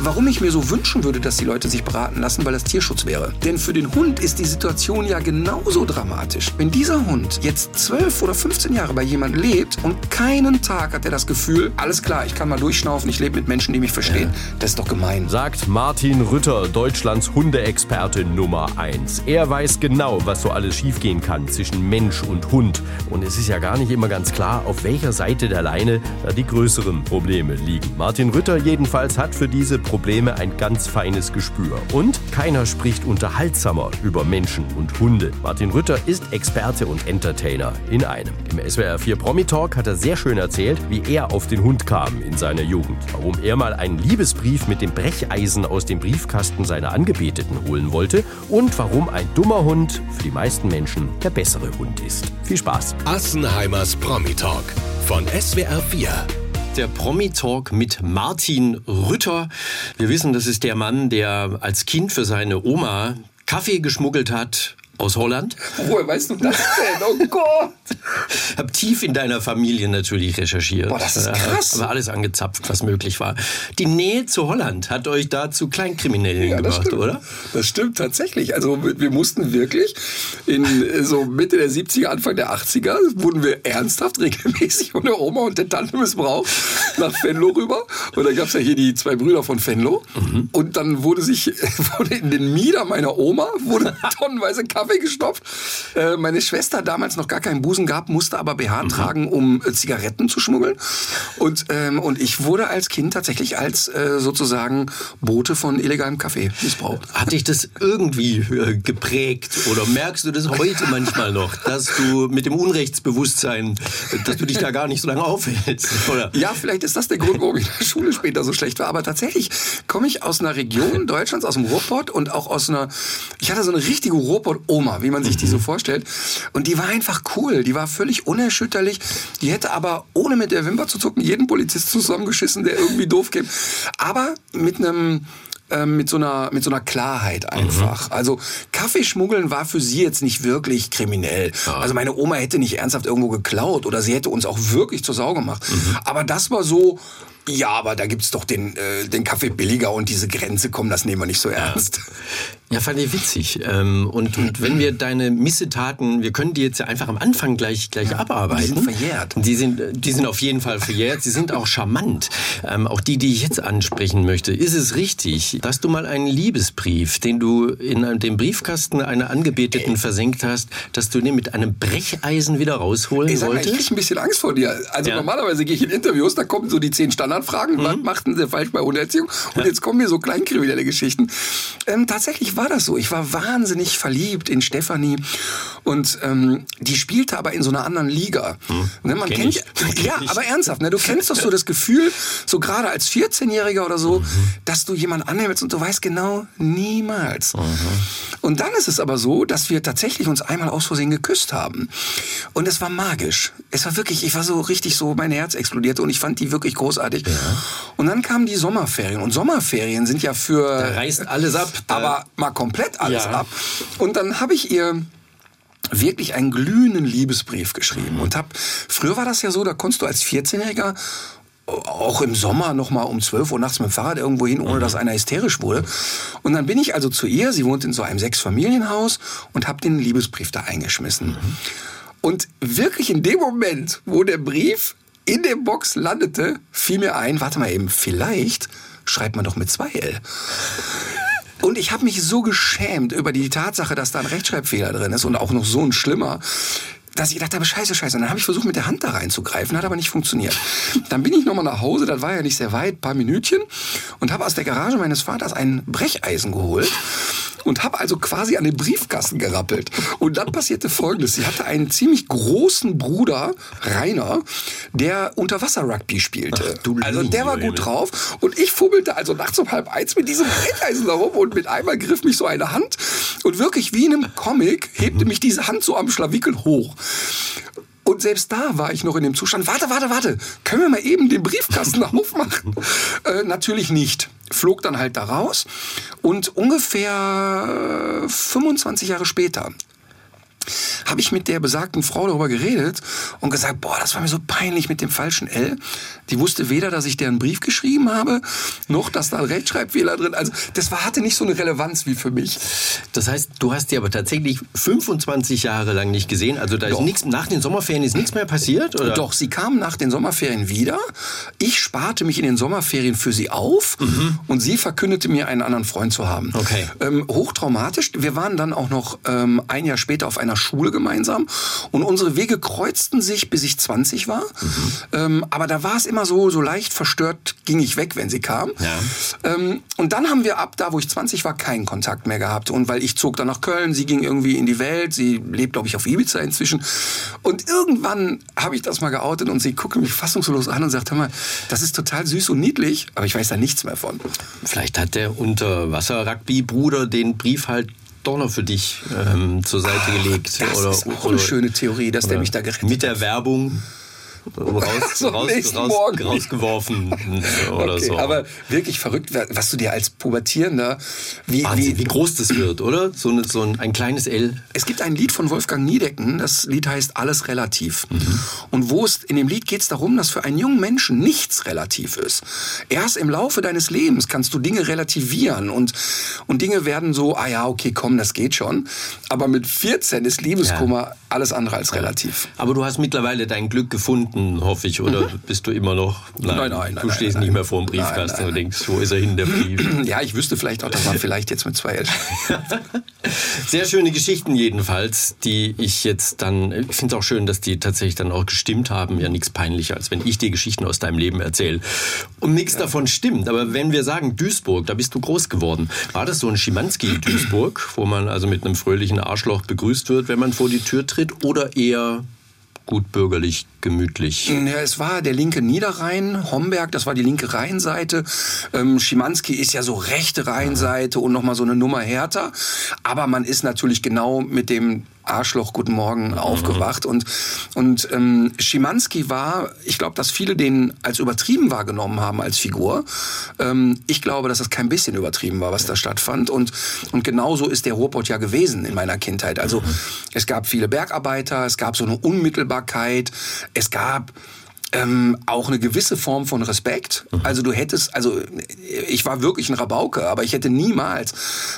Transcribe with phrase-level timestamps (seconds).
[0.00, 3.06] warum ich mir so wünschen würde, dass die Leute sich beraten lassen, weil das Tierschutz
[3.06, 3.32] wäre.
[3.44, 6.52] Denn für den Hund ist die Situation ja genauso dramatisch.
[6.56, 11.04] Wenn dieser Hund jetzt 12 oder 15 Jahre bei jemandem lebt und keinen Tag hat
[11.04, 13.92] er das Gefühl, alles klar, ich kann mal durchschnaufen, ich lebe mit Menschen, die mich
[13.92, 15.28] verstehen, das ist doch gemein.
[15.28, 19.22] Sagt Martin Rütter, Deutschlands Hundeexperte Nummer 1.
[19.26, 22.82] Er weiß genau, was so alles schiefgehen kann zwischen Mensch und Hund.
[23.10, 26.32] Und es ist ja gar nicht immer ganz klar, auf welcher Seite der Leine da
[26.32, 27.96] die größeren Probleme liegen.
[27.96, 31.80] Martin Rütter jedenfalls hat für diese Probleme ein ganz feines Gespür.
[31.92, 35.30] Und keiner spricht unterhaltsamer über Menschen und Hunde.
[35.42, 38.34] Martin Rütter ist Experte und Entertainer in einem.
[38.50, 41.86] Im SWR 4 Promi Talk hat er sehr schön erzählt, wie er auf den Hund
[41.86, 42.98] kam in seiner Jugend.
[43.12, 48.24] Warum er mal einen Liebesbrief mit dem Brecheisen aus dem Briefkasten seiner Angebeteten holen wollte
[48.48, 52.32] und warum ein dummer Hund für die meisten Menschen der bessere Hund ist.
[52.42, 52.96] Viel Spaß.
[53.04, 54.64] Assenheimers Promi Talk
[55.06, 56.45] von SWR 4
[56.76, 59.48] der Promi-Talk mit Martin Rütter.
[59.96, 63.14] Wir wissen, das ist der Mann, der als Kind für seine Oma
[63.46, 65.56] Kaffee geschmuggelt hat aus Holland.
[65.88, 67.02] Woher weißt du das denn?
[67.08, 67.72] Oh Gott!
[68.56, 70.88] Hab tief in deiner Familie natürlich recherchiert.
[70.88, 71.74] Boah, das ist krass.
[71.74, 73.34] Aber alles angezapft, was möglich war.
[73.78, 77.02] Die Nähe zu Holland hat euch da zu Kleinkriminellen ja, gemacht, stimmt.
[77.02, 77.20] oder?
[77.52, 78.54] Das stimmt tatsächlich.
[78.54, 79.94] Also wir mussten wirklich
[80.46, 80.66] in
[81.04, 85.58] so Mitte der 70er, Anfang der 80er wurden wir ernsthaft regelmäßig von der Oma und
[85.58, 86.50] der Tante missbraucht
[86.98, 87.86] nach Venlo rüber.
[88.14, 90.02] Und da gab es ja hier die zwei Brüder von Venlo.
[90.14, 90.48] Mhm.
[90.52, 91.46] Und dann wurde sich
[91.98, 95.42] wurde in den Mieder meiner Oma wurde tonnenweise Kaffee Kaffee gestopft.
[95.94, 98.88] Äh, meine Schwester damals noch gar keinen Busen gab, musste aber BH mhm.
[98.88, 100.76] tragen, um äh, Zigaretten zu schmuggeln.
[101.38, 104.86] Und, ähm, und ich wurde als Kind tatsächlich als äh, sozusagen
[105.20, 107.12] Bote von illegalem Kaffee missbraucht.
[107.14, 112.28] Hat dich das irgendwie äh, geprägt oder merkst du das heute manchmal noch, dass du
[112.28, 113.74] mit dem Unrechtsbewusstsein,
[114.24, 115.88] dass du dich da gar nicht so lange aufhältst?
[116.08, 116.30] Oder?
[116.34, 118.86] Ja, vielleicht ist das der Grund, warum ich in der Schule später so schlecht war.
[118.86, 119.50] Aber tatsächlich
[119.86, 122.88] komme ich aus einer Region Deutschlands, aus dem Ruhrpott und auch aus einer,
[123.40, 126.04] ich hatte so eine richtige Ruhrpott- Oma, wie man sich die so vorstellt.
[126.52, 129.00] Und die war einfach cool, die war völlig unerschütterlich.
[129.40, 133.30] Die hätte aber, ohne mit der Wimper zu zucken, jeden Polizist zusammengeschissen, der irgendwie doof
[133.30, 133.48] käme.
[133.98, 135.22] Aber mit einem
[135.70, 138.08] ähm, mit so einer mit so einer Klarheit einfach.
[138.08, 138.12] Mhm.
[138.12, 138.38] Also
[138.70, 141.52] Kaffeeschmuggeln war für sie jetzt nicht wirklich kriminell.
[141.66, 141.78] Ja.
[141.78, 145.14] Also meine Oma hätte nicht ernsthaft irgendwo geklaut oder sie hätte uns auch wirklich zur
[145.14, 145.64] Sau gemacht.
[145.68, 145.96] Mhm.
[146.04, 147.00] Aber das war so
[147.48, 151.04] ja, aber da gibt's doch den, äh, den Kaffee billiger und diese Grenze, komm, das
[151.04, 152.00] nehmen wir nicht so ernst.
[152.70, 153.60] Ja, fand ich witzig.
[153.62, 157.56] Ähm, und, und wenn wir deine Missetaten, wir können die jetzt ja einfach am Anfang
[157.56, 158.74] gleich, gleich ja, abarbeiten.
[158.74, 159.34] Die sind verjährt.
[159.36, 161.22] Die sind, die sind auf jeden Fall verjährt.
[161.22, 162.28] Sie sind auch charmant.
[162.64, 164.52] Ähm, auch die, die ich jetzt ansprechen möchte.
[164.52, 169.92] Ist es richtig, dass du mal einen Liebesbrief, den du in dem Briefkasten einer Angebeteten
[169.92, 169.96] Ey.
[169.96, 173.68] versenkt hast, dass du den mit einem Brecheisen wieder rausholen sag wolltest?
[173.68, 174.76] Mal, ich krieg ein bisschen Angst vor dir.
[174.90, 175.16] Also ja.
[175.16, 177.76] normalerweise gehe ich in Interviews, da kommen so die zehn Standardfragen.
[177.76, 177.84] Mhm.
[177.84, 179.28] Was machten sie falsch bei Hunderziehung?
[179.54, 179.68] Und ja.
[179.68, 181.28] jetzt kommen mir so kleinkriminelle Geschichten.
[181.86, 182.96] Ähm, tatsächlich war das so.
[182.96, 185.16] Ich war wahnsinnig verliebt in Stefanie
[185.84, 188.56] und ähm, die spielte aber in so einer anderen Liga.
[188.66, 188.90] Hm.
[189.02, 190.02] Ne, man kennt ich.
[190.02, 192.12] ja, aber ernsthaft, ne, du kennst doch so das Gefühl,
[192.44, 194.26] so gerade als 14-Jähriger oder so, mhm.
[194.64, 197.54] dass du jemanden annimmst und du weißt genau niemals.
[197.54, 197.62] Mhm.
[198.40, 201.88] Und dann ist es aber so, dass wir tatsächlich uns einmal aus Versehen geküsst haben
[202.52, 203.52] und es war magisch.
[203.70, 206.52] Es war wirklich, ich war so richtig so, mein Herz explodierte und ich fand die
[206.52, 207.26] wirklich großartig.
[207.26, 207.32] Ja.
[207.96, 211.72] Und dann kamen die Sommerferien und Sommerferien sind ja für da reißt alles ab.
[211.88, 213.30] Aber mal komplett alles ja.
[213.30, 213.46] ab.
[213.98, 215.02] Und dann habe ich ihr
[215.90, 218.48] wirklich einen glühenden Liebesbrief geschrieben und habe
[218.88, 220.94] früher war das ja so, da konntest du als 14-Jähriger
[221.66, 224.78] auch im Sommer noch mal um 12 Uhr nachts mit dem Fahrrad irgendwo hin, ohne
[224.78, 225.84] dass einer hysterisch wurde.
[226.42, 229.18] Und dann bin ich also zu ihr, sie wohnt in so einem Sechsfamilienhaus
[229.52, 231.28] und habe den Liebesbrief da eingeschmissen.
[231.28, 231.56] Mhm.
[232.20, 237.40] Und wirklich in dem Moment, wo der Brief in der Box landete, fiel mir ein,
[237.40, 238.68] warte mal eben, vielleicht
[239.04, 240.20] schreibt man doch mit zwei L.
[241.66, 245.24] Und ich habe mich so geschämt über die Tatsache, dass da ein Rechtschreibfehler drin ist
[245.24, 246.38] und auch noch so ein schlimmer
[247.16, 248.16] dass ich gedacht habe, scheiße, scheiße.
[248.16, 250.56] Und dann habe ich versucht, mit der Hand da reinzugreifen, hat aber nicht funktioniert.
[251.08, 253.60] Dann bin ich nochmal nach Hause, das war ja nicht sehr weit, paar Minütchen,
[254.20, 256.92] und habe aus der Garage meines Vaters ein Brecheisen geholt
[257.66, 259.90] und habe also quasi an den Briefkasten gerappelt.
[260.18, 261.34] Und dann passierte Folgendes.
[261.34, 264.40] Sie hatte einen ziemlich großen Bruder, Rainer,
[264.92, 266.78] der Unterwasser-Rugby spielte.
[266.84, 268.36] Ach, also der war gut drauf.
[268.40, 271.98] Und ich fummelte also nachts um halb eins mit diesem Brecheisen herum und mit einmal
[271.98, 272.96] griff mich so eine Hand
[273.42, 276.94] und wirklich wie in einem Comic hebte mich diese Hand so am Schlawickel hoch.
[278.04, 281.00] Und selbst da war ich noch in dem Zustand, warte, warte, warte, können wir mal
[281.00, 282.74] eben den Briefkasten aufmachen?
[283.24, 284.30] äh, natürlich nicht.
[284.52, 285.66] Flog dann halt da raus
[286.22, 289.72] und ungefähr 25 Jahre später
[291.06, 293.00] habe ich mit der besagten Frau darüber geredet
[293.40, 295.76] und gesagt, boah, das war mir so peinlich mit dem falschen L.
[296.30, 298.40] Die wusste weder, dass ich deren Brief geschrieben habe,
[298.88, 300.34] noch, dass da ein Rechtschreibfehler drin.
[300.34, 302.58] Also das war, hatte nicht so eine Relevanz wie für mich.
[303.12, 306.58] Das heißt, du hast die aber tatsächlich 25 Jahre lang nicht gesehen.
[306.58, 309.00] Also da ist nichts, nach den Sommerferien ist nichts mehr passiert?
[309.00, 309.14] Oder?
[309.14, 310.98] Doch, sie kam nach den Sommerferien wieder.
[311.58, 314.38] Ich sparte mich in den Sommerferien für sie auf mhm.
[314.48, 316.52] und sie verkündete mir, einen anderen Freund zu haben.
[316.54, 316.86] Okay.
[317.00, 318.12] Ähm, hochtraumatisch.
[318.16, 321.46] Wir waren dann auch noch ähm, ein Jahr später auf einer Schule gemeinsam
[321.90, 324.42] und unsere Wege kreuzten sich, bis ich 20 war.
[324.42, 324.92] Mhm.
[325.12, 328.40] Ähm, aber da war es immer so, so leicht verstört ging ich weg, wenn sie
[328.40, 328.70] kam.
[328.78, 328.98] Ja.
[329.54, 332.70] Ähm, und dann haben wir ab da, wo ich 20 war, keinen Kontakt mehr gehabt.
[332.70, 335.74] Und weil ich zog dann nach Köln, sie ging irgendwie in die Welt, sie lebt,
[335.74, 336.82] glaube ich, auf Ibiza inzwischen.
[337.42, 341.12] Und irgendwann habe ich das mal geoutet und sie guckte mich fassungslos an und sagte,
[341.12, 341.30] hör mal,
[341.68, 344.20] das ist total süß und niedlich, aber ich weiß da nichts mehr von.
[344.64, 347.90] Vielleicht hat der Unterwasser-Rugby-Bruder den Brief halt
[348.26, 350.60] doch noch für dich ähm, zur Seite gelegt.
[350.60, 353.82] Das oder, ist auch eine schöne Theorie, dass der mich da gerettet Mit der Werbung
[354.56, 357.12] raus, raus, raus, rausgeworfen
[357.72, 358.18] oder okay, so.
[358.18, 360.98] Aber wirklich verrückt, was du dir als Pubertierender,
[361.46, 363.12] wie, wie, wie, groß das wird, oder?
[363.12, 364.62] So, eine, so ein, ein, kleines L.
[364.72, 368.06] Es gibt ein Lied von Wolfgang Niedecken, das Lied heißt Alles relativ.
[368.10, 368.38] Mhm.
[368.70, 371.66] Und wo es, in dem Lied geht es darum, dass für einen jungen Menschen nichts
[371.66, 372.42] relativ ist.
[372.88, 375.92] Erst im Laufe deines Lebens kannst du Dinge relativieren und,
[376.46, 378.88] und Dinge werden so, ah ja, okay, komm, das geht schon.
[379.28, 381.12] Aber mit 14 ist Liebeskummer ja.
[381.28, 382.48] alles andere als relativ.
[382.56, 385.40] Aber du hast mittlerweile dein Glück gefunden Stunden, hoffe ich, oder mhm.
[385.46, 386.20] bist du immer noch?
[386.38, 386.98] Nein, nein, nein.
[387.00, 389.46] Du stehst nein, nicht mehr vor dem Briefkasten und denkst, wo ist er hin, der
[389.46, 389.86] Brief?
[390.06, 392.06] Ja, ich wüsste vielleicht auch, das war vielleicht jetzt mit zwei L.
[393.66, 397.80] Sehr schöne Geschichten jedenfalls, die ich jetzt dann, ich finde es auch schön, dass die
[397.80, 399.18] tatsächlich dann auch gestimmt haben.
[399.18, 401.80] Ja, nichts peinlicher, als wenn ich dir Geschichten aus deinem Leben erzähle.
[402.40, 402.80] Und nichts ja.
[402.80, 403.48] davon stimmt.
[403.48, 405.88] Aber wenn wir sagen Duisburg, da bist du groß geworden.
[406.12, 410.28] War das so ein Schimanski Duisburg, wo man also mit einem fröhlichen Arschloch begrüßt wird,
[410.28, 411.44] wenn man vor die Tür tritt?
[411.44, 412.22] Oder eher
[412.86, 414.48] gut bürgerlich gemütlich.
[414.48, 418.24] Ja, es war der linke Niederrhein, Homberg, das war die linke Rheinseite.
[418.72, 422.52] Ähm, Schimanski ist ja so rechte Rheinseite und nochmal so eine Nummer härter.
[423.02, 426.38] Aber man ist natürlich genau mit dem Arschloch Guten Morgen mhm.
[426.38, 427.06] aufgewacht.
[427.06, 427.24] Und,
[427.74, 433.04] und ähm, Schimanski war, ich glaube, dass viele den als übertrieben wahrgenommen haben als Figur.
[433.58, 436.50] Ähm, ich glaube, dass das kein bisschen übertrieben war, was da stattfand.
[436.50, 436.72] Und,
[437.12, 439.58] und genauso ist der Ruhrpott ja gewesen in meiner Kindheit.
[439.58, 439.94] Also mhm.
[440.32, 443.30] es gab viele Bergarbeiter, es gab so eine Unmittelbarkeit,
[443.74, 444.32] es gab
[444.92, 447.26] ähm, auch eine gewisse Form von Respekt.
[447.30, 447.40] Mhm.
[447.42, 448.40] Also du hättest, also
[449.08, 451.34] ich war wirklich ein Rabauke, aber ich hätte niemals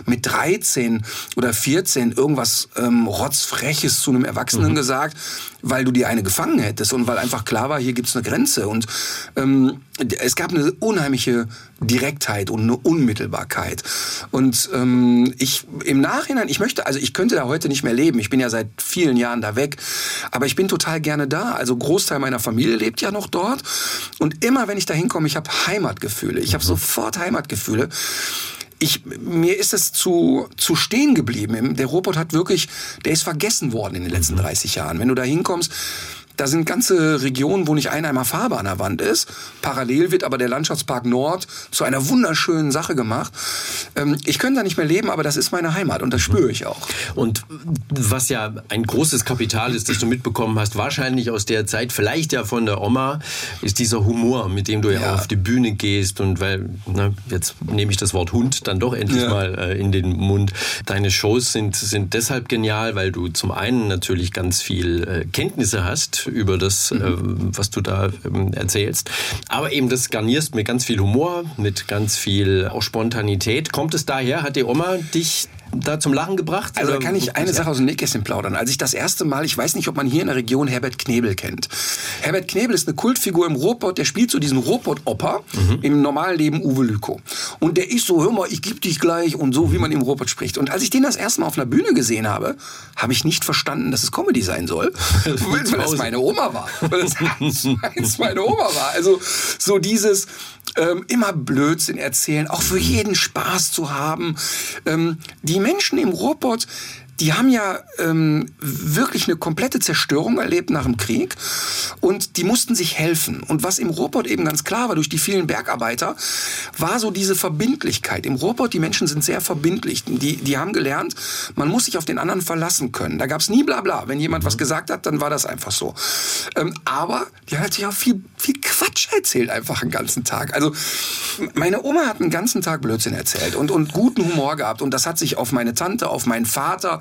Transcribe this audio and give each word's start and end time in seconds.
mit 0.07 0.27
13 0.27 1.05
oder 1.37 1.53
14 1.53 2.13
irgendwas 2.13 2.69
ähm, 2.77 3.07
rotzfreches 3.07 4.01
zu 4.01 4.11
einem 4.11 4.25
Erwachsenen 4.25 4.73
mhm. 4.73 4.77
gesagt, 4.77 5.17
weil 5.63 5.85
du 5.85 5.91
dir 5.91 6.09
eine 6.09 6.23
gefangen 6.23 6.59
hättest 6.59 6.93
und 6.93 7.07
weil 7.07 7.19
einfach 7.19 7.45
klar 7.45 7.69
war, 7.69 7.81
hier 7.81 7.93
gibt's 7.93 8.15
eine 8.15 8.23
Grenze. 8.23 8.69
Und 8.69 8.87
ähm, 9.37 9.81
es 10.21 10.37
gab 10.37 10.51
eine 10.51 10.73
unheimliche 10.73 11.49
Direktheit 11.81 12.51
und 12.51 12.63
eine 12.63 12.77
Unmittelbarkeit. 12.77 13.83
Und 14.31 14.69
ähm, 14.73 15.35
ich 15.39 15.67
im 15.85 16.01
Nachhinein, 16.01 16.49
ich 16.49 16.61
möchte, 16.61 16.87
also 16.87 16.99
ich 16.99 17.13
könnte 17.13 17.35
da 17.35 17.45
heute 17.45 17.69
nicht 17.69 17.83
mehr 17.83 17.93
leben. 17.93 18.19
Ich 18.19 18.31
bin 18.31 18.41
ja 18.41 18.51
seit 18.51 18.69
vielen 18.79 19.17
Jahren 19.17 19.41
da 19.41 19.57
weg, 19.57 19.77
aber 20.31 20.47
ich 20.47 20.57
bin 20.57 20.69
total 20.69 21.01
gerne 21.01 21.27
da. 21.27 21.53
Also 21.53 21.77
Großteil 21.77 22.19
meiner 22.19 22.39
Familie 22.39 22.77
lebt 22.77 23.01
ja 23.01 23.11
noch 23.11 23.27
dort. 23.27 23.63
Und 24.19 24.45
immer 24.45 24.69
wenn 24.69 24.79
ich 24.79 24.87
da 24.87 24.95
hinkomme, 24.95 25.27
ich 25.27 25.37
habe 25.37 25.51
Heimatgefühle. 25.67 26.41
Ich 26.41 26.55
habe 26.55 26.65
mhm. 26.65 26.69
sofort 26.69 27.19
Heimatgefühle 27.19 27.89
ich, 28.79 29.05
mir 29.05 29.57
ist 29.57 29.75
es 29.75 29.93
zu, 29.93 30.49
zu 30.57 30.77
stehen 30.77 31.15
geblieben. 31.15 31.75
Der 31.77 31.87
Robot 31.87 32.17
hat 32.17 32.33
wirklich, 32.33 32.69
der 33.05 33.13
ist 33.13 33.23
vergessen 33.23 33.73
worden 33.73 33.97
in 33.97 34.03
den 34.03 34.13
letzten 34.13 34.37
30 34.37 34.71
mhm. 34.71 34.79
Jahren. 34.79 34.99
Wenn 35.01 35.09
du 35.09 35.15
da 35.15 35.23
hinkommst, 35.23 35.73
da 36.38 36.46
sind 36.46 36.64
ganze 36.64 37.20
Regionen, 37.23 37.67
wo 37.67 37.75
nicht 37.75 37.90
einmal 37.90 38.25
Farbe 38.25 38.58
an 38.58 38.64
der 38.64 38.79
Wand 38.79 39.02
ist. 39.02 39.29
Parallel 39.61 40.12
wird 40.12 40.25
aber 40.25 40.38
der 40.38 40.49
Landschaftspark 40.49 41.05
Nord 41.05 41.46
zu 41.70 41.85
einer 41.85 42.08
wunderschönen 42.08 42.70
Sache 42.70 42.94
gemacht. 42.94 43.32
Ähm, 43.96 44.17
ich 44.25 44.38
könnte 44.38 44.61
da 44.61 44.62
nicht 44.62 44.76
mehr 44.76 44.87
leben, 44.87 45.11
aber 45.11 45.25
das 45.25 45.37
ist 45.37 45.50
meine 45.50 45.75
Heimat 45.75 46.00
und 46.00 46.14
das 46.14 46.23
spüre 46.23 46.50
ich 46.50 46.64
auch. 46.64 46.88
Und 47.17 47.43
was 47.90 48.29
ja 48.29 48.55
ein 48.69 48.85
großes 48.85 49.25
Kapital 49.25 49.75
ist, 49.75 49.88
das 49.88 49.99
du 49.99 50.06
mitbekommen 50.06 50.58
hast, 50.58 50.76
wahrscheinlich 50.76 51.31
aus 51.31 51.44
der 51.44 51.67
Zeit, 51.67 51.93
vielleicht 51.93 52.32
ja 52.32 52.44
von 52.44 52.67
der 52.67 52.81
Oma, 52.81 53.19
ist 53.61 53.81
dieser 53.81 54.05
Humor, 54.05 54.49
mit 54.49 54.69
dem 54.69 54.81
du 54.81 54.90
ja, 54.90 55.00
ja. 55.00 55.14
auf 55.17 55.26
die 55.26 55.37
Bühne 55.37 55.73
gehst 55.73 56.20
und 56.20 56.38
weil, 56.38 56.70
na, 56.87 57.12
jetzt 57.31 57.56
nehme 57.62 57.90
ich 57.90 57.96
das 57.96 58.14
Wort 58.14 58.33
Hund 58.33 58.68
dann 58.68 58.78
doch 58.78 58.95
endlich 58.95 59.23
ja. 59.23 59.28
mal 59.28 59.59
äh, 59.59 59.78
in 59.78 59.90
den 59.90 60.16
Mund. 60.16 60.52
Deine 60.87 61.11
Shows 61.11 61.52
sind, 61.52 61.75
sind 61.75 62.14
deshalb 62.14 62.49
genial, 62.49 62.95
weil 62.95 63.11
du 63.11 63.26
zum 63.26 63.50
einen 63.50 63.88
natürlich 63.88 64.33
ganz 64.33 64.62
viel 64.62 65.02
äh, 65.02 65.25
Kenntnisse 65.25 65.85
hast 65.85 66.27
über 66.28 66.58
das, 66.58 66.90
mhm. 66.90 67.00
äh, 67.00 67.56
was 67.56 67.70
du 67.70 67.80
da 67.80 68.11
ähm, 68.25 68.52
erzählst. 68.52 69.11
Aber 69.49 69.73
eben 69.73 69.88
das 69.88 70.11
garnierst 70.11 70.54
mit 70.54 70.66
ganz 70.66 70.85
viel 70.85 70.99
Humor, 71.00 71.44
mit 71.56 71.88
ganz 71.88 72.16
viel 72.16 72.68
auch 72.68 72.82
Spontanität. 72.82 73.73
Kommt 73.73 73.94
es 73.94 74.06
daher? 74.06 74.42
Hat 74.42 74.56
die 74.56 74.64
Oma 74.64 74.97
dich 75.14 75.49
da 75.75 76.00
zum 76.00 76.12
Lachen 76.12 76.37
gebracht? 76.37 76.75
Also 76.76 76.92
da 76.92 76.99
kann 76.99 77.14
ich 77.14 77.37
eine 77.37 77.52
Sache 77.52 77.70
aus 77.70 77.76
dem 77.76 77.87
Nähkästchen 77.87 78.25
plaudern. 78.25 78.56
Als 78.56 78.70
ich 78.70 78.78
das 78.78 78.94
erste 78.94 79.25
Mal, 79.25 79.44
ich 79.44 79.56
weiß 79.56 79.75
nicht, 79.75 79.88
ob 79.88 79.97
man 79.97 80.06
hier 80.06 80.23
in 80.23 80.28
der 80.28 80.37
Region 80.37 80.68
Herbert 80.68 80.99
Knebel 80.99 81.35
kennt. 81.35 81.68
Herbert 82.23 82.49
Knebel 82.49 82.75
ist 82.75 82.88
eine 82.88 82.97
Kultfigur 82.97 83.47
im 83.47 83.54
Ruhrpott, 83.54 83.99
der 83.99 84.04
spielt 84.04 84.30
so 84.30 84.38
diesen 84.38 84.58
Ruhrpott-Oper 84.58 85.42
mhm. 85.52 85.78
im 85.82 86.02
normalen 86.02 86.38
Leben 86.38 86.62
Uwe 86.62 86.85
Lüko. 86.85 87.20
Und 87.61 87.77
der 87.77 87.91
ist 87.91 88.07
so, 88.07 88.23
hör 88.23 88.31
mal, 88.31 88.47
ich 88.50 88.62
geb 88.62 88.81
dich 88.81 89.00
gleich 89.00 89.37
und 89.37 89.53
so, 89.53 89.73
wie 89.73 89.79
man 89.79 89.91
im 89.91 90.03
Ruhrpott 90.03 90.31
spricht. 90.31 90.59
Und 90.59 90.71
als 90.71 90.83
ich 90.83 90.91
den 90.91 91.03
das 91.03 91.17
erste 91.17 91.41
Mal 91.41 91.49
auf 91.49 91.59
einer 91.59 91.67
Bühne 91.67 91.93
gesehen 91.95 92.29
habe, 92.29 92.57
habe 92.97 93.12
ich 93.12 93.25
nicht 93.25 93.45
verstanden, 93.45 93.91
dass 93.91 94.03
es 94.03 94.12
Comedy 94.12 94.43
sein 94.43 94.67
soll, 94.67 94.93
weil 95.25 95.65
das 95.65 95.97
meine 95.97 96.21
Oma 96.21 96.53
war. 96.55 96.69
Weil 96.81 97.03
das 97.97 98.19
meine 98.19 98.43
Oma 98.43 98.75
war. 98.75 98.91
Also 98.95 99.21
so 99.59 99.79
dieses, 99.79 100.27
ähm, 100.77 101.05
immer 101.09 101.33
Blödsinn 101.33 101.99
erzählen, 101.99 102.47
auch 102.47 102.62
für 102.62 102.79
jeden 102.79 103.15
Spaß 103.15 103.73
zu 103.73 103.91
haben. 103.91 104.37
Ähm, 104.87 105.19
die 105.43 105.61
Menschen 105.61 105.99
im 105.99 106.11
Ruhrpott, 106.11 106.67
die 107.21 107.33
haben 107.33 107.49
ja 107.49 107.81
ähm, 107.99 108.53
wirklich 108.61 109.27
eine 109.27 109.37
komplette 109.37 109.81
Zerstörung 109.81 110.39
erlebt 110.39 110.71
nach 110.71 110.85
dem 110.85 110.97
Krieg 110.97 111.35
und 112.01 112.37
die 112.37 112.45
mussten 112.45 112.75
sich 112.75 112.99
helfen. 112.99 113.43
Und 113.43 113.63
was 113.63 113.79
im 113.79 113.91
Ruhrpott 113.91 114.27
eben 114.27 114.45
ganz 114.45 114.65
klar 114.65 114.89
war 114.89 114.95
durch 114.95 115.09
die 115.09 115.19
vielen 115.19 115.47
Bergarbeiter, 115.47 116.17
war 116.77 117.01
so 117.01 117.11
diese 117.11 117.35
Verbindlichkeit. 117.35 118.25
Im 118.25 118.37
Ruhrpott, 118.37 118.73
die 118.73 118.79
Menschen 118.79 119.07
sind 119.07 119.25
sehr 119.25 119.41
verbindlich. 119.41 120.05
Die, 120.05 120.37
die 120.37 120.59
haben 120.59 120.73
gelernt, 120.73 121.15
man 121.57 121.69
muss 121.69 121.87
sich 121.87 121.99
auf 121.99 122.05
den 122.05 122.19
anderen 122.19 122.41
verlassen 122.41 122.93
können. 122.93 123.19
Da 123.19 123.27
gab 123.27 123.41
es 123.41 123.51
nie 123.51 123.65
Blabla. 123.65 124.05
Wenn 124.07 124.21
jemand 124.21 124.45
was 124.45 124.55
mhm. 124.55 124.59
gesagt 124.59 124.91
hat, 124.91 125.07
dann 125.07 125.21
war 125.21 125.31
das 125.31 125.45
einfach 125.45 125.73
so. 125.73 125.95
Ähm, 126.57 126.75
aber 126.85 127.27
die 127.51 127.59
hat 127.59 127.75
sich 127.75 127.87
auch 127.87 127.93
viel, 127.93 128.23
viel 128.37 128.61
Quatsch 128.61 129.09
erzählt 129.13 129.51
einfach 129.51 129.81
den 129.81 129.91
ganzen 129.91 130.23
Tag. 130.25 130.55
Also 130.55 130.73
meine 131.55 131.83
Oma 131.83 132.07
hat 132.07 132.21
einen 132.21 132.31
ganzen 132.31 132.63
Tag 132.63 132.83
Blödsinn 132.83 133.15
erzählt 133.15 133.57
und, 133.57 133.71
und 133.71 133.93
guten 133.93 134.25
Humor 134.25 134.57
gehabt. 134.57 134.83
Und 134.83 134.93
das 134.93 135.07
hat 135.07 135.19
sich 135.19 135.37
auf 135.37 135.51
meine 135.51 135.75
Tante, 135.75 136.09
auf 136.09 136.27
meinen 136.27 136.47
Vater, 136.47 137.01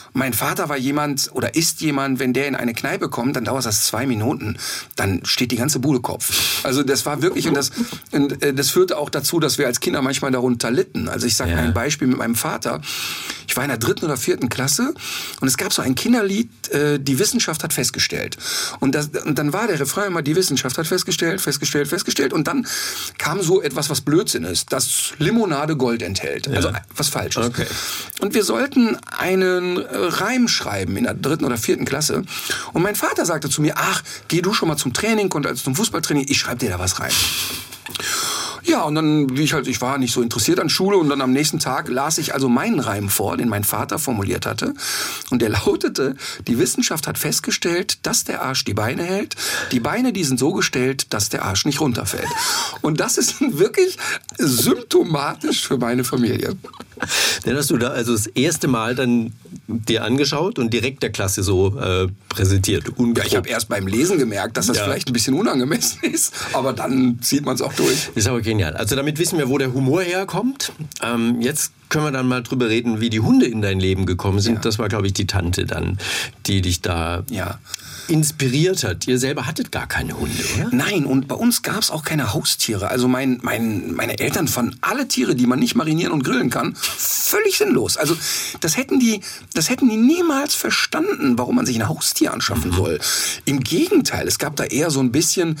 mein 0.13 0.33
Vater 0.33 0.69
war 0.69 0.77
jemand 0.77 1.29
oder 1.33 1.55
ist 1.55 1.81
jemand, 1.81 2.19
wenn 2.19 2.33
der 2.33 2.47
in 2.47 2.55
eine 2.55 2.73
Kneipe 2.73 3.09
kommt, 3.09 3.35
dann 3.35 3.45
dauert 3.45 3.65
das 3.65 3.85
zwei 3.85 4.05
Minuten, 4.05 4.57
dann 4.95 5.21
steht 5.25 5.51
die 5.51 5.55
ganze 5.55 5.79
Bude 5.79 6.01
Kopf. 6.01 6.63
Also 6.63 6.83
das 6.83 7.05
war 7.05 7.21
wirklich 7.21 7.47
und 7.47 7.53
das 7.53 7.71
und, 8.11 8.43
äh, 8.43 8.53
das 8.53 8.69
führte 8.69 8.97
auch 8.97 9.09
dazu, 9.09 9.39
dass 9.39 9.57
wir 9.57 9.67
als 9.67 9.79
Kinder 9.79 10.01
manchmal 10.01 10.31
darunter 10.31 10.71
litten. 10.71 11.07
Also 11.07 11.27
ich 11.27 11.35
sage 11.35 11.51
ja. 11.51 11.57
ein 11.57 11.73
Beispiel 11.73 12.07
mit 12.07 12.17
meinem 12.17 12.35
Vater. 12.35 12.81
Ich 13.47 13.57
war 13.57 13.63
in 13.63 13.69
der 13.69 13.77
dritten 13.77 14.05
oder 14.05 14.17
vierten 14.17 14.49
Klasse 14.49 14.93
und 15.41 15.47
es 15.47 15.57
gab 15.57 15.73
so 15.73 15.81
ein 15.81 15.95
Kinderlied, 15.95 16.49
äh, 16.69 16.99
die 16.99 17.19
Wissenschaft 17.19 17.63
hat 17.63 17.73
festgestellt. 17.73 18.37
Und, 18.79 18.95
das, 18.95 19.09
und 19.25 19.37
dann 19.37 19.53
war 19.53 19.67
der 19.67 19.79
Refrain 19.79 20.07
immer, 20.07 20.21
die 20.21 20.35
Wissenschaft 20.35 20.77
hat 20.77 20.87
festgestellt, 20.87 21.41
festgestellt, 21.41 21.87
festgestellt. 21.87 22.33
Und 22.33 22.47
dann 22.47 22.65
kam 23.17 23.41
so 23.41 23.61
etwas, 23.61 23.89
was 23.89 24.01
Blödsinn 24.01 24.43
ist, 24.43 24.71
dass 24.71 25.13
Limonade 25.17 25.75
Gold 25.75 26.01
enthält. 26.01 26.47
Also 26.47 26.69
ja. 26.69 26.81
was 26.95 27.09
Falsches. 27.09 27.47
Okay. 27.47 27.67
Und 28.19 28.33
wir 28.33 28.43
sollten 28.43 28.97
einen 29.17 29.77
äh, 29.77 30.00
Reim 30.07 30.47
schreiben 30.47 30.97
in 30.97 31.03
der 31.03 31.13
dritten 31.13 31.45
oder 31.45 31.57
vierten 31.57 31.85
Klasse. 31.85 32.23
Und 32.73 32.81
mein 32.81 32.95
Vater 32.95 33.25
sagte 33.25 33.49
zu 33.49 33.61
mir, 33.61 33.73
ach, 33.77 34.03
geh 34.27 34.41
du 34.41 34.53
schon 34.53 34.67
mal 34.67 34.77
zum 34.77 34.93
Training 34.93 35.31
und 35.31 35.45
als 35.45 35.63
zum 35.63 35.75
Fußballtraining, 35.75 36.25
ich 36.27 36.39
schreibe 36.39 36.59
dir 36.59 36.69
da 36.69 36.79
was 36.79 36.99
rein. 36.99 37.11
Ja, 38.63 38.83
und 38.83 38.95
dann, 38.95 39.37
wie 39.37 39.43
ich 39.43 39.53
halt, 39.53 39.67
ich 39.67 39.81
war 39.81 39.97
nicht 39.97 40.13
so 40.13 40.21
interessiert 40.21 40.59
an 40.59 40.69
Schule 40.69 40.97
und 40.97 41.09
dann 41.09 41.21
am 41.21 41.31
nächsten 41.31 41.59
Tag 41.59 41.89
las 41.89 42.17
ich 42.17 42.33
also 42.33 42.49
meinen 42.49 42.79
Reim 42.79 43.09
vor, 43.09 43.37
den 43.37 43.49
mein 43.49 43.63
Vater 43.63 43.99
formuliert 43.99 44.45
hatte. 44.45 44.73
Und 45.29 45.41
der 45.41 45.49
lautete, 45.65 46.15
die 46.47 46.59
Wissenschaft 46.59 47.07
hat 47.07 47.17
festgestellt, 47.17 47.99
dass 48.03 48.23
der 48.23 48.41
Arsch 48.41 48.65
die 48.65 48.73
Beine 48.73 49.03
hält. 49.03 49.35
Die 49.71 49.79
Beine, 49.79 50.13
die 50.13 50.23
sind 50.23 50.39
so 50.39 50.53
gestellt, 50.53 51.13
dass 51.13 51.29
der 51.29 51.45
Arsch 51.45 51.65
nicht 51.65 51.81
runterfällt. 51.81 52.29
Und 52.81 52.99
das 52.99 53.17
ist 53.17 53.41
wirklich 53.57 53.97
symptomatisch 54.37 55.67
für 55.67 55.77
meine 55.77 56.03
Familie. 56.03 56.55
Dann 57.45 57.57
hast 57.57 57.71
du 57.71 57.77
da 57.77 57.89
also 57.89 58.13
das 58.13 58.27
erste 58.27 58.67
Mal 58.67 58.95
dann 58.95 59.33
dir 59.67 60.03
angeschaut 60.03 60.59
und 60.59 60.71
direkt 60.73 61.03
der 61.03 61.11
Klasse 61.11 61.43
so 61.43 61.79
äh, 61.79 62.07
präsentiert. 62.29 62.91
Ja, 62.97 63.23
ich 63.25 63.35
habe 63.35 63.49
erst 63.49 63.69
beim 63.69 63.87
Lesen 63.87 64.17
gemerkt, 64.17 64.57
dass 64.57 64.67
das 64.67 64.77
ja. 64.77 64.83
vielleicht 64.83 65.09
ein 65.09 65.13
bisschen 65.13 65.33
unangemessen 65.33 66.03
ist, 66.03 66.33
aber 66.53 66.73
dann 66.73 67.19
zieht 67.21 67.45
man 67.45 67.55
es 67.55 67.61
auch 67.61 67.73
durch. 67.73 68.09
Ist 68.15 68.27
aber 68.27 68.41
genial. 68.51 68.75
Also 68.75 68.95
damit 68.97 69.17
wissen 69.17 69.37
wir, 69.37 69.47
wo 69.47 69.57
der 69.57 69.73
Humor 69.73 70.01
herkommt. 70.01 70.73
Ähm, 71.01 71.41
jetzt 71.41 71.71
können 71.87 72.05
wir 72.05 72.11
dann 72.11 72.27
mal 72.27 72.43
drüber 72.43 72.67
reden, 72.67 72.99
wie 72.99 73.09
die 73.09 73.21
Hunde 73.21 73.45
in 73.45 73.61
dein 73.61 73.79
Leben 73.79 74.05
gekommen 74.05 74.39
sind. 74.39 74.55
Ja. 74.55 74.61
Das 74.61 74.77
war, 74.77 74.89
glaube 74.89 75.07
ich, 75.07 75.13
die 75.13 75.25
Tante 75.25 75.65
dann, 75.65 75.97
die 76.47 76.61
dich 76.61 76.81
da 76.81 77.23
ja 77.29 77.59
inspiriert 78.07 78.83
hat. 78.83 79.07
Ihr 79.07 79.17
selber 79.17 79.47
hattet 79.47 79.71
gar 79.71 79.87
keine 79.87 80.19
Hunde, 80.19 80.43
oder? 80.55 80.69
Nein, 80.71 81.05
und 81.05 81.29
bei 81.29 81.35
uns 81.35 81.61
gab 81.61 81.81
es 81.81 81.89
auch 81.91 82.03
keine 82.03 82.33
Haustiere. 82.33 82.89
Also 82.89 83.07
mein, 83.07 83.39
mein, 83.41 83.93
meine 83.93 84.19
Eltern 84.19 84.49
fanden 84.49 84.77
alle 84.81 85.07
Tiere, 85.07 85.33
die 85.33 85.45
man 85.45 85.59
nicht 85.59 85.75
marinieren 85.75 86.11
und 86.11 86.23
grillen 86.23 86.49
kann, 86.49 86.75
völlig 86.75 87.57
sinnlos. 87.57 87.95
Also 87.95 88.17
das 88.59 88.75
hätten 88.75 88.99
die, 88.99 89.21
das 89.53 89.69
hätten 89.69 89.87
die 89.87 89.95
niemals 89.95 90.55
verstanden, 90.55 91.37
warum 91.37 91.55
man 91.55 91.65
sich 91.65 91.77
ein 91.79 91.87
Haustier 91.87 92.33
anschaffen 92.33 92.71
mhm. 92.71 92.75
soll. 92.75 92.99
Im 93.45 93.61
Gegenteil, 93.61 94.27
es 94.27 94.39
gab 94.39 94.57
da 94.57 94.65
eher 94.65 94.91
so 94.91 94.99
ein 94.99 95.13
bisschen 95.13 95.57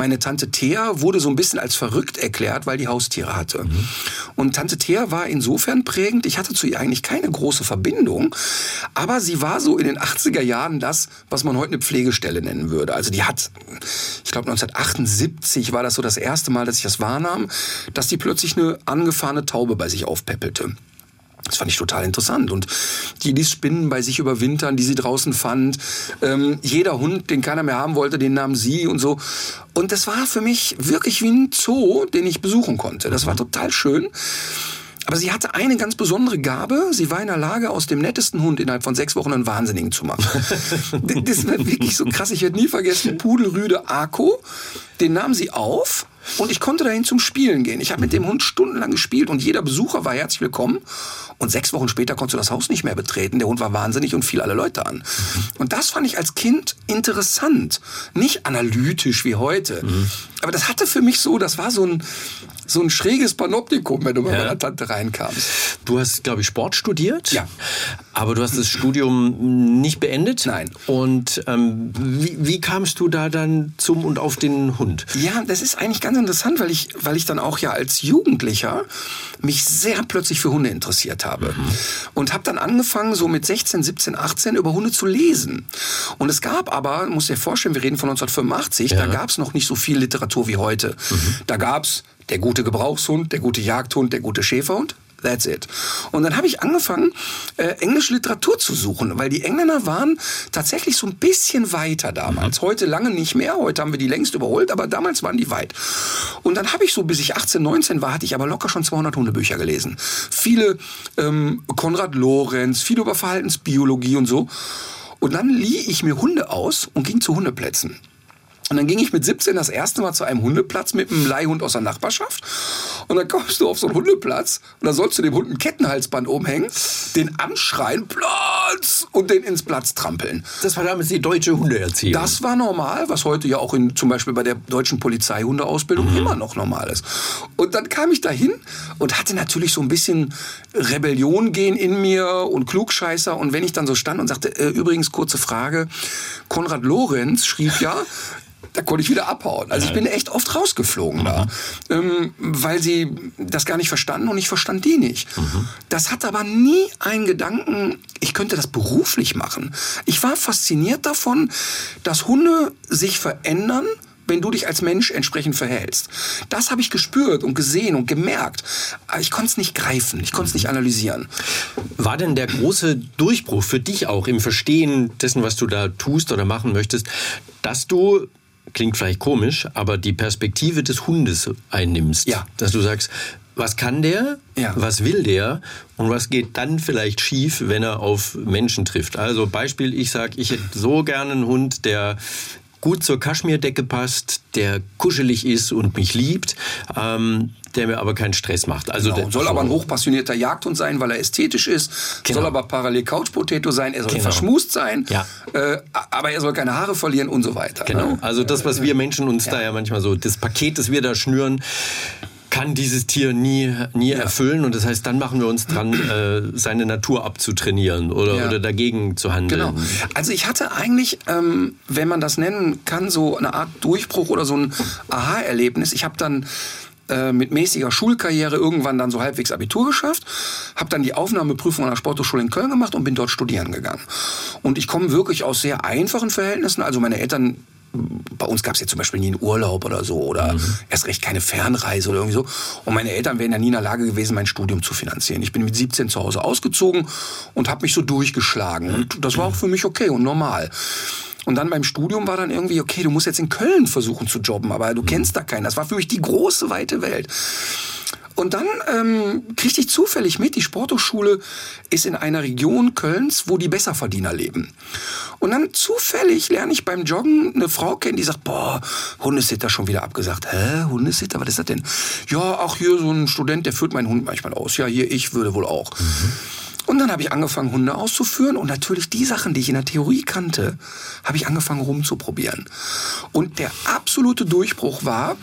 meine 0.00 0.18
Tante 0.18 0.50
Thea 0.50 1.02
wurde 1.02 1.20
so 1.20 1.28
ein 1.28 1.36
bisschen 1.36 1.58
als 1.58 1.74
verrückt 1.74 2.16
erklärt, 2.16 2.64
weil 2.64 2.78
die 2.78 2.88
Haustiere 2.88 3.36
hatte. 3.36 3.64
Mhm. 3.64 3.88
Und 4.34 4.54
Tante 4.54 4.78
Thea 4.78 5.10
war 5.10 5.26
insofern 5.26 5.84
prägend, 5.84 6.24
ich 6.24 6.38
hatte 6.38 6.54
zu 6.54 6.66
ihr 6.66 6.80
eigentlich 6.80 7.02
keine 7.02 7.30
große 7.30 7.64
Verbindung, 7.64 8.34
aber 8.94 9.20
sie 9.20 9.42
war 9.42 9.60
so 9.60 9.76
in 9.76 9.84
den 9.84 9.98
80er 9.98 10.40
Jahren 10.40 10.80
das, 10.80 11.08
was 11.28 11.44
man 11.44 11.58
heute 11.58 11.74
eine 11.74 11.82
Pflegestelle 11.82 12.40
nennen 12.40 12.70
würde. 12.70 12.94
Also 12.94 13.10
die 13.10 13.24
hat, 13.24 13.50
ich 14.24 14.30
glaube 14.30 14.50
1978 14.50 15.72
war 15.72 15.82
das 15.82 15.96
so 15.96 16.00
das 16.00 16.16
erste 16.16 16.50
Mal, 16.50 16.64
dass 16.64 16.78
ich 16.78 16.82
das 16.82 16.98
wahrnahm, 17.00 17.50
dass 17.92 18.06
die 18.06 18.16
plötzlich 18.16 18.56
eine 18.56 18.78
angefahrene 18.86 19.44
Taube 19.44 19.76
bei 19.76 19.90
sich 19.90 20.06
aufpeppelte. 20.06 20.76
Das 21.50 21.58
fand 21.58 21.70
ich 21.70 21.76
total 21.76 22.04
interessant. 22.04 22.50
Und 22.50 22.66
die 23.22 23.32
ließ 23.32 23.50
Spinnen 23.50 23.88
bei 23.88 24.02
sich 24.02 24.18
überwintern, 24.18 24.76
die 24.76 24.82
sie 24.82 24.94
draußen 24.94 25.32
fand. 25.32 25.78
Ähm, 26.22 26.58
jeder 26.62 26.98
Hund, 26.98 27.30
den 27.30 27.42
keiner 27.42 27.62
mehr 27.62 27.76
haben 27.76 27.94
wollte, 27.94 28.18
den 28.18 28.34
nahm 28.34 28.54
sie 28.54 28.86
und 28.86 28.98
so. 28.98 29.18
Und 29.74 29.92
das 29.92 30.06
war 30.06 30.26
für 30.26 30.40
mich 30.40 30.76
wirklich 30.78 31.22
wie 31.22 31.30
ein 31.30 31.50
Zoo, 31.52 32.06
den 32.06 32.26
ich 32.26 32.40
besuchen 32.40 32.76
konnte. 32.76 33.10
Das 33.10 33.26
war 33.26 33.36
total 33.36 33.70
schön. 33.72 34.08
Aber 35.06 35.16
sie 35.16 35.32
hatte 35.32 35.54
eine 35.54 35.76
ganz 35.76 35.96
besondere 35.96 36.38
Gabe. 36.38 36.90
Sie 36.92 37.10
war 37.10 37.20
in 37.20 37.26
der 37.26 37.36
Lage, 37.36 37.70
aus 37.70 37.86
dem 37.86 37.98
nettesten 37.98 38.42
Hund 38.42 38.60
innerhalb 38.60 38.84
von 38.84 38.94
sechs 38.94 39.16
Wochen 39.16 39.32
einen 39.32 39.46
Wahnsinnigen 39.46 39.90
zu 39.90 40.04
machen. 40.04 40.24
das 41.24 41.46
war 41.48 41.58
wirklich 41.58 41.96
so 41.96 42.04
krass. 42.04 42.30
Ich 42.30 42.42
werde 42.42 42.56
nie 42.56 42.68
vergessen, 42.68 43.18
Pudelrüde 43.18 43.88
Arco. 43.88 44.40
Den 45.00 45.14
nahm 45.14 45.34
sie 45.34 45.50
auf 45.50 46.06
und 46.38 46.50
ich 46.50 46.60
konnte 46.60 46.84
dahin 46.84 47.04
zum 47.04 47.18
Spielen 47.18 47.64
gehen. 47.64 47.80
Ich 47.80 47.92
habe 47.92 48.00
mit 48.00 48.12
dem 48.12 48.26
Hund 48.26 48.42
stundenlang 48.42 48.90
gespielt 48.90 49.30
und 49.30 49.42
jeder 49.42 49.62
Besucher 49.62 50.04
war 50.04 50.14
herzlich 50.14 50.40
willkommen. 50.40 50.80
Und 51.38 51.50
sechs 51.50 51.72
Wochen 51.72 51.88
später 51.88 52.14
konntest 52.14 52.34
du 52.34 52.38
das 52.38 52.50
Haus 52.50 52.68
nicht 52.68 52.84
mehr 52.84 52.94
betreten. 52.94 53.38
Der 53.38 53.48
Hund 53.48 53.60
war 53.60 53.72
wahnsinnig 53.72 54.14
und 54.14 54.24
fiel 54.24 54.42
alle 54.42 54.52
Leute 54.52 54.84
an. 54.84 55.02
Und 55.58 55.72
das 55.72 55.88
fand 55.88 56.06
ich 56.06 56.18
als 56.18 56.34
Kind 56.34 56.76
interessant. 56.86 57.80
Nicht 58.12 58.44
analytisch 58.44 59.24
wie 59.24 59.36
heute. 59.36 59.82
Mhm. 59.82 60.10
Aber 60.42 60.52
das 60.52 60.68
hatte 60.68 60.86
für 60.86 61.00
mich 61.00 61.20
so, 61.20 61.38
das 61.38 61.56
war 61.56 61.70
so 61.70 61.84
ein, 61.84 62.02
so 62.70 62.80
ein 62.80 62.90
schräges 62.90 63.34
Panoptikum, 63.34 64.04
wenn 64.04 64.14
du 64.14 64.22
bei 64.22 64.32
ja. 64.32 64.38
meiner 64.38 64.58
Tante 64.58 64.88
reinkamst. 64.88 65.78
Du 65.84 65.98
hast, 65.98 66.24
glaube 66.24 66.40
ich, 66.40 66.46
Sport 66.46 66.74
studiert. 66.74 67.32
Ja. 67.32 67.48
Aber 68.12 68.34
du 68.34 68.42
hast 68.42 68.56
das 68.58 68.68
Studium 68.68 69.80
nicht 69.80 70.00
beendet. 70.00 70.44
Nein. 70.46 70.70
Und 70.86 71.42
ähm, 71.46 71.92
wie, 71.98 72.36
wie 72.38 72.60
kamst 72.60 73.00
du 73.00 73.08
da 73.08 73.28
dann 73.28 73.74
zum 73.76 74.04
und 74.04 74.18
auf 74.18 74.36
den 74.36 74.78
Hund? 74.78 75.06
Ja, 75.14 75.42
das 75.46 75.62
ist 75.62 75.78
eigentlich 75.78 76.00
ganz 76.00 76.18
interessant, 76.18 76.60
weil 76.60 76.70
ich, 76.70 76.88
weil 77.00 77.16
ich 77.16 77.24
dann 77.24 77.38
auch 77.38 77.58
ja 77.58 77.70
als 77.70 78.02
Jugendlicher 78.02 78.84
mich 79.40 79.64
sehr 79.64 80.02
plötzlich 80.06 80.40
für 80.40 80.50
Hunde 80.50 80.70
interessiert 80.70 81.24
habe. 81.24 81.46
Mhm. 81.46 81.68
Und 82.14 82.32
habe 82.32 82.44
dann 82.44 82.58
angefangen, 82.58 83.14
so 83.14 83.26
mit 83.26 83.46
16, 83.46 83.82
17, 83.82 84.16
18 84.16 84.56
über 84.56 84.72
Hunde 84.72 84.92
zu 84.92 85.06
lesen. 85.06 85.66
Und 86.18 86.30
es 86.30 86.40
gab 86.40 86.74
aber, 86.74 87.06
muss 87.06 87.26
dir 87.26 87.36
vorstellen, 87.36 87.74
wir 87.74 87.82
reden 87.82 87.96
von 87.96 88.10
1985, 88.10 88.92
ja. 88.92 88.98
da 88.98 89.06
gab 89.06 89.30
es 89.30 89.38
noch 89.38 89.54
nicht 89.54 89.66
so 89.66 89.74
viel 89.74 89.98
Literatur 89.98 90.46
wie 90.46 90.56
heute. 90.56 90.96
Mhm. 91.10 91.34
Da 91.46 91.56
gab 91.56 91.84
es 91.84 92.02
der 92.30 92.38
gute 92.38 92.64
Gebrauchshund, 92.64 93.32
der 93.32 93.40
gute 93.40 93.60
Jagdhund, 93.60 94.12
der 94.12 94.20
gute 94.20 94.42
Schäferhund. 94.42 94.94
That's 95.22 95.46
it. 95.46 95.68
Und 96.12 96.22
dann 96.22 96.36
habe 96.36 96.46
ich 96.46 96.62
angefangen, 96.62 97.12
äh, 97.58 97.74
englische 97.80 98.14
Literatur 98.14 98.58
zu 98.58 98.74
suchen, 98.74 99.18
weil 99.18 99.28
die 99.28 99.42
Engländer 99.42 99.84
waren 99.84 100.18
tatsächlich 100.50 100.96
so 100.96 101.06
ein 101.06 101.16
bisschen 101.16 101.72
weiter 101.72 102.12
damals. 102.12 102.60
Mhm. 102.62 102.66
Heute 102.66 102.86
lange 102.86 103.10
nicht 103.10 103.34
mehr. 103.34 103.56
Heute 103.56 103.82
haben 103.82 103.92
wir 103.92 103.98
die 103.98 104.08
längst 104.08 104.34
überholt, 104.34 104.70
aber 104.70 104.86
damals 104.86 105.22
waren 105.22 105.36
die 105.36 105.50
weit. 105.50 105.74
Und 106.42 106.56
dann 106.56 106.72
habe 106.72 106.84
ich 106.84 106.94
so, 106.94 107.02
bis 107.02 107.20
ich 107.20 107.36
18, 107.36 107.62
19 107.62 108.00
war, 108.00 108.14
hatte 108.14 108.24
ich 108.24 108.34
aber 108.34 108.46
locker 108.46 108.68
schon 108.68 108.84
200 108.84 109.14
Hundebücher 109.14 109.58
gelesen. 109.58 109.96
Viele 109.98 110.78
ähm, 111.18 111.64
Konrad 111.76 112.14
Lorenz, 112.14 112.80
viel 112.82 112.98
über 112.98 113.14
Verhaltensbiologie 113.14 114.16
und 114.16 114.26
so. 114.26 114.48
Und 115.18 115.34
dann 115.34 115.50
lieh 115.50 115.80
ich 115.80 116.02
mir 116.02 116.18
Hunde 116.20 116.48
aus 116.48 116.88
und 116.94 117.06
ging 117.06 117.20
zu 117.20 117.36
Hundeplätzen. 117.36 118.00
Und 118.70 118.76
dann 118.76 118.86
ging 118.86 119.00
ich 119.00 119.12
mit 119.12 119.24
17 119.24 119.56
das 119.56 119.68
erste 119.68 120.00
Mal 120.00 120.12
zu 120.12 120.22
einem 120.22 120.42
Hundeplatz 120.42 120.94
mit 120.94 121.10
einem 121.10 121.26
Leihhund 121.26 121.60
aus 121.60 121.72
der 121.72 121.80
Nachbarschaft. 121.80 122.44
Und 123.08 123.16
dann 123.16 123.26
kommst 123.26 123.60
du 123.60 123.68
auf 123.68 123.80
so 123.80 123.88
einen 123.88 123.96
Hundeplatz 123.96 124.60
und 124.78 124.86
dann 124.86 124.94
sollst 124.94 125.18
du 125.18 125.22
dem 125.22 125.34
Hund 125.34 125.50
ein 125.50 125.58
Kettenhalsband 125.58 126.28
umhängen, 126.28 126.70
den 127.16 127.36
anschreien, 127.40 128.06
Platz 128.06 129.08
und 129.10 129.28
den 129.28 129.42
ins 129.42 129.64
Platz 129.64 129.94
trampeln. 129.94 130.44
Das 130.62 130.76
war 130.76 130.84
damals 130.84 131.08
die 131.08 131.20
deutsche 131.20 131.58
Hundeerziehung. 131.58 132.12
Das 132.12 132.44
war 132.44 132.54
normal, 132.54 133.08
was 133.08 133.24
heute 133.24 133.48
ja 133.48 133.58
auch 133.58 133.74
in, 133.74 133.96
zum 133.96 134.08
Beispiel 134.08 134.34
bei 134.34 134.44
der 134.44 134.54
deutschen 134.54 135.00
Polizeihundeausbildung 135.00 136.08
mhm. 136.08 136.16
immer 136.18 136.36
noch 136.36 136.54
normal 136.54 136.90
ist. 136.90 137.04
Und 137.56 137.74
dann 137.74 137.88
kam 137.88 138.12
ich 138.12 138.20
dahin 138.20 138.52
und 139.00 139.18
hatte 139.18 139.34
natürlich 139.34 139.72
so 139.72 139.80
ein 139.80 139.88
bisschen 139.88 140.32
Rebellion 140.74 141.50
gehen 141.50 141.74
in 141.74 142.00
mir 142.00 142.48
und 142.48 142.66
Klugscheißer. 142.66 143.36
Und 143.36 143.52
wenn 143.52 143.64
ich 143.64 143.72
dann 143.72 143.88
so 143.88 143.96
stand 143.96 144.20
und 144.20 144.28
sagte, 144.28 144.56
äh, 144.56 144.68
übrigens 144.68 145.10
kurze 145.10 145.38
Frage, 145.38 145.88
Konrad 146.48 146.84
Lorenz 146.84 147.46
schrieb 147.46 147.80
ja, 147.80 147.96
da 148.72 148.82
konnte 148.82 149.02
ich 149.02 149.10
wieder 149.10 149.28
abhauen. 149.28 149.70
Also 149.70 149.86
ich 149.86 149.92
bin 149.92 150.06
echt 150.06 150.28
oft 150.28 150.54
rausgeflogen 150.54 151.20
mhm. 151.20 151.24
da, 151.24 151.46
ähm, 151.90 152.34
weil 152.38 152.82
sie 152.82 153.10
das 153.38 153.66
gar 153.66 153.76
nicht 153.76 153.88
verstanden 153.88 154.28
und 154.28 154.38
ich 154.38 154.48
verstand 154.48 154.84
die 154.84 154.98
nicht. 154.98 155.36
Mhm. 155.36 155.68
Das 155.88 156.10
hat 156.10 156.24
aber 156.24 156.44
nie 156.44 156.88
einen 156.98 157.26
Gedanken, 157.26 157.98
ich 158.20 158.34
könnte 158.34 158.56
das 158.56 158.66
beruflich 158.66 159.34
machen. 159.34 159.74
Ich 160.04 160.22
war 160.22 160.36
fasziniert 160.36 161.06
davon, 161.06 161.50
dass 162.02 162.26
Hunde 162.26 162.72
sich 162.88 163.18
verändern, 163.18 163.86
wenn 164.30 164.40
du 164.40 164.50
dich 164.50 164.68
als 164.68 164.80
Mensch 164.80 165.10
entsprechend 165.10 165.56
verhältst. 165.56 166.08
Das 166.48 166.70
habe 166.70 166.80
ich 166.80 166.90
gespürt 166.90 167.42
und 167.42 167.54
gesehen 167.54 167.96
und 167.96 168.06
gemerkt. 168.06 168.62
Aber 169.08 169.20
ich 169.20 169.30
konnte 169.30 169.46
es 169.46 169.56
nicht 169.56 169.74
greifen, 169.74 170.20
ich 170.20 170.32
konnte 170.32 170.48
es 170.48 170.54
nicht 170.54 170.68
analysieren. 170.68 171.28
War 171.96 172.16
denn 172.16 172.36
der 172.36 172.46
große 172.46 172.96
Durchbruch 173.16 173.64
für 173.64 173.80
dich 173.80 174.06
auch 174.06 174.28
im 174.28 174.40
Verstehen 174.40 175.10
dessen, 175.18 175.42
was 175.42 175.56
du 175.56 175.66
da 175.66 175.88
tust 175.88 176.30
oder 176.30 176.44
machen 176.44 176.72
möchtest, 176.72 177.08
dass 177.60 177.88
du 177.88 178.28
klingt 178.72 178.96
vielleicht 178.96 179.18
komisch, 179.18 179.66
aber 179.74 179.98
die 179.98 180.12
Perspektive 180.12 180.82
des 180.82 181.06
Hundes 181.06 181.50
einnimmst. 181.70 182.28
Ja. 182.28 182.46
Dass 182.56 182.72
du 182.72 182.80
sagst, 182.80 183.10
was 183.56 183.76
kann 183.76 184.00
der, 184.00 184.38
ja. 184.56 184.72
was 184.76 185.04
will 185.04 185.22
der 185.22 185.60
und 185.96 186.08
was 186.08 186.30
geht 186.30 186.56
dann 186.56 186.78
vielleicht 186.78 187.20
schief, 187.20 187.62
wenn 187.66 187.82
er 187.82 188.00
auf 188.00 188.34
Menschen 188.34 188.84
trifft. 188.84 189.18
Also 189.18 189.46
Beispiel, 189.46 189.92
ich 189.92 190.10
sage, 190.10 190.40
ich 190.40 190.50
hätte 190.50 190.62
so 190.72 191.04
gerne 191.04 191.32
einen 191.32 191.46
Hund, 191.46 191.84
der 191.84 192.16
gut 192.80 193.02
zur 193.04 193.20
Kaschmirdecke 193.20 193.82
passt, 193.82 194.40
der 194.54 194.80
kuschelig 194.98 195.46
ist 195.46 195.72
und 195.72 195.96
mich 195.96 196.14
liebt. 196.14 196.56
Ähm, 196.96 197.50
der 197.76 197.86
mir 197.86 197.98
aber 197.98 198.14
keinen 198.14 198.32
Stress 198.32 198.66
macht. 198.66 198.90
Also 198.90 199.10
genau. 199.10 199.22
der, 199.22 199.32
soll 199.32 199.44
so. 199.44 199.48
aber 199.50 199.60
ein 199.60 199.68
hochpassionierter 199.68 200.34
Jagdhund 200.34 200.76
sein, 200.76 200.98
weil 200.98 201.12
er 201.12 201.20
ästhetisch 201.20 201.68
ist. 201.68 201.92
Genau. 202.24 202.40
Soll 202.40 202.46
aber 202.46 202.64
parallel 202.64 203.04
Couchpotato 203.04 203.70
sein. 203.70 203.94
Er 203.94 204.02
soll 204.02 204.10
Genau. 204.12 204.22
verschmust 204.24 204.72
sein. 204.72 205.06
Ja. 205.08 205.26
Äh, 205.52 205.78
aber 206.10 206.32
er 206.32 206.40
soll 206.40 206.52
keine 206.52 206.74
Haare 206.74 206.94
verlieren 206.94 207.28
und 207.28 207.42
so 207.42 207.54
weiter. 207.54 207.84
Genau. 207.84 208.12
Ne? 208.12 208.18
Also 208.22 208.44
das, 208.44 208.64
was 208.64 208.82
wir 208.82 208.94
Menschen 208.94 209.28
uns 209.28 209.44
da 209.44 209.62
ja 209.62 209.72
manchmal 209.72 210.00
so, 210.00 210.16
das 210.16 210.36
Paket, 210.36 210.78
das 210.78 210.90
wir 210.90 211.00
da 211.00 211.14
schnüren, 211.14 211.62
kann 212.50 212.74
dieses 212.74 213.06
Tier 213.06 213.32
nie, 213.32 213.74
nie 213.94 214.12
erfüllen. 214.12 214.64
Und 214.64 214.74
das 214.74 214.84
heißt, 214.84 215.06
dann 215.06 215.18
machen 215.18 215.40
wir 215.40 215.46
uns 215.46 215.66
dran, 215.66 215.92
äh, 215.94 216.42
seine 216.58 216.84
Natur 216.86 217.24
abzutrainieren 217.24 218.10
oder, 218.12 218.34
Ja. 218.36 218.46
oder 218.48 218.58
dagegen 218.58 219.16
zu 219.16 219.32
handeln. 219.32 219.60
Genau. 219.60 219.74
Also 220.14 220.32
ich 220.32 220.46
hatte 220.46 220.72
eigentlich, 220.72 221.18
ähm, 221.28 221.76
wenn 221.88 222.08
man 222.08 222.20
das 222.20 222.38
nennen 222.38 222.84
kann, 222.84 223.08
so 223.10 223.36
eine 223.38 223.54
Art 223.54 223.68
Durchbruch 223.80 224.28
oder 224.28 224.44
so 224.44 224.56
ein 224.56 224.72
Aha-Erlebnis. 225.08 225.92
Ich 225.92 226.04
habe 226.04 226.16
dann 226.16 226.46
äh, 227.08 227.32
mit 227.32 227.50
mäßiger 227.50 227.90
Schulkarriere 227.90 228.54
irgendwann 228.56 228.96
dann 228.96 229.10
so 229.10 229.20
halbwegs 229.20 229.50
Abitur 229.50 229.86
geschafft, 229.86 230.24
habe 230.76 230.90
dann 230.90 231.02
die 231.02 231.12
Aufnahmeprüfung 231.14 231.84
an 231.84 231.90
der 231.90 231.96
Sporthochschule 231.96 232.42
in 232.42 232.50
Köln 232.50 232.70
gemacht 232.70 232.94
und 232.94 233.02
bin 233.04 233.14
dort 233.16 233.30
studieren 233.30 233.72
gegangen. 233.72 234.00
Und 234.62 234.78
ich 234.78 234.86
komme 234.86 235.10
wirklich 235.10 235.42
aus 235.42 235.60
sehr 235.60 235.84
einfachen 235.84 236.30
Verhältnissen. 236.30 236.82
Also 236.82 237.00
meine 237.00 237.18
Eltern 237.18 237.56
bei 237.92 238.46
uns 238.46 238.62
gab 238.62 238.74
es 238.74 238.80
ja 238.80 238.86
zum 238.86 238.98
Beispiel 238.98 239.20
nie 239.20 239.28
einen 239.28 239.38
Urlaub 239.40 239.84
oder 239.84 240.04
so 240.04 240.20
oder 240.20 240.56
erst 240.88 241.06
recht 241.06 241.22
keine 241.22 241.40
Fernreise 241.40 242.10
oder 242.10 242.18
irgendwie 242.18 242.34
so. 242.34 242.46
Und 242.84 242.94
meine 242.94 243.10
Eltern 243.10 243.38
wären 243.38 243.52
ja 243.52 243.58
nie 243.58 243.66
in 243.66 243.72
der 243.72 243.80
Lage 243.80 244.06
gewesen, 244.06 244.34
mein 244.34 244.46
Studium 244.46 244.82
zu 244.82 244.94
finanzieren. 244.94 245.42
Ich 245.42 245.52
bin 245.52 245.64
mit 245.64 245.74
17 245.74 246.08
zu 246.08 246.20
Hause 246.20 246.44
ausgezogen 246.44 247.06
und 247.54 247.68
habe 247.68 247.82
mich 247.82 247.94
so 247.94 248.02
durchgeschlagen. 248.02 248.94
Und 248.94 249.24
das 249.24 249.36
war 249.36 249.46
auch 249.46 249.54
für 249.54 249.68
mich 249.68 249.84
okay 249.84 250.08
und 250.08 250.22
normal. 250.22 250.70
Und 251.46 251.54
dann 251.54 251.70
beim 251.70 251.84
Studium 251.84 252.28
war 252.28 252.36
dann 252.36 252.50
irgendwie, 252.50 252.80
okay, 252.80 253.02
du 253.02 253.10
musst 253.10 253.26
jetzt 253.26 253.38
in 253.38 253.48
Köln 253.48 253.86
versuchen 253.86 254.28
zu 254.28 254.40
jobben, 254.40 254.72
aber 254.72 254.94
du 254.94 255.02
kennst 255.02 255.36
da 255.36 255.42
keinen. 255.42 255.64
Das 255.64 255.76
war 255.76 255.84
für 255.84 255.96
mich 255.96 256.06
die 256.06 256.20
große, 256.20 256.70
weite 256.70 257.02
Welt. 257.02 257.28
Und 258.40 258.54
dann 258.54 258.66
ähm, 258.90 259.42
kriegte 259.54 259.82
ich 259.82 259.90
zufällig 259.90 260.38
mit, 260.38 260.56
die 260.56 260.62
Sporthochschule 260.62 261.40
ist 261.90 262.06
in 262.06 262.14
einer 262.14 262.42
Region 262.42 262.94
Kölns, 262.94 263.48
wo 263.48 263.58
die 263.58 263.68
Besserverdiener 263.68 264.32
leben. 264.32 264.72
Und 265.40 265.50
dann 265.50 265.74
zufällig 265.74 266.48
lerne 266.48 266.72
ich 266.72 266.86
beim 266.86 267.02
Joggen 267.04 267.52
eine 267.54 267.68
Frau 267.68 267.96
kennen, 267.96 268.16
die 268.16 268.22
sagt, 268.22 268.42
boah, 268.42 268.80
Hundesitter 269.18 269.68
schon 269.68 269.88
wieder 269.88 270.04
abgesagt. 270.04 270.50
Hä, 270.50 270.84
Hundesitter, 270.84 271.38
was 271.38 271.50
ist 271.50 271.58
das 271.58 271.66
denn? 271.66 271.82
Ja, 272.30 272.38
auch 272.38 272.78
hier 272.78 272.98
so 272.98 273.12
ein 273.12 273.28
Student, 273.28 273.66
der 273.66 273.74
führt 273.74 273.92
meinen 273.92 274.08
Hund 274.08 274.24
manchmal 274.24 274.54
aus. 274.54 274.78
Ja, 274.78 274.86
hier, 274.86 275.12
ich 275.12 275.34
würde 275.34 275.52
wohl 275.52 275.66
auch. 275.66 275.90
Und 276.86 276.98
dann 276.98 277.12
habe 277.12 277.20
ich 277.20 277.32
angefangen, 277.32 277.72
Hunde 277.72 277.94
auszuführen 277.94 278.56
und 278.56 278.68
natürlich 278.68 279.10
die 279.10 279.26
Sachen, 279.26 279.52
die 279.52 279.60
ich 279.60 279.68
in 279.68 279.74
der 279.74 279.84
Theorie 279.84 280.22
kannte, 280.22 280.78
habe 281.24 281.36
ich 281.36 281.46
angefangen 281.46 281.82
rumzuprobieren. 281.82 282.70
Und 283.32 283.58
der 283.58 283.70
absolute 283.84 284.46
Durchbruch 284.46 285.04
war, 285.04 285.36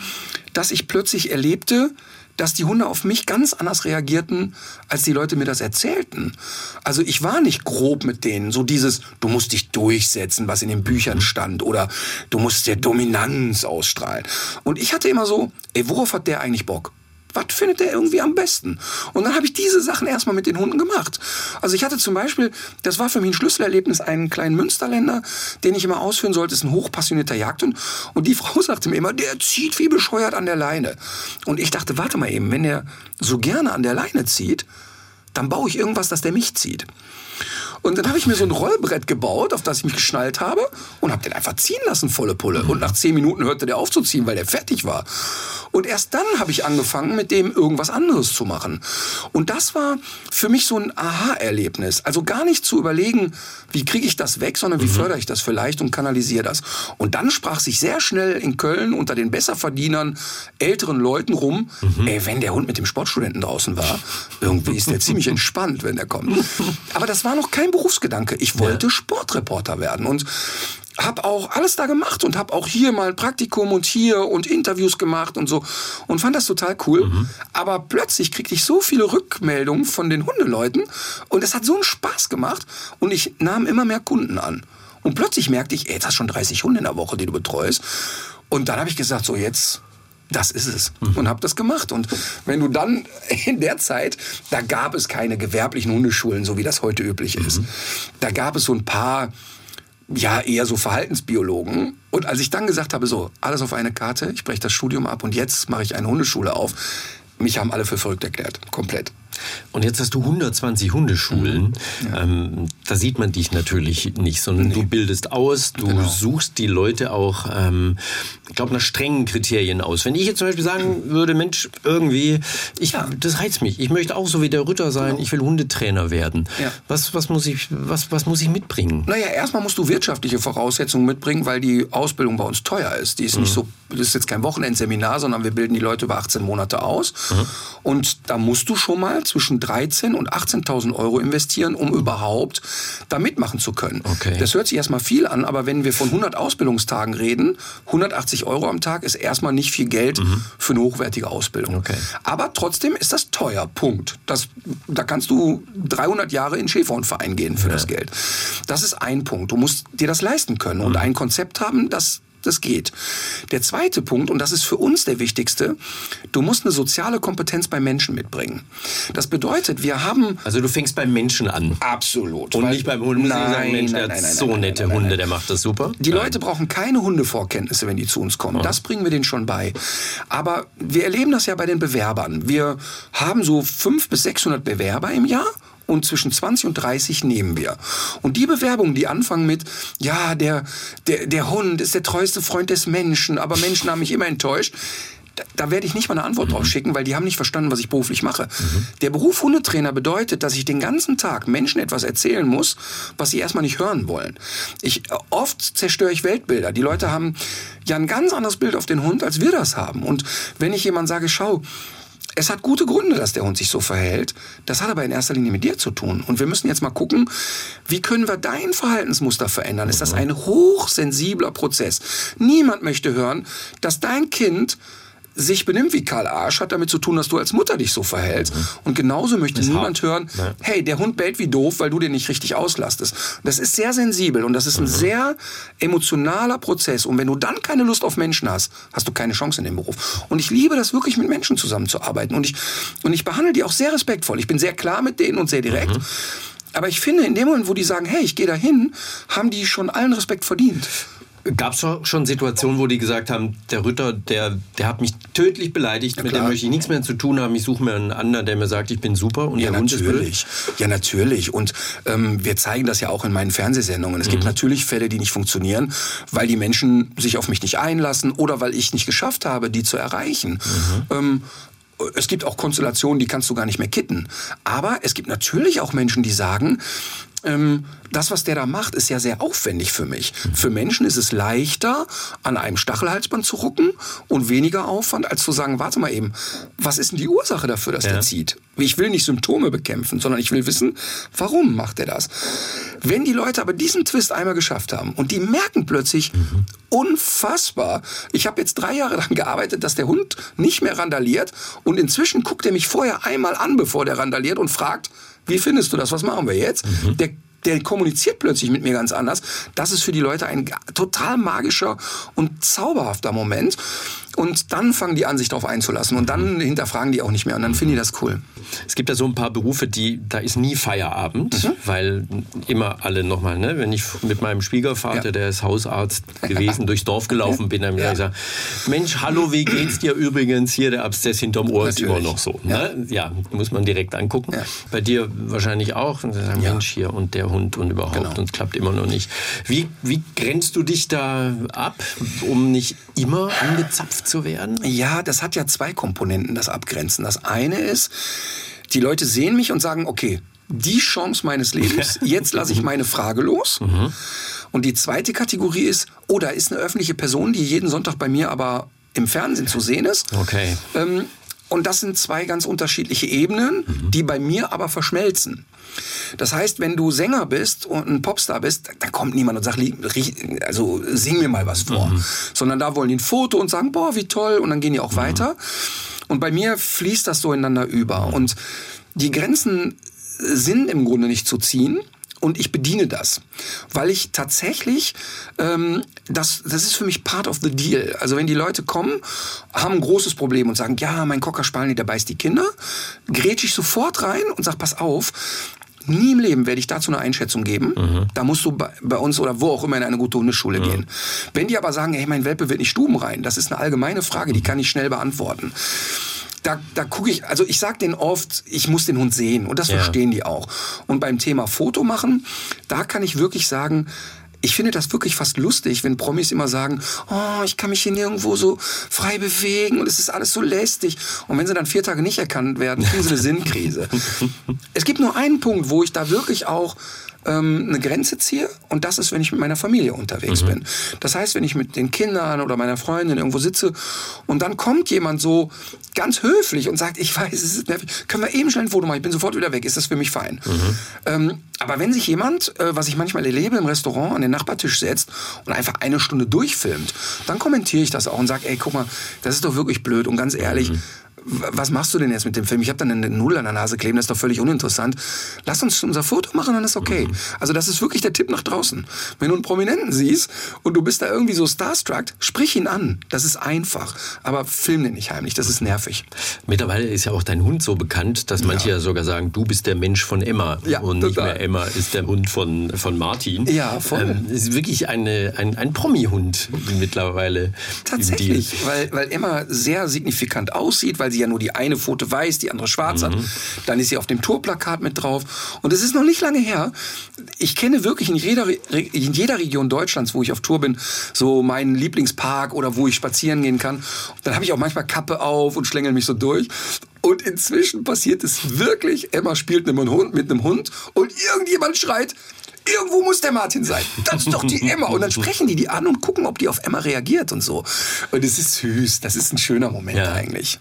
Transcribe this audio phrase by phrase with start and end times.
[0.52, 1.92] dass ich plötzlich erlebte,
[2.38, 4.54] dass die Hunde auf mich ganz anders reagierten,
[4.88, 6.32] als die Leute mir das erzählten.
[6.84, 10.68] Also ich war nicht grob mit denen, so dieses, du musst dich durchsetzen, was in
[10.70, 11.88] den Büchern stand, oder
[12.30, 14.24] du musst dir Dominanz ausstrahlen.
[14.64, 16.92] Und ich hatte immer so, ey, worauf hat der eigentlich Bock?
[17.34, 18.78] Was findet der irgendwie am besten?
[19.12, 21.20] Und dann habe ich diese Sachen erstmal mit den Hunden gemacht.
[21.60, 22.50] Also ich hatte zum Beispiel,
[22.82, 25.22] das war für mich ein Schlüsselerlebnis, einen kleinen Münsterländer,
[25.64, 27.76] den ich immer ausführen sollte, ist ein hochpassionierter Jagdhund.
[28.14, 30.96] Und die Frau sagte mir immer, der zieht wie bescheuert an der Leine.
[31.46, 32.84] Und ich dachte, warte mal eben, wenn der
[33.20, 34.66] so gerne an der Leine zieht,
[35.34, 36.86] dann baue ich irgendwas, dass der mich zieht.
[37.82, 40.60] Und dann habe ich mir so ein Rollbrett gebaut, auf das ich mich geschnallt habe
[41.00, 42.64] und habe den einfach ziehen lassen, volle Pulle.
[42.64, 45.04] Und nach zehn Minuten hörte der auf zu ziehen, weil der fertig war.
[45.70, 48.80] Und erst dann habe ich angefangen, mit dem irgendwas anderes zu machen.
[49.32, 49.98] Und das war
[50.30, 52.04] für mich so ein Aha-Erlebnis.
[52.04, 53.32] Also gar nicht zu überlegen,
[53.72, 56.62] wie kriege ich das weg, sondern wie fördere ich das vielleicht und kanalisiere das.
[56.96, 60.18] Und dann sprach sich sehr schnell in Köln unter den Besserverdienern,
[60.58, 61.70] älteren Leuten rum,
[62.06, 63.98] ey, wenn der Hund mit dem Sportstudenten draußen war,
[64.40, 66.44] irgendwie ist der ziemlich entspannt, wenn der kommt.
[66.94, 68.36] Aber das war noch kein Berufsgedanke.
[68.36, 68.90] Ich wollte ja.
[68.90, 70.24] Sportreporter werden und
[70.98, 74.46] habe auch alles da gemacht und habe auch hier mal ein Praktikum und hier und
[74.46, 75.64] Interviews gemacht und so
[76.08, 77.06] und fand das total cool.
[77.06, 77.28] Mhm.
[77.52, 80.82] Aber plötzlich kriegte ich so viele Rückmeldungen von den Hundeleuten
[81.28, 82.66] und es hat so einen Spaß gemacht
[82.98, 84.64] und ich nahm immer mehr Kunden an.
[85.02, 87.26] Und plötzlich merkte ich, ey, jetzt hast du schon 30 Hunde in der Woche, die
[87.26, 87.82] du betreust.
[88.48, 89.80] Und dann habe ich gesagt, so jetzt
[90.30, 90.92] das ist es.
[91.00, 91.92] Und habe das gemacht.
[91.92, 92.08] Und
[92.44, 93.04] wenn du dann
[93.46, 94.16] in der Zeit,
[94.50, 97.60] da gab es keine gewerblichen Hundeschulen, so wie das heute üblich ist.
[97.60, 97.68] Mhm.
[98.20, 99.32] Da gab es so ein paar,
[100.08, 101.94] ja, eher so Verhaltensbiologen.
[102.10, 105.06] Und als ich dann gesagt habe, so, alles auf eine Karte, ich breche das Studium
[105.06, 106.74] ab und jetzt mache ich eine Hundeschule auf,
[107.38, 108.60] mich haben alle für verrückt erklärt.
[108.70, 109.12] Komplett.
[109.72, 111.74] Und jetzt hast du 120 Hundeschulen.
[112.00, 112.08] Mhm.
[112.12, 112.22] Ja.
[112.22, 114.74] Ähm, da sieht man dich natürlich nicht, sondern nee.
[114.74, 116.08] du bildest aus, du genau.
[116.08, 117.96] suchst die Leute auch, ähm,
[118.48, 120.04] ich glaube, nach strengen Kriterien aus.
[120.04, 122.40] Wenn ich jetzt zum Beispiel sagen würde, Mensch, irgendwie,
[122.78, 123.08] ich, ja.
[123.18, 123.78] das reizt mich.
[123.78, 125.22] Ich möchte auch so wie der Ritter sein, genau.
[125.22, 126.48] ich will Hundetrainer werden.
[126.60, 126.72] Ja.
[126.88, 129.04] Was, was, muss ich, was, was muss ich mitbringen?
[129.06, 133.18] Naja, erstmal musst du wirtschaftliche Voraussetzungen mitbringen, weil die Ausbildung bei uns teuer ist.
[133.18, 133.42] Die ist mhm.
[133.42, 136.82] nicht so, das ist jetzt kein Wochenendseminar, sondern wir bilden die Leute über 18 Monate
[136.82, 137.12] aus.
[137.30, 137.46] Mhm.
[137.82, 142.62] Und da musst du schon mal zwischen 13.000 und 18.000 Euro investieren, um überhaupt
[143.08, 144.02] da mitmachen zu können.
[144.04, 144.36] Okay.
[144.38, 148.68] Das hört sich erstmal viel an, aber wenn wir von 100 Ausbildungstagen reden, 180 Euro
[148.68, 150.42] am Tag ist erstmal nicht viel Geld mhm.
[150.58, 151.76] für eine hochwertige Ausbildung.
[151.76, 151.96] Okay.
[152.24, 154.18] Aber trotzdem ist das teuer, Punkt.
[154.26, 154.48] Das,
[154.86, 157.74] da kannst du 300 Jahre in Schäferhundverein gehen für ja.
[157.74, 158.10] das Geld.
[158.66, 159.52] Das ist ein Punkt.
[159.52, 162.92] Du musst dir das leisten können und ein Konzept haben, das das geht.
[163.52, 165.76] Der zweite Punkt, und das ist für uns der wichtigste,
[166.32, 168.62] du musst eine soziale Kompetenz bei Menschen mitbringen.
[169.14, 170.38] Das bedeutet, wir haben...
[170.44, 171.76] Also du fängst beim Menschen an.
[171.80, 172.54] Absolut.
[172.54, 173.26] Und nicht beim Hund.
[173.26, 175.92] Nein, sagen, Mensch, nein, der nein, hat so nette Hunde, der macht das super.
[175.98, 178.58] Die Leute brauchen keine Hundevorkenntnisse, wenn die zu uns kommen.
[178.58, 178.62] Oh.
[178.62, 179.72] Das bringen wir denen schon bei.
[180.28, 182.48] Aber wir erleben das ja bei den Bewerbern.
[182.48, 182.76] Wir
[183.12, 185.46] haben so 500 bis 600 Bewerber im Jahr
[185.88, 187.76] und zwischen 20 und 30 nehmen wir.
[188.22, 189.64] Und die Bewerbungen, die anfangen mit,
[189.98, 190.64] ja, der,
[191.06, 194.74] der, der Hund ist der treueste Freund des Menschen, aber Menschen haben mich immer enttäuscht,
[195.34, 196.52] da, da werde ich nicht mal eine Antwort mhm.
[196.52, 198.44] drauf schicken, weil die haben nicht verstanden, was ich beruflich mache.
[198.44, 198.86] Mhm.
[199.00, 202.76] Der Beruf Hundetrainer bedeutet, dass ich den ganzen Tag Menschen etwas erzählen muss,
[203.16, 204.38] was sie erstmal nicht hören wollen.
[204.82, 206.72] Ich, oft zerstöre ich Weltbilder.
[206.72, 207.34] Die Leute haben
[207.86, 210.02] ja ein ganz anderes Bild auf den Hund, als wir das haben.
[210.02, 210.24] Und
[210.58, 211.62] wenn ich jemand sage, schau,
[212.34, 214.34] Es hat gute Gründe, dass der Hund sich so verhält.
[214.64, 216.22] Das hat aber in erster Linie mit dir zu tun.
[216.26, 217.28] Und wir müssen jetzt mal gucken,
[217.86, 219.88] wie können wir dein Verhaltensmuster verändern?
[219.88, 222.00] Ist das ein hochsensibler Prozess?
[222.38, 223.46] Niemand möchte hören,
[223.80, 224.78] dass dein Kind
[225.38, 228.02] sich benimmt wie Karl Arsch, hat damit zu tun, dass du als Mutter dich so
[228.02, 228.54] verhältst.
[228.54, 228.66] Mhm.
[228.84, 230.52] Und genauso möchte das niemand hören, ja.
[230.60, 233.14] hey, der Hund bellt wie doof, weil du den nicht richtig auslastest.
[233.44, 234.88] Das ist sehr sensibel und das ist ein mhm.
[234.88, 235.36] sehr
[235.78, 237.06] emotionaler Prozess.
[237.06, 239.76] Und wenn du dann keine Lust auf Menschen hast, hast du keine Chance in dem
[239.76, 240.24] Beruf.
[240.28, 242.36] Und ich liebe das wirklich, mit Menschen zusammenzuarbeiten.
[242.36, 242.54] Und ich,
[243.04, 244.40] und ich behandle die auch sehr respektvoll.
[244.40, 245.96] Ich bin sehr klar mit denen und sehr direkt.
[245.96, 246.02] Mhm.
[246.72, 248.92] Aber ich finde, in dem Moment, wo die sagen, hey, ich gehe dahin,
[249.28, 250.88] haben die schon allen Respekt verdient.
[251.56, 255.72] Gab es schon Situationen, wo die gesagt haben, der Ritter, der, der hat mich tödlich
[255.72, 258.12] beleidigt, ja, mit dem möchte ich nichts mehr zu tun haben, ich suche mir einen
[258.12, 260.46] anderen, der mir sagt, ich bin super und ja, der natürlich.
[260.78, 261.54] Ja, natürlich.
[261.54, 261.72] Und
[262.06, 264.20] ähm, wir zeigen das ja auch in meinen Fernsehsendungen.
[264.20, 264.32] Es mhm.
[264.32, 265.92] gibt natürlich Fälle, die nicht funktionieren,
[266.32, 269.82] weil die Menschen sich auf mich nicht einlassen oder weil ich nicht geschafft habe, die
[269.82, 270.60] zu erreichen.
[271.10, 271.16] Mhm.
[271.16, 271.42] Ähm,
[272.14, 274.28] es gibt auch Konstellationen, die kannst du gar nicht mehr kitten.
[274.64, 276.78] Aber es gibt natürlich auch Menschen, die sagen,
[277.44, 280.32] ähm, das, was der da macht, ist ja sehr aufwendig für mich.
[280.54, 282.06] Für Menschen ist es leichter,
[282.42, 283.92] an einem Stachelhalsband zu rucken
[284.28, 286.32] und weniger Aufwand, als zu sagen, warte mal eben,
[286.78, 288.12] was ist denn die Ursache dafür, dass ja.
[288.12, 288.56] der zieht?
[288.76, 290.96] Ich will nicht Symptome bekämpfen, sondern ich will wissen,
[291.36, 292.28] warum macht er das?
[293.02, 296.64] Wenn die Leute aber diesen Twist einmal geschafft haben und die merken plötzlich, mhm.
[296.88, 301.52] unfassbar, ich habe jetzt drei Jahre daran gearbeitet, dass der Hund nicht mehr randaliert
[301.84, 305.10] und inzwischen guckt er mich vorher einmal an, bevor der randaliert und fragt,
[305.48, 306.12] wie findest du das?
[306.12, 306.86] Was machen wir jetzt?
[306.86, 307.16] Mhm.
[307.16, 307.30] Der
[307.64, 309.42] der kommuniziert plötzlich mit mir ganz anders.
[309.74, 311.96] Das ist für die Leute ein total magischer
[312.34, 313.76] und zauberhafter Moment.
[314.38, 316.16] Und dann fangen die an, sich darauf einzulassen.
[316.16, 317.56] Und dann hinterfragen die auch nicht mehr.
[317.56, 318.40] Und dann finden die das cool.
[318.86, 321.72] Es gibt ja so ein paar Berufe, die, da ist nie Feierabend, mhm.
[321.84, 322.28] weil
[322.68, 323.78] immer alle nochmal, ne?
[323.78, 325.32] wenn ich mit meinem Schwiegervater, ja.
[325.32, 328.10] der ist Hausarzt gewesen, durchs Dorf gelaufen bin, dann ja.
[328.10, 328.36] gesagt,
[328.86, 330.72] Mensch, hallo, wie geht's dir übrigens?
[330.72, 332.08] Hier der Abszess hinterm Ohr Natürlich.
[332.12, 332.60] ist immer noch so.
[332.62, 333.06] Ne?
[333.08, 333.32] Ja.
[333.50, 334.52] muss man direkt angucken.
[334.52, 334.62] Ja.
[334.92, 336.22] Bei dir wahrscheinlich auch.
[336.22, 338.30] Und sagen, Mensch, hier und der Hund und überhaupt genau.
[338.30, 339.28] und es klappt immer noch nicht.
[339.66, 341.96] Wie, wie grenzt du dich da ab,
[342.42, 344.78] um nicht immer angezapft zu werden?
[344.84, 347.24] Ja, das hat ja zwei Komponenten, das Abgrenzen.
[347.24, 348.10] Das eine ist,
[348.92, 353.04] die Leute sehen mich und sagen, okay, die Chance meines Lebens, jetzt lasse ich meine
[353.04, 353.80] Frage los.
[353.80, 354.12] Mhm.
[354.70, 358.28] Und die zweite Kategorie ist, oh, da ist eine öffentliche Person, die jeden Sonntag bei
[358.28, 360.32] mir aber im Fernsehen zu sehen ist.
[360.34, 360.76] Okay.
[360.94, 361.24] Ähm,
[361.68, 364.10] und das sind zwei ganz unterschiedliche Ebenen, mhm.
[364.10, 365.66] die bei mir aber verschmelzen.
[366.36, 369.78] Das heißt, wenn du Sänger bist und ein Popstar bist, dann kommt niemand und sagt,
[370.66, 372.08] also sing mir mal was vor.
[372.08, 372.24] Mhm.
[372.54, 375.00] Sondern da wollen die ein Foto und sagen, boah, wie toll, und dann gehen die
[375.00, 375.16] auch mhm.
[375.16, 375.56] weiter.
[376.28, 378.28] Und bei mir fließt das so ineinander über.
[378.28, 378.34] Mhm.
[378.34, 378.56] Und
[379.14, 379.98] die Grenzen
[380.38, 382.00] sind im Grunde nicht zu ziehen
[382.40, 383.40] und ich bediene das,
[383.92, 385.14] weil ich tatsächlich,
[385.58, 388.16] ähm, das, das ist für mich part of the deal.
[388.20, 389.20] Also wenn die Leute kommen,
[389.72, 392.66] haben ein großes Problem und sagen, ja, mein Cocker Spaniel, der beißt die Kinder,
[393.32, 395.32] grätsch ich sofort rein und sag, pass auf,
[396.08, 397.94] nie im Leben werde ich dazu eine Einschätzung geben.
[397.96, 398.26] Mhm.
[398.34, 400.84] Da musst du bei, bei, uns oder wo auch immer in eine gute Hundeschule mhm.
[400.84, 401.06] gehen.
[401.54, 404.52] Wenn die aber sagen, hey, mein Welpe wird nicht stubenrein, das ist eine allgemeine Frage,
[404.52, 405.72] die kann ich schnell beantworten
[406.68, 409.78] da, da gucke ich, also ich sage denen oft, ich muss den Hund sehen und
[409.78, 409.96] das ja.
[409.96, 410.68] verstehen die auch.
[411.06, 412.44] Und beim Thema Foto machen,
[412.88, 414.06] da kann ich wirklich sagen,
[414.60, 417.00] ich finde das wirklich fast lustig, wenn Promis immer sagen,
[417.30, 421.16] oh, ich kann mich hier nirgendwo so frei bewegen und es ist alles so lästig.
[421.46, 424.08] Und wenn sie dann vier Tage nicht erkannt werden, kriegen sie eine Sinnkrise.
[424.92, 426.96] es gibt nur einen Punkt, wo ich da wirklich auch
[427.48, 430.66] ähm, eine Grenze ziehe und das ist, wenn ich mit meiner Familie unterwegs mhm.
[430.66, 430.84] bin.
[431.20, 433.92] Das heißt, wenn ich mit den Kindern oder meiner Freundin irgendwo sitze
[434.46, 435.70] und dann kommt jemand so
[436.14, 439.06] ganz höflich und sagt, ich weiß, es ist nervig, können wir eben schnell ein Foto
[439.06, 440.60] machen, ich bin sofort wieder weg, ist das für mich fein.
[440.64, 440.98] Mhm.
[441.26, 445.00] Ähm, aber wenn sich jemand, äh, was ich manchmal erlebe im Restaurant, an den Nachbartisch
[445.00, 445.30] setzt
[445.64, 447.14] und einfach eine Stunde durchfilmt,
[447.46, 449.06] dann kommentiere ich das auch und sage, ey, guck mal,
[449.42, 451.02] das ist doch wirklich blöd und ganz ehrlich, mhm
[451.48, 452.82] was machst du denn jetzt mit dem Film?
[452.82, 455.16] Ich habe dann eine Null an der Nase kleben, das ist doch völlig uninteressant.
[455.66, 457.26] Lass uns unser Foto machen, dann ist okay.
[457.26, 457.32] Mhm.
[457.60, 459.06] Also das ist wirklich der Tipp nach draußen.
[459.38, 460.50] Wenn du einen Prominenten siehst
[460.82, 463.20] und du bist da irgendwie so starstruck, sprich ihn an.
[463.30, 464.14] Das ist einfach.
[464.42, 466.24] Aber film den nicht heimlich, das ist nervig.
[466.66, 469.64] Mittlerweile ist ja auch dein Hund so bekannt, dass manche ja, ja sogar sagen, du
[469.64, 471.28] bist der Mensch von Emma ja, und total.
[471.28, 473.66] nicht mehr Emma ist der Hund von, von Martin.
[473.66, 474.22] Ja, voll.
[474.22, 477.72] Ähm, ist wirklich eine, ein, ein Promi-Hund mittlerweile.
[478.04, 482.30] Tatsächlich, weil, weil Emma sehr signifikant aussieht, weil sie sie ja nur die eine Pfote
[482.30, 483.26] weiß, die andere schwarz mhm.
[483.26, 483.36] hat.
[483.86, 485.78] Dann ist sie auf dem Tourplakat mit drauf.
[485.82, 486.92] Und es ist noch nicht lange her.
[487.58, 490.98] Ich kenne wirklich in jeder, in jeder Region Deutschlands, wo ich auf Tour bin,
[491.32, 494.02] so meinen Lieblingspark oder wo ich spazieren gehen kann.
[494.42, 496.68] Dann habe ich auch manchmal Kappe auf und schlängel mich so durch.
[497.20, 501.96] Und inzwischen passiert es wirklich, Emma spielt mit einem Hund, mit einem Hund und irgendjemand
[501.96, 502.34] schreit,
[502.88, 504.02] irgendwo muss der Martin sein.
[504.24, 505.08] Das ist doch die Emma.
[505.08, 507.84] Und dann sprechen die die an und gucken, ob die auf Emma reagiert und so.
[508.30, 509.20] Und es ist süß.
[509.20, 510.32] Das ist ein schöner Moment ja.
[510.32, 510.78] eigentlich.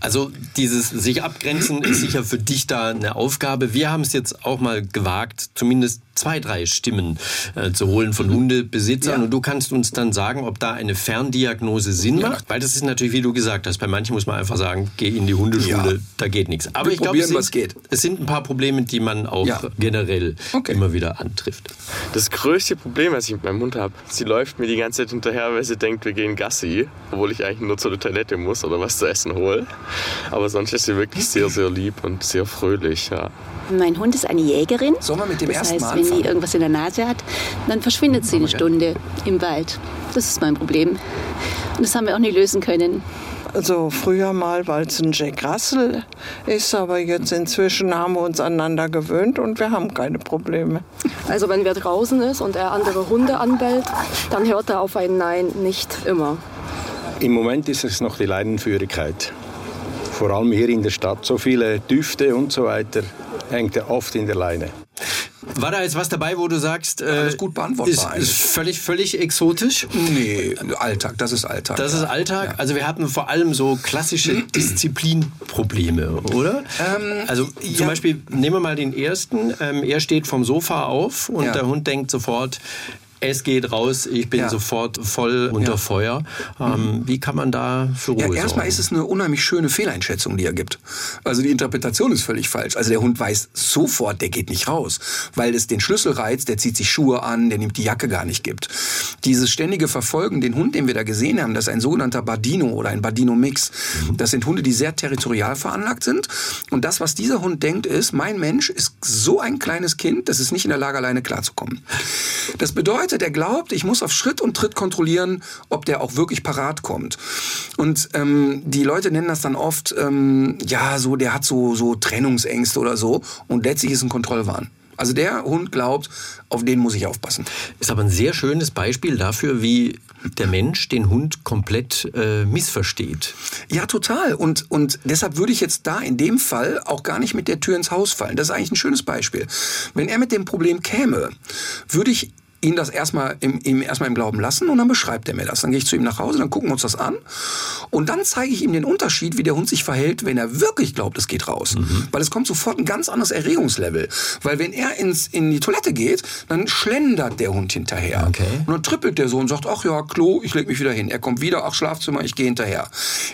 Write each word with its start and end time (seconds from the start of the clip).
Also 0.00 0.30
dieses 0.56 0.90
sich 0.90 1.22
abgrenzen 1.22 1.82
ist 1.82 2.00
sicher 2.00 2.24
für 2.24 2.38
dich 2.38 2.66
da 2.66 2.88
eine 2.88 3.16
Aufgabe. 3.16 3.74
Wir 3.74 3.90
haben 3.90 4.02
es 4.02 4.12
jetzt 4.12 4.44
auch 4.44 4.60
mal 4.60 4.82
gewagt, 4.82 5.50
zumindest 5.54 6.02
zwei, 6.20 6.38
drei 6.38 6.66
Stimmen 6.66 7.18
äh, 7.54 7.72
zu 7.72 7.86
holen 7.86 8.12
von 8.12 8.30
Hundebesitzern. 8.30 9.20
Ja. 9.20 9.24
Und 9.24 9.30
du 9.30 9.40
kannst 9.40 9.72
uns 9.72 9.90
dann 9.90 10.12
sagen, 10.12 10.44
ob 10.44 10.58
da 10.58 10.72
eine 10.72 10.94
Ferndiagnose 10.94 11.92
Sinn 11.92 12.18
ja. 12.18 12.28
macht. 12.28 12.48
Weil 12.48 12.60
das 12.60 12.76
ist 12.76 12.84
natürlich, 12.84 13.12
wie 13.12 13.22
du 13.22 13.32
gesagt 13.32 13.66
hast, 13.66 13.78
bei 13.78 13.86
manchen 13.86 14.14
muss 14.14 14.26
man 14.26 14.36
einfach 14.36 14.56
sagen, 14.56 14.90
geh 14.96 15.08
in 15.08 15.26
die 15.26 15.34
Hundeschule, 15.34 15.92
ja. 15.94 15.98
da 16.18 16.28
geht 16.28 16.48
nichts. 16.48 16.68
Aber 16.74 16.86
Wir 16.86 16.94
ich 16.94 17.00
glaube, 17.00 17.18
es, 17.18 17.30
es, 17.90 18.02
sind 18.02 18.20
ein 18.20 18.26
paar 18.26 18.42
Probleme, 18.42 18.82
die 18.82 19.00
man 19.00 19.26
auch 19.26 19.48
generell 19.78 20.36
okay. 20.52 20.72
immer 20.72 20.92
wieder 20.92 21.20
antrifft. 21.20 21.74
Das 22.12 22.30
größte 22.30 22.76
Problem, 22.76 23.12
was 23.12 23.26
ich 23.26 23.32
mit 23.32 23.44
meinem 23.44 23.60
Hund 23.60 23.76
habe, 23.76 23.94
sie 24.08 24.24
läuft 24.24 24.58
mir 24.58 24.66
die 24.66 24.76
ganze 24.76 25.02
Zeit 25.02 25.10
hinterher, 25.10 25.52
weil 25.52 25.64
sie 25.64 25.76
denkt, 25.76 26.04
wir 26.04 26.12
gehen 26.12 26.36
Gassi, 26.36 26.86
obwohl 27.10 27.32
ich 27.32 27.44
eigentlich 27.44 27.66
nur 27.66 27.78
zur 27.78 27.98
Toilette 27.98 28.36
muss 28.36 28.62
oder 28.64 28.78
was 28.78 28.98
zu 28.98 29.06
essen 29.06 29.34
hole. 29.34 29.66
Aber 30.30 30.50
sonst 30.50 30.74
ist 30.74 30.84
sie 30.84 30.96
wirklich 30.96 31.26
sehr, 31.26 31.48
sehr 31.48 31.70
lieb 31.70 31.94
und 32.02 32.22
sehr 32.22 32.44
fröhlich. 32.44 33.08
Ja. 33.10 33.30
Mein 33.70 33.98
Hund 33.98 34.14
ist 34.14 34.28
eine 34.28 34.40
Jägerin. 34.40 34.96
Sollen 35.00 35.20
wir 35.20 35.26
mit 35.26 35.40
dem 35.40 35.48
das 35.48 35.58
ersten 35.58 35.74
heißt, 35.74 35.96
Mal 35.96 36.04
wenn 36.10 36.18
die 36.18 36.26
irgendwas 36.26 36.54
in 36.54 36.60
der 36.60 36.68
Nase 36.68 37.06
hat, 37.06 37.18
dann 37.68 37.80
verschwindet 37.80 38.24
sie 38.24 38.36
eine 38.36 38.48
Stunde 38.48 38.94
im 39.24 39.40
Wald. 39.40 39.78
Das 40.14 40.26
ist 40.26 40.40
mein 40.40 40.54
Problem. 40.54 40.90
Und 41.76 41.82
das 41.82 41.94
haben 41.94 42.06
wir 42.06 42.14
auch 42.14 42.20
nicht 42.20 42.34
lösen 42.34 42.60
können. 42.60 43.02
Also 43.52 43.90
früher 43.90 44.32
mal, 44.32 44.68
weil 44.68 44.86
es 44.86 45.00
ein 45.00 45.10
Jack 45.10 45.44
Russell 45.44 46.04
ist, 46.46 46.72
aber 46.74 46.98
jetzt 46.98 47.32
inzwischen 47.32 47.92
haben 47.94 48.14
wir 48.14 48.20
uns 48.20 48.38
aneinander 48.38 48.88
gewöhnt 48.88 49.40
und 49.40 49.58
wir 49.58 49.72
haben 49.72 49.92
keine 49.92 50.18
Probleme. 50.18 50.82
Also 51.28 51.48
wenn 51.48 51.64
wer 51.64 51.74
draußen 51.74 52.20
ist 52.22 52.40
und 52.40 52.54
er 52.54 52.70
andere 52.70 53.08
Hunde 53.08 53.38
anbellt, 53.38 53.84
dann 54.30 54.46
hört 54.46 54.70
er 54.70 54.80
auf 54.80 54.96
ein 54.96 55.16
Nein 55.16 55.48
nicht 55.62 56.06
immer. 56.06 56.36
Im 57.18 57.32
Moment 57.32 57.68
ist 57.68 57.82
es 57.82 58.00
noch 58.00 58.18
die 58.18 58.26
Leinenführigkeit. 58.26 59.32
Vor 60.12 60.30
allem 60.30 60.52
hier 60.52 60.68
in 60.68 60.82
der 60.82 60.90
Stadt. 60.90 61.24
So 61.24 61.36
viele 61.36 61.80
Düfte 61.80 62.36
und 62.36 62.52
so 62.52 62.64
weiter 62.64 63.02
hängt 63.50 63.76
er 63.76 63.90
oft 63.90 64.14
in 64.14 64.26
der 64.26 64.36
Leine. 64.36 64.68
War 65.42 65.70
da 65.70 65.82
jetzt 65.82 65.94
was 65.94 66.08
dabei, 66.08 66.36
wo 66.36 66.48
du 66.48 66.58
sagst, 66.58 67.00
äh, 67.00 67.28
ist 67.28 67.38
gut 67.38 67.54
beantwortbar. 67.54 68.16
Ist, 68.16 68.30
ist, 68.30 68.42
völlig, 68.42 68.80
völlig 68.80 69.18
exotisch? 69.18 69.86
Nee, 69.92 70.54
Alltag, 70.78 71.16
das 71.18 71.32
ist 71.32 71.44
Alltag. 71.44 71.76
Das 71.76 71.92
ja. 71.92 72.00
ist 72.00 72.04
Alltag. 72.04 72.50
Ja. 72.50 72.54
Also 72.58 72.74
wir 72.74 72.86
hatten 72.86 73.08
vor 73.08 73.30
allem 73.30 73.54
so 73.54 73.78
klassische 73.82 74.42
Disziplinprobleme, 74.54 76.10
oder? 76.10 76.64
Ähm, 76.78 77.24
also 77.26 77.46
zum 77.46 77.72
ja. 77.74 77.86
Beispiel, 77.86 78.22
nehmen 78.28 78.56
wir 78.56 78.60
mal 78.60 78.76
den 78.76 78.96
ersten. 78.96 79.54
Ähm, 79.60 79.82
er 79.82 80.00
steht 80.00 80.26
vom 80.26 80.44
Sofa 80.44 80.84
auf 80.84 81.28
und 81.28 81.46
der 81.46 81.66
Hund 81.66 81.86
denkt 81.86 82.10
sofort, 82.10 82.60
es 83.20 83.42
geht 83.42 83.70
raus, 83.70 84.06
ich 84.06 84.30
bin 84.30 84.40
ja. 84.40 84.48
sofort 84.48 84.98
voll 85.04 85.50
unter 85.52 85.72
ja. 85.72 85.76
Feuer. 85.76 86.22
Ähm, 86.58 87.02
wie 87.04 87.20
kann 87.20 87.36
man 87.36 87.52
da 87.52 87.90
für 87.94 88.12
Ruhe 88.12 88.34
ja, 88.34 88.42
Erstmal 88.42 88.66
ist 88.66 88.78
es 88.78 88.90
eine 88.90 89.04
unheimlich 89.04 89.44
schöne 89.44 89.68
Fehleinschätzung, 89.68 90.38
die 90.38 90.46
er 90.46 90.54
gibt. 90.54 90.78
Also 91.22 91.42
die 91.42 91.50
Interpretation 91.50 92.12
ist 92.12 92.22
völlig 92.22 92.48
falsch. 92.48 92.76
Also 92.76 92.90
der 92.90 93.00
Hund 93.00 93.20
weiß 93.20 93.50
sofort, 93.52 94.22
der 94.22 94.30
geht 94.30 94.48
nicht 94.48 94.68
raus, 94.68 95.00
weil 95.34 95.54
es 95.54 95.66
den 95.66 95.80
Schlüssel 95.80 96.12
reizt, 96.12 96.48
der 96.48 96.56
zieht 96.56 96.76
sich 96.76 96.90
Schuhe 96.90 97.22
an, 97.22 97.50
der 97.50 97.58
nimmt 97.58 97.76
die 97.76 97.82
Jacke 97.82 98.08
gar 98.08 98.24
nicht 98.24 98.42
gibt. 98.42 98.68
Dieses 99.24 99.50
ständige 99.50 99.86
Verfolgen, 99.86 100.40
den 100.40 100.54
Hund, 100.54 100.74
den 100.74 100.86
wir 100.86 100.94
da 100.94 101.02
gesehen 101.02 101.42
haben, 101.42 101.52
das 101.52 101.64
ist 101.66 101.72
ein 101.74 101.80
sogenannter 101.82 102.22
Badino 102.22 102.68
oder 102.68 102.88
ein 102.88 103.02
Badino-Mix. 103.02 103.70
Mhm. 104.08 104.16
Das 104.16 104.30
sind 104.30 104.46
Hunde, 104.46 104.62
die 104.62 104.72
sehr 104.72 104.96
territorial 104.96 105.56
veranlagt 105.56 106.04
sind. 106.04 106.28
Und 106.70 106.86
das, 106.86 107.00
was 107.00 107.14
dieser 107.14 107.42
Hund 107.42 107.62
denkt, 107.62 107.84
ist, 107.86 108.12
mein 108.12 108.38
Mensch 108.38 108.70
ist 108.70 108.94
so 109.04 109.40
ein 109.40 109.58
kleines 109.58 109.98
Kind, 109.98 110.28
das 110.30 110.40
ist 110.40 110.52
nicht 110.52 110.64
in 110.64 110.70
der 110.70 110.78
Lage, 110.78 110.96
alleine 110.96 111.20
klarzukommen. 111.20 111.82
Das 112.58 112.72
bedeutet, 112.72 113.09
Seite, 113.10 113.18
der 113.18 113.30
glaubt, 113.30 113.72
ich 113.72 113.84
muss 113.84 114.02
auf 114.02 114.12
Schritt 114.12 114.40
und 114.40 114.56
Tritt 114.56 114.74
kontrollieren, 114.74 115.42
ob 115.68 115.84
der 115.84 116.00
auch 116.00 116.16
wirklich 116.16 116.42
parat 116.42 116.82
kommt. 116.82 117.18
Und 117.76 118.08
ähm, 118.14 118.62
die 118.64 118.84
Leute 118.84 119.10
nennen 119.10 119.28
das 119.28 119.40
dann 119.40 119.56
oft, 119.56 119.94
ähm, 119.98 120.58
ja, 120.66 120.98
so, 120.98 121.16
der 121.16 121.34
hat 121.34 121.44
so, 121.44 121.74
so 121.74 121.94
Trennungsängste 121.94 122.78
oder 122.78 122.96
so. 122.96 123.22
Und 123.48 123.64
letztlich 123.64 123.92
ist 123.92 124.02
ein 124.02 124.08
Kontrollwahn. 124.08 124.70
Also 124.96 125.14
der 125.14 125.44
Hund 125.44 125.72
glaubt, 125.72 126.10
auf 126.50 126.62
den 126.62 126.78
muss 126.78 126.94
ich 126.94 127.06
aufpassen. 127.06 127.46
Ist 127.78 127.90
aber 127.90 128.02
ein 128.02 128.10
sehr 128.10 128.34
schönes 128.34 128.70
Beispiel 128.70 129.16
dafür, 129.16 129.62
wie 129.62 129.98
der 130.38 130.46
Mensch 130.46 130.90
den 130.90 131.08
Hund 131.08 131.42
komplett 131.42 132.10
äh, 132.14 132.44
missversteht. 132.44 133.34
Ja, 133.70 133.86
total. 133.86 134.34
Und, 134.34 134.70
und 134.70 134.98
deshalb 135.04 135.38
würde 135.38 135.52
ich 135.52 135.60
jetzt 135.60 135.86
da 135.86 136.00
in 136.00 136.18
dem 136.18 136.38
Fall 136.38 136.80
auch 136.84 137.02
gar 137.02 137.18
nicht 137.18 137.32
mit 137.32 137.48
der 137.48 137.60
Tür 137.60 137.76
ins 137.76 137.90
Haus 137.90 138.12
fallen. 138.12 138.36
Das 138.36 138.48
ist 138.48 138.50
eigentlich 138.50 138.72
ein 138.72 138.76
schönes 138.76 139.02
Beispiel. 139.02 139.46
Wenn 139.94 140.08
er 140.08 140.18
mit 140.18 140.32
dem 140.32 140.44
Problem 140.44 140.82
käme, 140.82 141.30
würde 141.88 142.10
ich 142.10 142.30
ihn 142.62 142.76
das 142.76 142.90
erstmal 142.90 143.36
im, 143.40 143.58
ihm 143.64 143.82
erstmal 143.82 144.08
im 144.08 144.14
Glauben 144.14 144.40
lassen 144.40 144.68
und 144.68 144.78
dann 144.78 144.88
beschreibt 144.88 145.28
er 145.28 145.34
mir 145.34 145.46
das. 145.46 145.62
Dann 145.62 145.70
gehe 145.70 145.78
ich 145.78 145.86
zu 145.86 145.96
ihm 145.96 146.02
nach 146.02 146.18
Hause, 146.18 146.38
dann 146.38 146.50
gucken 146.50 146.68
wir 146.68 146.74
uns 146.74 146.82
das 146.82 146.94
an 146.94 147.16
und 147.90 148.08
dann 148.08 148.24
zeige 148.24 148.52
ich 148.52 148.62
ihm 148.62 148.72
den 148.72 148.84
Unterschied, 148.84 149.38
wie 149.38 149.42
der 149.42 149.56
Hund 149.56 149.68
sich 149.68 149.84
verhält, 149.84 150.24
wenn 150.24 150.36
er 150.38 150.60
wirklich 150.60 150.94
glaubt, 150.94 151.16
es 151.18 151.26
geht 151.26 151.48
raus. 151.48 151.74
Mhm. 151.76 152.08
Weil 152.10 152.20
es 152.20 152.30
kommt 152.30 152.46
sofort 152.46 152.78
ein 152.78 152.84
ganz 152.84 153.08
anderes 153.08 153.30
Erregungslevel. 153.30 154.08
Weil 154.42 154.58
wenn 154.58 154.72
er 154.72 154.96
ins, 154.98 155.26
in 155.26 155.50
die 155.50 155.60
Toilette 155.60 155.92
geht, 155.92 156.22
dann 156.48 156.68
schlendert 156.68 157.40
der 157.40 157.52
Hund 157.52 157.72
hinterher. 157.72 158.26
Okay. 158.28 158.44
Und 158.66 158.72
dann 158.72 158.82
trippelt 158.82 159.18
der 159.18 159.28
so 159.28 159.38
und 159.38 159.48
sagt, 159.48 159.66
ach 159.66 159.84
ja, 159.84 160.02
Klo, 160.02 160.40
ich 160.42 160.54
leg 160.54 160.68
mich 160.68 160.80
wieder 160.80 160.92
hin. 160.92 161.10
Er 161.10 161.18
kommt 161.18 161.40
wieder, 161.40 161.64
ach 161.64 161.74
Schlafzimmer, 161.74 162.22
ich 162.22 162.34
gehe 162.34 162.46
hinterher. 162.46 162.88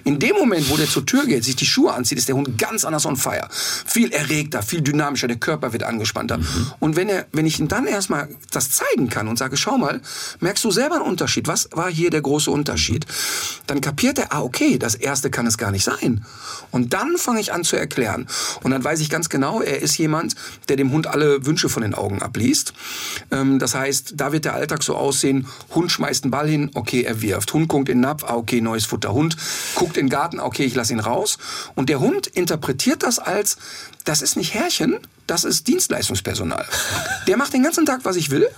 In 0.05 0.19
dem 0.19 0.37
Moment, 0.37 0.71
wo 0.71 0.77
der 0.77 0.87
zur 0.87 1.05
Tür 1.05 1.27
geht, 1.27 1.45
sich 1.45 1.57
die 1.57 1.67
Schuhe 1.67 1.93
anzieht, 1.93 2.19
ist 2.19 2.29
der 2.29 2.37
Hund 2.37 2.59
ganz 2.59 2.85
anders 2.85 3.07
on 3.07 3.17
fire. 3.17 3.49
Viel 3.51 4.13
erregter, 4.13 4.63
viel 4.63 4.83
dynamischer, 4.83 5.27
der 5.27 5.39
Körper 5.39 5.73
wird 5.73 5.83
angespannter. 5.83 6.39
Mhm. 6.39 6.73
Und 6.79 6.97
wenn 6.97 7.09
er, 7.09 7.27
wenn 7.33 7.47
ich 7.47 7.59
ihm 7.59 7.69
dann 7.69 7.87
erstmal 7.87 8.29
das 8.51 8.71
zeigen 8.71 9.09
kann, 9.09 9.16
kann 9.17 9.29
und 9.29 9.39
sage, 9.39 9.57
schau 9.57 9.79
mal, 9.79 10.03
merkst 10.41 10.63
du 10.63 10.71
selber 10.71 10.97
einen 10.97 11.05
Unterschied? 11.05 11.49
Was 11.49 11.71
war 11.73 11.91
hier 11.91 12.11
der 12.11 12.21
große 12.21 12.51
Unterschied? 12.51 13.07
Dann 13.67 13.81
kapiert 13.81 14.19
er, 14.19 14.35
ah, 14.35 14.43
okay, 14.43 14.79
das 14.79 14.95
erste 14.95 15.31
kann 15.31 15.47
es 15.47 15.57
gar 15.57 15.71
nicht 15.71 15.85
sein. 15.85 16.27
Und 16.71 16.93
dann 16.93 17.17
fange 17.17 17.41
ich 17.41 17.51
an 17.55 17.65
zu 17.65 17.77
erklären. 17.77 18.27
Und 18.63 18.73
dann 18.73 18.85
weiß 18.85 19.01
ich 19.01 19.09
ganz 19.09 19.31
genau, 19.31 19.63
er 19.63 19.81
ist 19.81 19.97
jemand, 19.97 20.35
der 20.69 20.77
dem 20.77 20.93
Hund 20.93 21.07
alle 21.07 21.47
Wünsche 21.47 21.71
von 21.71 21.83
den 21.83 21.95
Augen 21.95 22.21
abliest. 22.21 22.75
Ähm, 23.31 23.59
das 23.59 23.75
heißt, 23.75 24.15
da 24.17 24.33
wird 24.33 24.45
der 24.45 24.55
Alltag 24.55 24.83
so 24.83 24.95
aussehen, 24.95 25.47
Hund 25.75 25.91
schmeißt 25.91 26.25
einen 26.25 26.31
Ball 26.31 26.49
hin, 26.49 26.71
okay, 26.75 27.03
er 27.03 27.23
wirft. 27.23 27.55
Hund 27.55 27.69
guckt 27.69 27.89
in 27.89 27.99
den 27.99 28.03
Napf, 28.03 28.25
ah, 28.25 28.35
okay, 28.35 28.61
neues 28.61 28.85
Futter. 28.85 29.15
Hund 29.15 29.39
guckt 29.77 29.97
in 29.97 30.07
den 30.07 30.11
Garten, 30.11 30.41
okay, 30.41 30.65
ich 30.65 30.75
lasse 30.75 30.93
ihn 30.93 31.01
raus. 31.01 31.39
Und 31.75 31.89
der 31.89 32.01
Hund 32.01 32.27
interpretiert 32.27 33.03
das 33.03 33.19
als, 33.19 33.57
das 34.07 34.23
ist 34.23 34.37
nicht 34.37 34.55
Herrchen, 34.55 34.99
das 35.27 35.45
ist 35.45 35.67
Dienstleistungspersonal. 35.67 36.65
Der 37.27 37.37
macht 37.37 37.53
den 37.53 37.65
ganzen 37.65 37.85
Tag, 37.85 38.05
was 38.05 38.17
ich 38.17 38.31
will. 38.31 38.49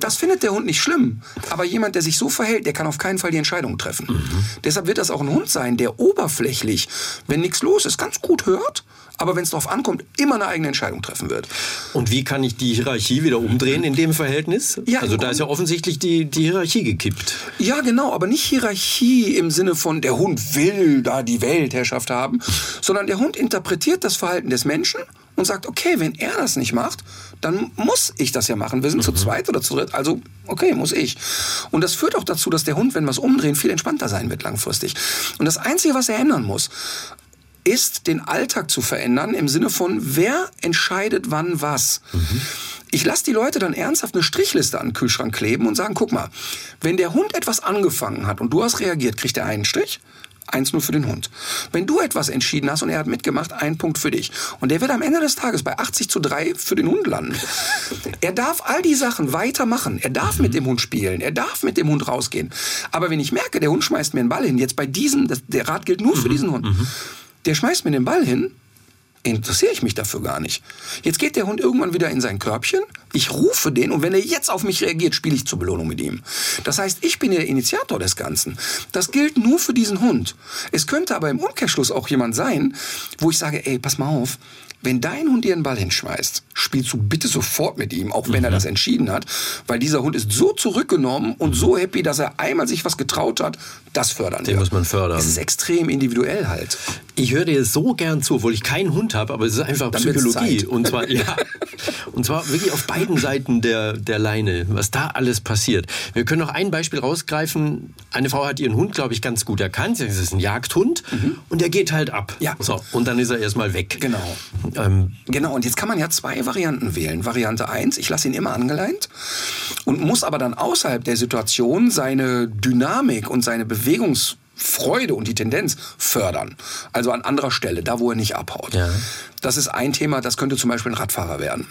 Das 0.00 0.16
findet 0.16 0.42
der 0.42 0.52
Hund 0.52 0.64
nicht 0.64 0.80
schlimm. 0.80 1.20
Aber 1.50 1.64
jemand, 1.64 1.94
der 1.94 2.02
sich 2.02 2.16
so 2.16 2.30
verhält, 2.30 2.64
der 2.64 2.72
kann 2.72 2.86
auf 2.86 2.96
keinen 2.96 3.18
Fall 3.18 3.30
die 3.30 3.36
Entscheidung 3.36 3.76
treffen. 3.76 4.06
Mhm. 4.08 4.44
Deshalb 4.64 4.86
wird 4.86 4.98
das 4.98 5.10
auch 5.10 5.20
ein 5.20 5.28
Hund 5.28 5.50
sein, 5.50 5.76
der 5.76 6.00
oberflächlich, 6.00 6.88
wenn 7.26 7.40
nichts 7.40 7.62
los 7.62 7.84
ist, 7.84 7.98
ganz 7.98 8.20
gut 8.22 8.46
hört, 8.46 8.84
aber 9.18 9.36
wenn 9.36 9.42
es 9.42 9.50
darauf 9.50 9.68
ankommt, 9.68 10.04
immer 10.18 10.36
eine 10.36 10.46
eigene 10.46 10.68
Entscheidung 10.68 11.02
treffen 11.02 11.30
wird. 11.30 11.48
Und 11.92 12.10
wie 12.10 12.24
kann 12.24 12.44
ich 12.44 12.56
die 12.56 12.74
Hierarchie 12.74 13.22
wieder 13.22 13.38
umdrehen 13.38 13.84
in 13.84 13.94
dem 13.94 14.12
Verhältnis? 14.12 14.80
Ja, 14.86 15.00
also 15.00 15.16
da 15.16 15.30
ist 15.30 15.40
ja 15.40 15.46
offensichtlich 15.46 15.98
die, 15.98 16.26
die 16.26 16.42
Hierarchie 16.42 16.82
gekippt. 16.82 17.34
Ja, 17.58 17.80
genau, 17.80 18.12
aber 18.12 18.26
nicht 18.26 18.44
Hierarchie 18.44 19.36
im 19.36 19.50
Sinne 19.50 19.74
von, 19.74 20.00
der 20.00 20.16
Hund 20.16 20.54
will 20.54 21.02
da 21.02 21.22
die 21.22 21.40
Weltherrschaft 21.40 22.10
haben, 22.10 22.40
sondern 22.80 23.06
der 23.06 23.18
Hund 23.18 23.36
interpretiert 23.36 24.04
das 24.04 24.16
Verhalten 24.16 24.50
des 24.50 24.64
Menschen 24.64 25.00
und 25.36 25.44
sagt, 25.44 25.66
okay, 25.66 25.94
wenn 25.98 26.14
er 26.14 26.32
das 26.36 26.56
nicht 26.56 26.72
macht, 26.72 27.04
dann 27.40 27.70
muss 27.76 28.12
ich 28.16 28.32
das 28.32 28.48
ja 28.48 28.56
machen. 28.56 28.82
Wir 28.82 28.90
sind 28.90 29.00
mhm. 29.00 29.04
zu 29.04 29.12
zweit 29.12 29.48
oder 29.48 29.60
zu 29.60 29.76
dritt, 29.76 29.94
also 29.94 30.20
okay, 30.46 30.74
muss 30.74 30.92
ich. 30.92 31.16
Und 31.70 31.82
das 31.82 31.94
führt 31.94 32.16
auch 32.16 32.24
dazu, 32.24 32.50
dass 32.50 32.64
der 32.64 32.76
Hund, 32.76 32.94
wenn 32.94 33.04
wir 33.04 33.10
es 33.10 33.18
umdrehen, 33.18 33.54
viel 33.54 33.70
entspannter 33.70 34.08
sein 34.08 34.30
wird 34.30 34.42
langfristig. 34.42 34.94
Und 35.38 35.44
das 35.44 35.58
Einzige, 35.58 35.94
was 35.94 36.08
er 36.08 36.18
ändern 36.18 36.44
muss, 36.44 36.70
ist, 37.66 38.06
den 38.06 38.20
Alltag 38.20 38.70
zu 38.70 38.80
verändern 38.80 39.34
im 39.34 39.48
Sinne 39.48 39.70
von, 39.70 39.98
wer 40.00 40.50
entscheidet 40.62 41.30
wann 41.30 41.60
was. 41.60 42.00
Mhm. 42.12 42.40
Ich 42.90 43.04
lasse 43.04 43.24
die 43.24 43.32
Leute 43.32 43.58
dann 43.58 43.74
ernsthaft 43.74 44.14
eine 44.14 44.22
Strichliste 44.22 44.80
an 44.80 44.88
den 44.88 44.92
Kühlschrank 44.94 45.34
kleben 45.34 45.66
und 45.66 45.74
sagen, 45.74 45.94
guck 45.94 46.12
mal, 46.12 46.30
wenn 46.80 46.96
der 46.96 47.12
Hund 47.12 47.34
etwas 47.34 47.60
angefangen 47.60 48.26
hat 48.26 48.40
und 48.40 48.52
du 48.52 48.62
hast 48.62 48.80
reagiert, 48.80 49.16
kriegt 49.16 49.36
er 49.36 49.46
einen 49.46 49.64
Strich. 49.64 50.00
Eins 50.48 50.72
nur 50.72 50.80
für 50.80 50.92
den 50.92 51.08
Hund. 51.08 51.28
Wenn 51.72 51.86
du 51.86 51.98
etwas 51.98 52.28
entschieden 52.28 52.70
hast 52.70 52.82
und 52.82 52.88
er 52.88 53.00
hat 53.00 53.08
mitgemacht, 53.08 53.52
ein 53.52 53.78
Punkt 53.78 53.98
für 53.98 54.12
dich. 54.12 54.30
Und 54.60 54.70
der 54.70 54.80
wird 54.80 54.92
am 54.92 55.02
Ende 55.02 55.18
des 55.18 55.34
Tages 55.34 55.64
bei 55.64 55.76
80 55.76 56.08
zu 56.08 56.20
3 56.20 56.54
für 56.54 56.76
den 56.76 56.86
Hund 56.86 57.06
landen. 57.06 57.34
Er 58.20 58.32
darf 58.32 58.62
all 58.64 58.82
die 58.82 58.94
Sachen 58.94 59.32
weitermachen. 59.32 59.98
Er 60.00 60.10
darf 60.10 60.38
mit 60.38 60.54
dem 60.54 60.66
Hund 60.66 60.80
spielen. 60.80 61.20
Er 61.20 61.32
darf 61.32 61.62
mit 61.62 61.76
dem 61.76 61.88
Hund 61.88 62.06
rausgehen. 62.06 62.50
Aber 62.92 63.10
wenn 63.10 63.20
ich 63.20 63.32
merke, 63.32 63.60
der 63.60 63.70
Hund 63.70 63.82
schmeißt 63.84 64.14
mir 64.14 64.20
einen 64.20 64.28
Ball 64.28 64.44
hin, 64.44 64.58
jetzt 64.58 64.76
bei 64.76 64.86
diesem, 64.86 65.28
der 65.48 65.68
Rat 65.68 65.84
gilt 65.84 66.00
nur 66.00 66.16
für 66.16 66.28
mhm. 66.28 66.32
diesen 66.32 66.50
Hund, 66.52 66.64
mhm. 66.64 66.86
Der 67.46 67.54
schmeißt 67.54 67.84
mir 67.84 67.92
den 67.92 68.04
Ball 68.04 68.24
hin, 68.24 68.50
interessiere 69.22 69.72
ich 69.72 69.82
mich 69.82 69.94
dafür 69.94 70.22
gar 70.22 70.40
nicht. 70.40 70.62
Jetzt 71.02 71.18
geht 71.18 71.36
der 71.36 71.46
Hund 71.46 71.60
irgendwann 71.60 71.94
wieder 71.94 72.10
in 72.10 72.20
sein 72.20 72.38
Körbchen, 72.38 72.82
ich 73.12 73.30
rufe 73.30 73.72
den 73.72 73.90
und 73.90 74.02
wenn 74.02 74.12
er 74.12 74.20
jetzt 74.20 74.50
auf 74.50 74.62
mich 74.62 74.82
reagiert, 74.82 75.14
spiele 75.14 75.34
ich 75.34 75.46
zur 75.46 75.58
Belohnung 75.58 75.88
mit 75.88 76.00
ihm. 76.00 76.22
Das 76.64 76.78
heißt, 76.78 76.98
ich 77.02 77.18
bin 77.18 77.30
der 77.30 77.46
Initiator 77.46 77.98
des 77.98 78.16
Ganzen. 78.16 78.58
Das 78.92 79.10
gilt 79.10 79.38
nur 79.38 79.58
für 79.58 79.72
diesen 79.72 80.00
Hund. 80.00 80.36
Es 80.70 80.86
könnte 80.86 81.16
aber 81.16 81.30
im 81.30 81.38
Umkehrschluss 81.38 81.90
auch 81.90 82.08
jemand 82.08 82.36
sein, 82.36 82.76
wo 83.18 83.30
ich 83.30 83.38
sage, 83.38 83.64
ey, 83.64 83.78
pass 83.78 83.98
mal 83.98 84.08
auf, 84.08 84.38
wenn 84.82 85.00
dein 85.00 85.28
Hund 85.28 85.44
dir 85.44 85.52
einen 85.52 85.62
Ball 85.62 85.76
hinschmeißt, 85.76 86.42
spielst 86.54 86.92
du 86.92 86.98
bitte 86.98 87.28
sofort 87.28 87.76
mit 87.76 87.92
ihm, 87.92 88.12
auch 88.12 88.28
wenn 88.30 88.44
er 88.44 88.50
das 88.50 88.64
entschieden 88.64 89.10
hat, 89.10 89.26
weil 89.66 89.78
dieser 89.78 90.02
Hund 90.02 90.14
ist 90.14 90.30
so 90.30 90.52
zurückgenommen 90.52 91.34
und 91.38 91.54
so 91.54 91.76
happy, 91.76 92.02
dass 92.02 92.18
er 92.18 92.38
einmal 92.38 92.68
sich 92.68 92.84
was 92.84 92.96
getraut 92.96 93.40
hat, 93.40 93.58
das 93.92 94.12
fördern 94.12 94.44
Den 94.44 94.54
wir. 94.54 94.60
muss 94.60 94.72
man 94.72 94.84
fördern. 94.84 95.18
Es 95.18 95.26
ist 95.26 95.38
extrem 95.38 95.88
individuell 95.88 96.46
halt. 96.48 96.78
Ich 97.14 97.32
höre 97.32 97.46
dir 97.46 97.64
so 97.64 97.94
gern 97.94 98.22
zu, 98.22 98.36
obwohl 98.36 98.52
ich 98.52 98.62
keinen 98.62 98.92
Hund 98.92 99.14
habe, 99.14 99.32
aber 99.32 99.46
es 99.46 99.54
ist 99.54 99.60
einfach 99.60 99.90
Dann 99.90 100.02
Psychologie. 100.02 100.66
Und 100.66 100.86
zwar, 100.86 101.08
ja, 101.08 101.36
und 102.12 102.26
zwar 102.26 102.48
wirklich 102.48 102.72
auf 102.72 102.86
beiden 102.86 103.16
Seiten 103.16 103.62
der, 103.62 103.94
der 103.94 104.18
Leine, 104.18 104.66
was 104.68 104.90
da 104.90 105.08
alles 105.08 105.40
passiert. 105.40 105.86
Wir 106.12 106.24
können 106.24 106.40
noch 106.40 106.50
ein 106.50 106.70
Beispiel 106.70 106.98
rausgreifen. 106.98 107.94
Eine 108.12 108.28
Frau 108.30 108.46
hat 108.46 108.60
ihren 108.60 108.74
Hund, 108.74 108.94
glaube 108.94 109.14
ich, 109.14 109.22
ganz 109.22 109.44
gut 109.46 109.60
erkannt. 109.60 109.98
Es 110.00 110.18
ist 110.18 110.32
ein 110.32 110.40
Jagdhund 110.40 111.02
und 111.48 111.60
der 111.60 111.70
geht 111.70 111.92
halt 111.92 112.10
ab. 112.10 112.36
Ja. 112.38 112.54
So, 112.58 112.82
und 112.92 113.08
dann 113.08 113.18
ist 113.18 113.30
er 113.30 113.38
erstmal 113.38 113.72
weg. 113.72 113.96
Genau. 114.00 114.36
Ähm, 114.76 115.12
Genau, 115.26 115.54
und 115.54 115.64
jetzt 115.64 115.76
kann 115.76 115.88
man 115.88 115.98
ja 115.98 116.08
zwei 116.10 116.44
Varianten 116.46 116.94
wählen. 116.96 117.24
Variante 117.24 117.68
1, 117.68 117.98
ich 117.98 118.08
lasse 118.08 118.28
ihn 118.28 118.34
immer 118.34 118.52
angeleint 118.54 119.08
und 119.84 120.00
muss 120.00 120.24
aber 120.24 120.38
dann 120.38 120.54
außerhalb 120.54 121.04
der 121.04 121.16
Situation 121.16 121.90
seine 121.90 122.48
Dynamik 122.48 123.28
und 123.30 123.42
seine 123.42 123.64
Bewegungsfreude 123.64 125.14
und 125.14 125.28
die 125.28 125.34
Tendenz 125.34 125.76
fördern. 125.98 126.56
Also 126.92 127.10
an 127.12 127.22
anderer 127.22 127.50
Stelle, 127.50 127.82
da 127.82 127.98
wo 127.98 128.10
er 128.10 128.16
nicht 128.16 128.36
abhaut. 128.36 128.74
Ja. 128.74 128.88
Das 129.42 129.56
ist 129.56 129.68
ein 129.68 129.92
Thema, 129.92 130.20
das 130.20 130.36
könnte 130.36 130.56
zum 130.56 130.70
Beispiel 130.70 130.92
ein 130.92 130.96
Radfahrer 130.98 131.38
werden. 131.40 131.66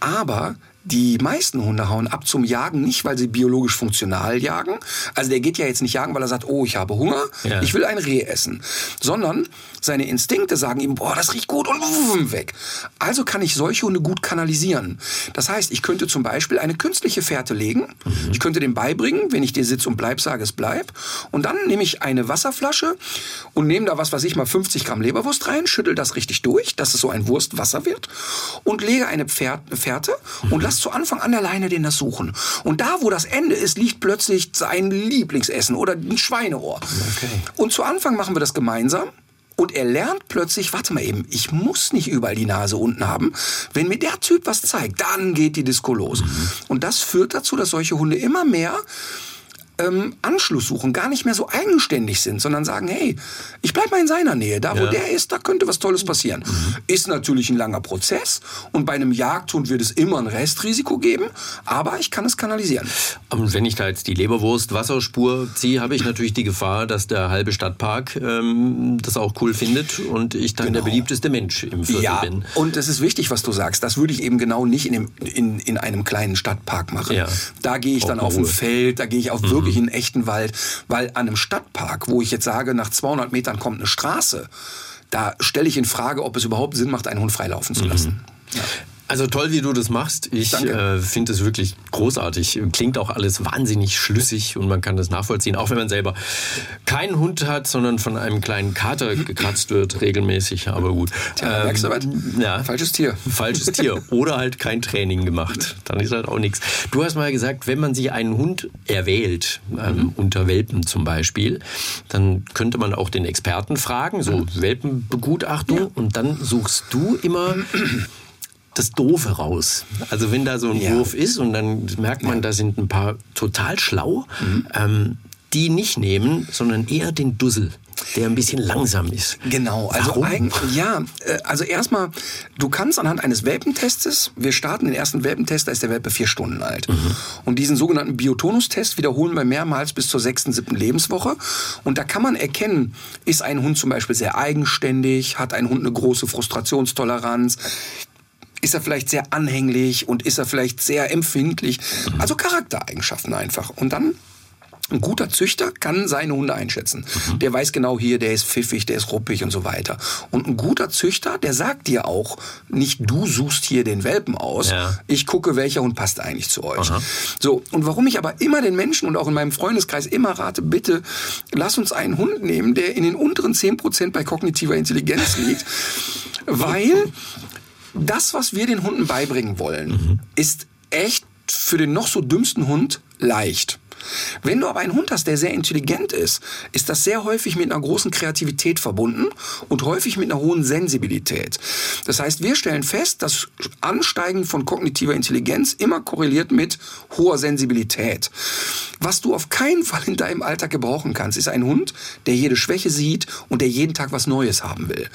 Aber 0.00 0.54
die 0.86 1.18
meisten 1.18 1.62
Hunde 1.64 1.88
hauen 1.88 2.06
ab 2.06 2.26
zum 2.26 2.44
Jagen 2.44 2.82
nicht, 2.82 3.04
weil 3.04 3.18
sie 3.18 3.26
biologisch 3.26 3.76
funktional 3.76 4.38
jagen. 4.40 4.78
Also 5.14 5.30
der 5.30 5.40
geht 5.40 5.58
ja 5.58 5.66
jetzt 5.66 5.82
nicht 5.82 5.94
jagen, 5.94 6.14
weil 6.14 6.22
er 6.22 6.28
sagt, 6.28 6.44
oh, 6.48 6.64
ich 6.64 6.76
habe 6.76 6.94
Hunger, 6.94 7.24
Ja. 7.44 7.60
ich 7.60 7.74
will 7.74 7.84
ein 7.84 7.98
Reh 7.98 8.20
essen. 8.22 8.62
Sondern 9.00 9.48
seine 9.80 10.06
Instinkte 10.08 10.56
sagen 10.56 10.80
ihm, 10.80 10.94
boah, 10.94 11.14
das 11.16 11.34
riecht 11.34 11.48
gut 11.48 11.66
und 11.68 12.30
weg. 12.32 12.54
Also 13.00 13.24
kann 13.24 13.42
ich 13.42 13.54
solche 13.54 13.84
Hunde 13.86 14.00
gut 14.00 14.22
kanalisieren. 14.22 14.98
Das 15.32 15.48
heißt, 15.48 15.72
ich 15.72 15.82
könnte 15.82 16.06
zum 16.06 16.22
Beispiel 16.22 16.58
eine 16.58 16.74
künstliche 16.74 17.22
Fährte 17.22 17.54
legen. 17.54 17.88
Ich 18.30 18.38
könnte 18.40 18.60
dem 18.60 18.74
beibringen, 18.74 19.32
wenn 19.32 19.42
ich 19.42 19.52
dir 19.52 19.64
Sitz 19.64 19.86
und 19.86 19.96
Bleib 19.96 20.20
sage, 20.20 20.42
es 20.44 20.52
bleib. 20.52 20.92
Und 21.32 21.42
dann 21.44 21.56
nehme 21.66 21.82
ich 21.82 22.02
eine 22.02 22.28
Wasserflasche 22.28 22.96
und 23.54 23.66
nehme 23.66 23.86
da 23.86 23.98
was 23.98 24.12
weiß 24.12 24.22
ich 24.24 24.36
mal 24.36 24.46
50 24.46 24.84
Gramm 24.84 25.00
Leberwurst 25.00 25.48
rein, 25.48 25.66
schüttel 25.66 25.94
das 25.96 26.14
richtig 26.16 26.42
durch, 26.42 26.76
dass 26.76 26.94
es 26.94 27.00
so 27.00 27.10
ein 27.10 27.26
Wurstwasser 27.26 27.84
wird 27.84 28.08
und 28.64 28.82
lege 28.82 29.06
eine 29.08 29.26
Pferd, 29.26 29.60
Fährte 29.76 30.12
und 30.50 30.62
lass 30.76 30.80
zu 30.80 30.90
Anfang 30.90 31.20
an 31.20 31.32
der 31.32 31.40
Leine 31.40 31.68
den 31.68 31.82
das 31.82 31.96
suchen. 31.96 32.32
Und 32.64 32.80
da, 32.80 32.98
wo 33.00 33.10
das 33.10 33.24
Ende 33.24 33.54
ist, 33.54 33.78
liegt 33.78 34.00
plötzlich 34.00 34.50
sein 34.52 34.90
Lieblingsessen 34.90 35.74
oder 35.74 35.94
ein 35.94 36.18
Schweineohr. 36.18 36.80
Und 37.56 37.72
zu 37.72 37.82
Anfang 37.82 38.16
machen 38.16 38.34
wir 38.34 38.40
das 38.40 38.54
gemeinsam. 38.54 39.08
Und 39.58 39.74
er 39.74 39.86
lernt 39.86 40.28
plötzlich, 40.28 40.74
warte 40.74 40.92
mal 40.92 41.02
eben, 41.02 41.26
ich 41.30 41.50
muss 41.50 41.94
nicht 41.94 42.08
überall 42.08 42.34
die 42.34 42.44
Nase 42.44 42.76
unten 42.76 43.08
haben. 43.08 43.32
Wenn 43.72 43.88
mir 43.88 43.98
der 43.98 44.20
Typ 44.20 44.44
was 44.44 44.60
zeigt, 44.60 45.00
dann 45.00 45.32
geht 45.32 45.56
die 45.56 45.64
Disco 45.64 45.94
los. 45.94 46.22
Und 46.68 46.84
das 46.84 46.98
führt 46.98 47.32
dazu, 47.32 47.56
dass 47.56 47.70
solche 47.70 47.98
Hunde 47.98 48.16
immer 48.16 48.44
mehr 48.44 48.76
ähm, 49.78 50.14
Anschluss 50.22 50.66
suchen, 50.68 50.92
gar 50.92 51.08
nicht 51.08 51.24
mehr 51.24 51.34
so 51.34 51.48
eigenständig 51.48 52.20
sind, 52.20 52.40
sondern 52.40 52.64
sagen, 52.64 52.88
hey, 52.88 53.16
ich 53.62 53.72
bleib 53.72 53.90
mal 53.90 54.00
in 54.00 54.06
seiner 54.06 54.34
Nähe, 54.34 54.60
da 54.60 54.72
wo 54.78 54.84
Ja. 54.84 54.90
der 54.90 55.10
ist, 55.10 55.32
da 55.32 55.38
könnte 55.38 55.66
was 55.66 55.78
Tolles 55.78 56.04
passieren. 56.04 56.44
Ist 56.86 57.08
natürlich 57.08 57.50
ein 57.50 57.56
langer 57.56 57.80
Prozess 57.80 58.40
und 58.72 58.84
bei 58.86 58.94
einem 58.94 59.12
Jagdhund 59.12 59.68
wird 59.68 59.80
es 59.82 59.90
immer 59.90 60.18
ein 60.18 60.26
Restrisiko 60.28 60.98
geben, 60.98 61.24
aber 61.64 61.98
ich 61.98 62.10
kann 62.10 62.24
es 62.24 62.36
kanalisieren. 62.36 62.88
Und 63.30 63.52
wenn 63.52 63.64
ich 63.64 63.74
da 63.74 63.86
jetzt 63.88 64.06
die 64.06 64.14
Leberwurst 64.14 64.72
Wasserspur 64.72 65.48
ziehe, 65.54 65.80
habe 65.80 65.94
ich 65.94 66.04
natürlich 66.04 66.32
die 66.32 66.44
Gefahr, 66.44 66.86
dass 66.86 67.06
der 67.06 67.28
halbe 67.30 67.52
Stadtpark 67.52 68.16
ähm, 68.16 68.98
das 69.02 69.16
auch 69.16 69.34
cool 69.40 69.52
findet 69.52 69.98
und 69.98 70.34
ich 70.34 70.54
dann 70.54 70.72
der 70.72 70.82
beliebteste 70.82 71.28
Mensch 71.28 71.64
im 71.64 71.84
Viertel 71.84 72.02
Ja, 72.02 72.20
bin. 72.20 72.44
und 72.54 72.76
es 72.76 72.88
ist 72.88 73.00
wichtig, 73.00 73.30
was 73.30 73.42
du 73.42 73.52
sagst. 73.52 73.82
Das 73.82 73.96
würde 73.96 74.12
ich 74.12 74.22
eben 74.22 74.38
genau 74.38 74.64
nicht 74.64 74.86
in, 74.86 74.92
dem, 74.92 75.08
in, 75.22 75.58
in 75.58 75.76
einem 75.76 76.04
kleinen 76.04 76.36
Stadtpark 76.36 76.92
machen. 76.92 77.16
Ja. 77.16 77.26
Da 77.62 77.78
gehe 77.78 77.96
ich 77.96 78.04
dann 78.04 78.18
Braucht 78.18 78.32
auf 78.32 78.38
ein. 78.38 78.46
Feld, 78.46 78.98
da 79.00 79.06
gehe 79.06 79.18
ich 79.18 79.30
auf 79.30 79.42
wirklich 79.42 79.65
in 79.74 79.84
einen 79.84 79.88
echten 79.88 80.26
Wald, 80.26 80.52
weil 80.86 81.08
an 81.14 81.26
einem 81.26 81.36
Stadtpark, 81.36 82.08
wo 82.08 82.22
ich 82.22 82.30
jetzt 82.30 82.44
sage, 82.44 82.74
nach 82.74 82.90
200 82.90 83.32
Metern 83.32 83.58
kommt 83.58 83.78
eine 83.78 83.86
Straße, 83.86 84.48
da 85.10 85.34
stelle 85.40 85.68
ich 85.68 85.76
in 85.76 85.84
Frage, 85.84 86.24
ob 86.24 86.36
es 86.36 86.44
überhaupt 86.44 86.76
Sinn 86.76 86.90
macht, 86.90 87.08
einen 87.08 87.20
Hund 87.20 87.32
freilaufen 87.32 87.74
zu 87.74 87.84
lassen. 87.84 88.24
Also 89.08 89.26
toll, 89.28 89.52
wie 89.52 89.60
du 89.60 89.72
das 89.72 89.88
machst. 89.88 90.30
Ich 90.32 90.52
äh, 90.52 90.98
finde 90.98 91.32
es 91.32 91.44
wirklich 91.44 91.76
großartig. 91.92 92.60
Klingt 92.72 92.98
auch 92.98 93.10
alles 93.10 93.44
wahnsinnig 93.44 93.98
schlüssig 93.98 94.56
und 94.56 94.66
man 94.68 94.80
kann 94.80 94.96
das 94.96 95.10
nachvollziehen, 95.10 95.54
auch 95.54 95.70
wenn 95.70 95.76
man 95.76 95.88
selber 95.88 96.14
keinen 96.86 97.18
Hund 97.18 97.46
hat, 97.46 97.68
sondern 97.68 97.98
von 98.00 98.16
einem 98.16 98.40
kleinen 98.40 98.74
Kater 98.74 99.14
gekratzt 99.14 99.70
wird 99.70 100.00
regelmäßig. 100.00 100.68
Aber 100.68 100.92
gut. 100.92 101.10
Tja, 101.36 101.64
merkst 101.64 101.84
du 101.84 101.90
was? 101.90 102.08
Ja. 102.38 102.64
Falsches 102.64 102.92
Tier. 102.92 103.16
Falsches 103.28 103.66
Tier. 103.72 104.02
Oder 104.10 104.38
halt 104.38 104.58
kein 104.58 104.82
Training 104.82 105.24
gemacht. 105.24 105.76
Dann 105.84 106.00
ist 106.00 106.12
halt 106.12 106.26
auch 106.26 106.38
nichts. 106.38 106.60
Du 106.90 107.04
hast 107.04 107.14
mal 107.14 107.30
gesagt, 107.30 107.66
wenn 107.68 107.78
man 107.78 107.94
sich 107.94 108.10
einen 108.10 108.36
Hund 108.36 108.68
erwählt, 108.86 109.60
ähm, 109.78 110.12
unter 110.16 110.48
Welpen 110.48 110.84
zum 110.84 111.04
Beispiel, 111.04 111.60
dann 112.08 112.44
könnte 112.54 112.78
man 112.78 112.92
auch 112.92 113.10
den 113.10 113.24
Experten 113.24 113.76
fragen, 113.76 114.22
so 114.22 114.46
Welpenbegutachtung, 114.54 115.88
und 115.94 116.16
dann 116.16 116.36
suchst 116.36 116.84
du 116.90 117.16
immer 117.22 117.54
das 118.78 118.90
Doofe 118.90 119.30
raus. 119.30 119.84
Also 120.10 120.30
wenn 120.32 120.44
da 120.44 120.58
so 120.58 120.70
ein 120.70 120.80
Ja. 120.80 120.92
Wurf 120.94 121.14
ist 121.14 121.38
und 121.38 121.52
dann 121.52 121.86
merkt 121.98 122.22
man, 122.22 122.42
da 122.42 122.52
sind 122.52 122.78
ein 122.78 122.88
paar 122.88 123.16
total 123.34 123.78
schlau, 123.78 124.26
Mhm. 124.40 124.66
ähm, 124.74 125.16
die 125.52 125.68
nicht 125.70 125.96
nehmen, 125.96 126.46
sondern 126.52 126.86
eher 126.88 127.12
den 127.12 127.38
Dussel, 127.38 127.70
der 128.14 128.26
ein 128.26 128.34
bisschen 128.34 128.58
langsam 128.58 129.06
ist. 129.10 129.38
Genau, 129.48 129.88
also 129.88 130.10
Warum? 130.10 130.24
eigentlich, 130.24 130.74
ja, 130.76 131.02
äh, 131.24 131.38
also 131.44 131.64
erstmal, 131.64 132.10
du 132.58 132.68
kannst 132.68 132.98
anhand 132.98 133.24
eines 133.24 133.44
Welpentestes, 133.44 134.32
wir 134.36 134.52
starten 134.52 134.84
den 134.86 134.94
ersten 134.94 135.24
Welpentest, 135.24 135.66
da 135.68 135.72
ist 135.72 135.82
der 135.82 135.88
Welpe 135.88 136.10
vier 136.10 136.26
Stunden 136.26 136.62
alt. 136.62 136.88
Und 137.46 137.58
diesen 137.58 137.76
sogenannten 137.76 138.16
Biotonus-Test 138.18 138.98
wiederholen 138.98 139.34
wir 139.34 139.44
mehrmals 139.44 139.94
bis 139.94 140.08
zur 140.08 140.20
sechsten, 140.20 140.52
siebten 140.52 140.74
Lebenswoche. 140.74 141.36
Und 141.84 141.96
da 141.96 142.04
kann 142.04 142.22
man 142.22 142.36
erkennen, 142.36 142.94
ist 143.24 143.40
ein 143.40 143.62
Hund 143.62 143.78
zum 143.78 143.88
Beispiel 143.88 144.16
sehr 144.16 144.36
eigenständig, 144.36 145.38
hat 145.38 145.54
ein 145.54 145.70
Hund 145.70 145.80
eine 145.80 145.92
große 145.92 146.26
Frustrationstoleranz, 146.26 147.56
ist 148.66 148.74
er 148.74 148.80
vielleicht 148.80 149.08
sehr 149.08 149.32
anhänglich 149.32 150.08
und 150.08 150.24
ist 150.26 150.38
er 150.38 150.44
vielleicht 150.46 150.82
sehr 150.82 151.12
empfindlich. 151.12 151.78
Also 152.18 152.34
Charaktereigenschaften 152.34 153.32
einfach. 153.32 153.70
Und 153.70 153.92
dann 153.92 154.14
ein 154.90 155.00
guter 155.00 155.28
Züchter 155.28 155.70
kann 155.72 156.06
seine 156.08 156.32
Hunde 156.34 156.54
einschätzen. 156.54 157.04
Der 157.40 157.52
weiß 157.52 157.72
genau 157.72 157.98
hier, 157.98 158.18
der 158.20 158.32
ist 158.32 158.44
pfiffig, 158.44 158.86
der 158.86 158.96
ist 158.96 159.10
ruppig 159.12 159.42
und 159.44 159.50
so 159.52 159.62
weiter. 159.64 159.98
Und 160.30 160.46
ein 160.48 160.56
guter 160.56 160.90
Züchter, 160.90 161.38
der 161.38 161.54
sagt 161.54 161.86
dir 161.88 162.06
auch, 162.06 162.38
nicht 162.68 163.00
du 163.00 163.26
suchst 163.26 163.64
hier 163.64 163.82
den 163.84 164.02
Welpen 164.04 164.36
aus, 164.36 164.70
Ja. 164.70 164.98
ich 165.08 165.26
gucke, 165.26 165.54
welcher 165.56 165.82
Hund 165.82 165.94
passt 165.96 166.18
eigentlich 166.20 166.48
zu 166.50 166.62
euch. 166.64 166.90
So, 167.40 167.62
und 167.72 167.86
warum 167.86 168.06
ich 168.08 168.18
aber 168.18 168.40
immer 168.40 168.62
den 168.62 168.74
Menschen 168.76 169.08
und 169.08 169.16
auch 169.16 169.26
in 169.28 169.34
meinem 169.34 169.50
Freundeskreis 169.52 170.06
immer 170.06 170.30
rate, 170.38 170.62
bitte 170.62 171.02
lass 171.52 171.78
uns 171.78 171.90
einen 171.92 172.16
Hund 172.18 172.42
nehmen, 172.44 172.74
der 172.74 172.96
in 172.96 173.02
den 173.04 173.14
unteren 173.16 173.54
10% 173.54 174.12
bei 174.12 174.22
kognitiver 174.24 174.76
Intelligenz 174.76 175.36
liegt, 175.36 175.64
weil 176.46 177.10
das, 177.96 178.34
was 178.34 178.54
wir 178.54 178.66
den 178.66 178.82
Hunden 178.82 179.06
beibringen 179.06 179.58
wollen, 179.58 180.20
ist 180.36 180.66
echt 180.90 181.26
für 181.48 181.78
den 181.78 181.92
noch 181.92 182.06
so 182.06 182.20
dümmsten 182.20 182.66
Hund 182.66 183.00
leicht. 183.18 183.78
Wenn 184.42 184.60
du 184.60 184.68
aber 184.68 184.80
einen 184.80 184.94
Hund 184.94 185.10
hast, 185.10 185.26
der 185.26 185.36
sehr 185.36 185.52
intelligent 185.52 186.12
ist, 186.12 186.42
ist 186.72 186.88
das 186.88 187.04
sehr 187.04 187.24
häufig 187.24 187.56
mit 187.56 187.70
einer 187.70 187.80
großen 187.80 188.10
Kreativität 188.10 188.80
verbunden 188.80 189.26
und 189.68 189.82
häufig 189.82 190.16
mit 190.16 190.30
einer 190.30 190.40
hohen 190.40 190.64
Sensibilität. 190.64 191.58
Das 192.04 192.20
heißt, 192.20 192.42
wir 192.42 192.56
stellen 192.56 192.82
fest, 192.82 193.22
dass 193.22 193.48
Ansteigen 193.80 194.44
von 194.44 194.64
kognitiver 194.64 195.14
Intelligenz 195.14 195.72
immer 195.72 196.00
korreliert 196.00 196.52
mit 196.52 196.78
hoher 197.16 197.38
Sensibilität. 197.38 198.30
Was 199.00 199.20
du 199.20 199.34
auf 199.34 199.48
keinen 199.48 199.84
Fall 199.84 200.02
in 200.06 200.16
deinem 200.16 200.42
Alltag 200.42 200.70
gebrauchen 200.70 201.12
kannst, 201.14 201.36
ist 201.38 201.48
ein 201.48 201.64
Hund, 201.64 201.92
der 202.26 202.34
jede 202.34 202.56
Schwäche 202.56 202.90
sieht 202.90 203.26
und 203.48 203.60
der 203.60 203.68
jeden 203.68 203.94
Tag 203.94 204.12
was 204.12 204.26
Neues 204.26 204.64
haben 204.64 204.88
will. 204.88 205.08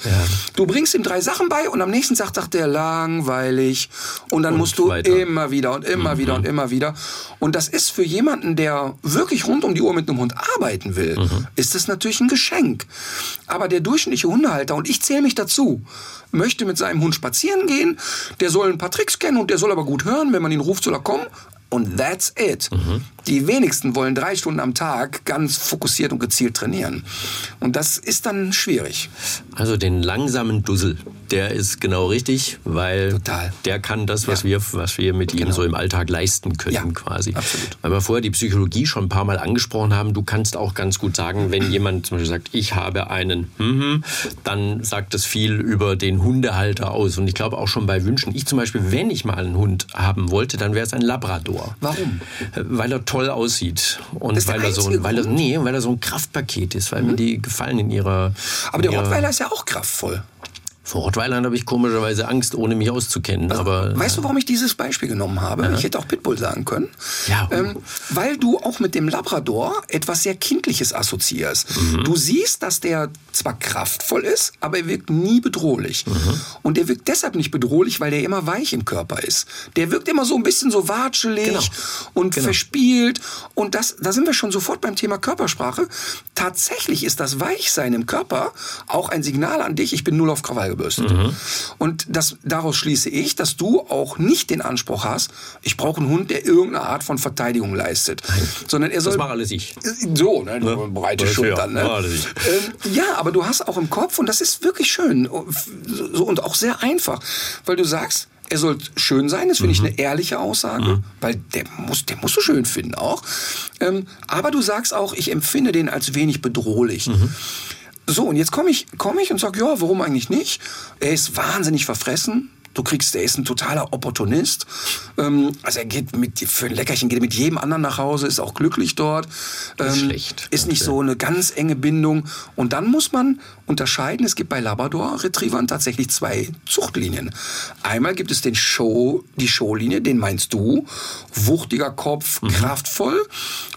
Du 0.56 0.66
bringst 0.66 0.94
ihm 0.94 1.02
drei 1.02 1.20
Sachen 1.20 1.48
bei 1.48 1.68
und 1.68 1.82
am 1.82 1.90
nächsten 1.90 2.14
Tag 2.14 2.34
sagt 2.34 2.54
er 2.54 2.66
langweilig 2.66 3.88
und 4.30 4.42
dann 4.42 4.56
musst 4.56 4.78
du 4.78 4.88
weiter. 4.88 5.16
immer 5.18 5.50
wieder 5.50 5.72
und 5.74 5.84
immer 5.84 6.18
wieder 6.18 6.34
und 6.34 6.46
immer 6.46 6.70
wieder. 6.70 6.94
Und 7.38 7.54
das 7.54 7.68
ist 7.68 7.90
für 7.90 8.04
jemanden, 8.04 8.56
der 8.56 8.81
wirklich 9.02 9.46
rund 9.46 9.64
um 9.64 9.74
die 9.74 9.82
Uhr 9.82 9.94
mit 9.94 10.08
einem 10.08 10.18
Hund 10.18 10.34
arbeiten 10.56 10.96
will, 10.96 11.16
ist 11.56 11.74
das 11.74 11.88
natürlich 11.88 12.20
ein 12.20 12.28
Geschenk. 12.28 12.86
Aber 13.46 13.68
der 13.68 13.80
durchschnittliche 13.80 14.28
Hundehalter, 14.28 14.74
und 14.74 14.88
ich 14.88 15.02
zähle 15.02 15.22
mich 15.22 15.34
dazu, 15.34 15.82
möchte 16.30 16.64
mit 16.64 16.78
seinem 16.78 17.00
Hund 17.02 17.14
spazieren 17.14 17.66
gehen, 17.66 17.98
der 18.40 18.50
soll 18.50 18.70
ein 18.70 18.78
paar 18.78 18.90
Tricks 18.90 19.18
kennen 19.18 19.38
und 19.38 19.50
der 19.50 19.58
soll 19.58 19.72
aber 19.72 19.84
gut 19.84 20.04
hören, 20.04 20.32
wenn 20.32 20.42
man 20.42 20.52
ihn 20.52 20.60
ruft, 20.60 20.84
soll 20.84 20.94
er 20.94 21.00
kommen. 21.00 21.26
Und 21.72 21.96
that's 21.98 22.32
it. 22.38 22.70
Die 23.26 23.46
wenigsten 23.46 23.94
wollen 23.94 24.14
drei 24.16 24.34
Stunden 24.34 24.58
am 24.60 24.74
Tag 24.74 25.24
ganz 25.24 25.56
fokussiert 25.56 26.12
und 26.12 26.18
gezielt 26.18 26.54
trainieren. 26.56 27.04
Und 27.60 27.76
das 27.76 27.96
ist 27.96 28.26
dann 28.26 28.52
schwierig. 28.52 29.10
Also 29.54 29.76
den 29.76 30.02
langsamen 30.02 30.64
Dussel, 30.64 30.96
der 31.30 31.52
ist 31.52 31.80
genau 31.80 32.06
richtig, 32.06 32.58
weil 32.64 33.12
Total. 33.12 33.52
der 33.64 33.78
kann 33.78 34.06
das, 34.08 34.26
was 34.26 34.42
wir, 34.42 34.60
was 34.72 34.98
wir 34.98 35.14
mit 35.14 35.34
ihm 35.34 35.52
so 35.52 35.62
im 35.62 35.74
Alltag 35.76 36.10
leisten 36.10 36.56
können, 36.58 36.74
Ja, 36.74 36.82
quasi. 36.92 37.34
absolut. 37.34 37.78
Weil 37.80 37.92
wir 37.92 38.00
vorher 38.00 38.20
die 38.22 38.30
Psychologie 38.30 38.86
schon 38.86 39.04
ein 39.04 39.08
paar 39.08 39.24
Mal 39.24 39.38
angesprochen 39.38 39.94
haben, 39.94 40.14
du 40.14 40.22
kannst 40.22 40.56
auch 40.56 40.74
ganz 40.74 40.98
gut 40.98 41.14
sagen, 41.14 41.52
wenn 41.52 41.70
jemand 41.70 42.06
zum 42.06 42.16
Beispiel 42.18 42.28
sagt, 42.30 42.48
ich 42.52 42.74
habe 42.74 43.08
einen, 43.10 43.52
mhm, 43.58 44.02
dann 44.42 44.82
sagt 44.82 45.14
das 45.14 45.24
viel 45.24 45.52
über 45.60 45.94
den 45.94 46.22
Hundehalter 46.24 46.90
aus. 46.90 47.18
Und 47.18 47.28
ich 47.28 47.34
glaube 47.34 47.56
auch 47.56 47.68
schon 47.68 47.86
bei 47.86 48.04
Wünschen. 48.04 48.34
Ich 48.34 48.46
zum 48.46 48.58
Beispiel, 48.58 48.90
wenn 48.90 49.10
ich 49.10 49.24
mal 49.24 49.34
einen 49.34 49.56
Hund 49.56 49.86
haben 49.94 50.32
wollte, 50.32 50.56
dann 50.56 50.74
wäre 50.74 50.84
es 50.84 50.92
ein 50.92 51.02
Labrador. 51.02 51.61
Warum? 51.80 52.20
Äh, 52.54 52.60
Weil 52.64 52.92
er 52.92 53.04
toll 53.04 53.28
aussieht 53.30 53.98
und 54.18 54.36
der 54.36 54.46
weil 54.46 54.64
er 54.64 54.72
so, 54.72 54.88
ein- 54.90 55.02
weil 55.02 55.18
er, 55.18 55.24
nee, 55.24 55.58
weil 55.60 55.74
er 55.74 55.80
so 55.80 55.90
ein 55.90 56.00
Kraftpaket 56.00 56.74
ist, 56.74 56.92
weil 56.92 57.02
mir 57.02 57.14
die 57.14 57.40
gefallen 57.40 57.78
in 57.78 57.90
ihrer. 57.90 58.32
Aber 58.72 58.82
der 58.82 58.90
in 58.90 58.96
ihrer- 58.96 59.04
Rottweiler 59.04 59.30
ist 59.30 59.38
ja 59.40 59.50
auch 59.50 59.64
kraftvoll. 59.64 60.22
Vor 60.84 61.02
Rottweilern 61.02 61.44
habe 61.44 61.54
ich 61.54 61.64
komischerweise 61.64 62.26
Angst, 62.26 62.56
ohne 62.56 62.74
mich 62.74 62.90
auszukennen. 62.90 63.52
aber 63.52 63.96
Weißt 63.96 64.16
du, 64.16 64.24
warum 64.24 64.36
ich 64.36 64.44
dieses 64.44 64.74
Beispiel 64.74 65.08
genommen 65.08 65.40
habe? 65.40 65.72
Ich 65.76 65.84
hätte 65.84 65.96
auch 65.98 66.08
Pitbull 66.08 66.36
sagen 66.36 66.64
können. 66.64 66.88
Ja. 67.28 67.48
Ähm, 67.52 67.76
weil 68.10 68.36
du 68.36 68.58
auch 68.58 68.80
mit 68.80 68.96
dem 68.96 69.08
Labrador 69.08 69.80
etwas 69.88 70.24
sehr 70.24 70.34
Kindliches 70.34 70.92
assoziierst. 70.92 71.68
Mhm. 71.80 72.02
Du 72.04 72.16
siehst, 72.16 72.64
dass 72.64 72.80
der 72.80 73.10
zwar 73.30 73.56
kraftvoll 73.58 74.22
ist, 74.24 74.52
aber 74.60 74.78
er 74.78 74.86
wirkt 74.88 75.08
nie 75.08 75.40
bedrohlich. 75.40 76.04
Mhm. 76.06 76.40
Und 76.62 76.76
der 76.76 76.88
wirkt 76.88 77.06
deshalb 77.06 77.36
nicht 77.36 77.52
bedrohlich, 77.52 78.00
weil 78.00 78.10
der 78.10 78.22
immer 78.24 78.46
weich 78.48 78.72
im 78.72 78.84
Körper 78.84 79.22
ist. 79.22 79.46
Der 79.76 79.90
wirkt 79.92 80.08
immer 80.08 80.24
so 80.24 80.34
ein 80.34 80.42
bisschen 80.42 80.70
so 80.72 80.88
watschelig 80.88 81.46
Genau. 81.46 81.62
und 82.14 82.34
verspielt. 82.34 83.20
Und 83.54 83.76
das, 83.76 83.96
da 84.00 84.12
sind 84.12 84.26
wir 84.26 84.34
schon 84.34 84.50
sofort 84.50 84.80
beim 84.80 84.96
Thema 84.96 85.18
Körpersprache. 85.18 85.86
Tatsächlich 86.34 87.04
ist 87.04 87.20
das 87.20 87.38
Weichsein 87.38 87.92
im 87.94 88.06
Körper 88.06 88.52
auch 88.88 89.10
ein 89.10 89.22
Signal 89.22 89.62
an 89.62 89.76
dich, 89.76 89.92
ich 89.92 90.02
bin 90.02 90.16
null 90.16 90.30
auf 90.30 90.42
Krawall 90.42 90.71
gebürstet. 90.72 91.10
Mhm. 91.12 91.34
Und 91.78 92.06
das, 92.08 92.36
daraus 92.42 92.76
schließe 92.76 93.08
ich, 93.08 93.36
dass 93.36 93.56
du 93.56 93.80
auch 93.80 94.18
nicht 94.18 94.50
den 94.50 94.60
Anspruch 94.62 95.04
hast, 95.04 95.30
ich 95.62 95.76
brauche 95.76 96.00
einen 96.00 96.10
Hund, 96.10 96.30
der 96.30 96.44
irgendeine 96.44 96.84
Art 96.86 97.04
von 97.04 97.18
Verteidigung 97.18 97.74
leistet. 97.74 98.22
Sondern 98.66 98.90
er 98.90 99.00
soll. 99.00 99.12
das 99.12 99.18
mache 99.18 99.30
alles 99.30 99.50
ich. 99.50 99.74
So, 100.14 100.42
ne, 100.42 100.58
Ne? 100.60 100.76
breite 100.92 101.26
Schultern. 101.26 101.76
ja, 101.76 102.00
Ne? 102.00 102.10
Ähm, 102.10 102.92
ja, 102.92 103.16
aber 103.16 103.30
du 103.32 103.44
hast 103.46 103.68
auch 103.68 103.76
im 103.76 103.88
Kopf, 103.90 104.18
und 104.18 104.26
das 104.26 104.40
ist 104.40 104.64
wirklich 104.64 104.90
schön 104.90 105.28
so, 106.12 106.24
und 106.24 106.42
auch 106.42 106.54
sehr 106.54 106.82
einfach, 106.82 107.20
weil 107.66 107.76
du 107.76 107.84
sagst, 107.84 108.28
er 108.48 108.58
soll 108.58 108.76
schön 108.96 109.30
sein, 109.30 109.48
das 109.48 109.58
finde 109.58 109.72
ich 109.72 109.80
eine 109.80 109.98
ehrliche 109.98 110.38
Aussage, 110.38 111.02
weil 111.22 111.36
der 111.54 111.64
muss, 111.78 112.04
der 112.04 112.18
musst 112.18 112.36
du 112.36 112.40
schön 112.42 112.66
finden 112.66 112.94
auch. 112.94 113.22
Ähm, 113.80 114.06
aber 114.26 114.50
du 114.50 114.60
sagst 114.60 114.92
auch, 114.92 115.14
ich 115.14 115.30
empfinde 115.30 115.72
den 115.72 115.88
als 115.88 116.14
wenig 116.14 116.42
bedrohlich. 116.42 117.08
So, 118.06 118.24
und 118.24 118.36
jetzt 118.36 118.52
komme 118.52 118.70
ich, 118.70 118.86
komm 118.98 119.18
ich 119.18 119.30
und 119.30 119.38
sag, 119.38 119.56
ja, 119.56 119.80
warum 119.80 120.00
eigentlich 120.02 120.28
nicht? 120.28 120.60
Er 121.00 121.12
ist 121.12 121.36
wahnsinnig 121.36 121.84
verfressen. 121.84 122.50
Du 122.74 122.82
kriegst, 122.82 123.14
er 123.14 123.22
ist 123.22 123.36
ein 123.36 123.44
totaler 123.44 123.92
Opportunist. 123.92 124.66
Ähm, 125.18 125.52
also 125.62 125.80
er 125.80 125.84
geht 125.84 126.16
mit, 126.16 126.38
für 126.38 126.66
ein 126.66 126.74
Leckerchen 126.74 127.10
geht 127.10 127.18
er 127.18 127.22
mit 127.22 127.34
jedem 127.34 127.58
anderen 127.58 127.82
nach 127.82 127.98
Hause, 127.98 128.26
ist 128.26 128.40
auch 128.40 128.54
glücklich 128.54 128.94
dort. 128.94 129.26
Ist 129.26 129.74
Ähm, 129.78 129.94
schlecht. 129.94 130.48
Ist 130.50 130.68
nicht 130.68 130.82
so 130.82 131.00
eine 131.02 131.16
ganz 131.16 131.52
enge 131.54 131.76
Bindung. 131.76 132.24
Und 132.56 132.72
dann 132.72 132.86
muss 132.86 133.12
man 133.12 133.40
unterscheiden, 133.66 134.24
es 134.24 134.36
gibt 134.36 134.48
bei 134.48 134.60
Labrador-Retrievern 134.60 135.68
tatsächlich 135.68 136.08
zwei 136.08 136.48
Zuchtlinien. 136.64 137.30
Einmal 137.82 138.14
gibt 138.14 138.30
es 138.30 138.40
den 138.40 138.54
Show, 138.54 139.22
die 139.36 139.48
Showlinie, 139.48 140.00
den 140.00 140.16
meinst 140.16 140.54
du, 140.54 140.86
wuchtiger 141.34 141.90
Kopf, 141.90 142.40
kraftvoll, 142.40 143.22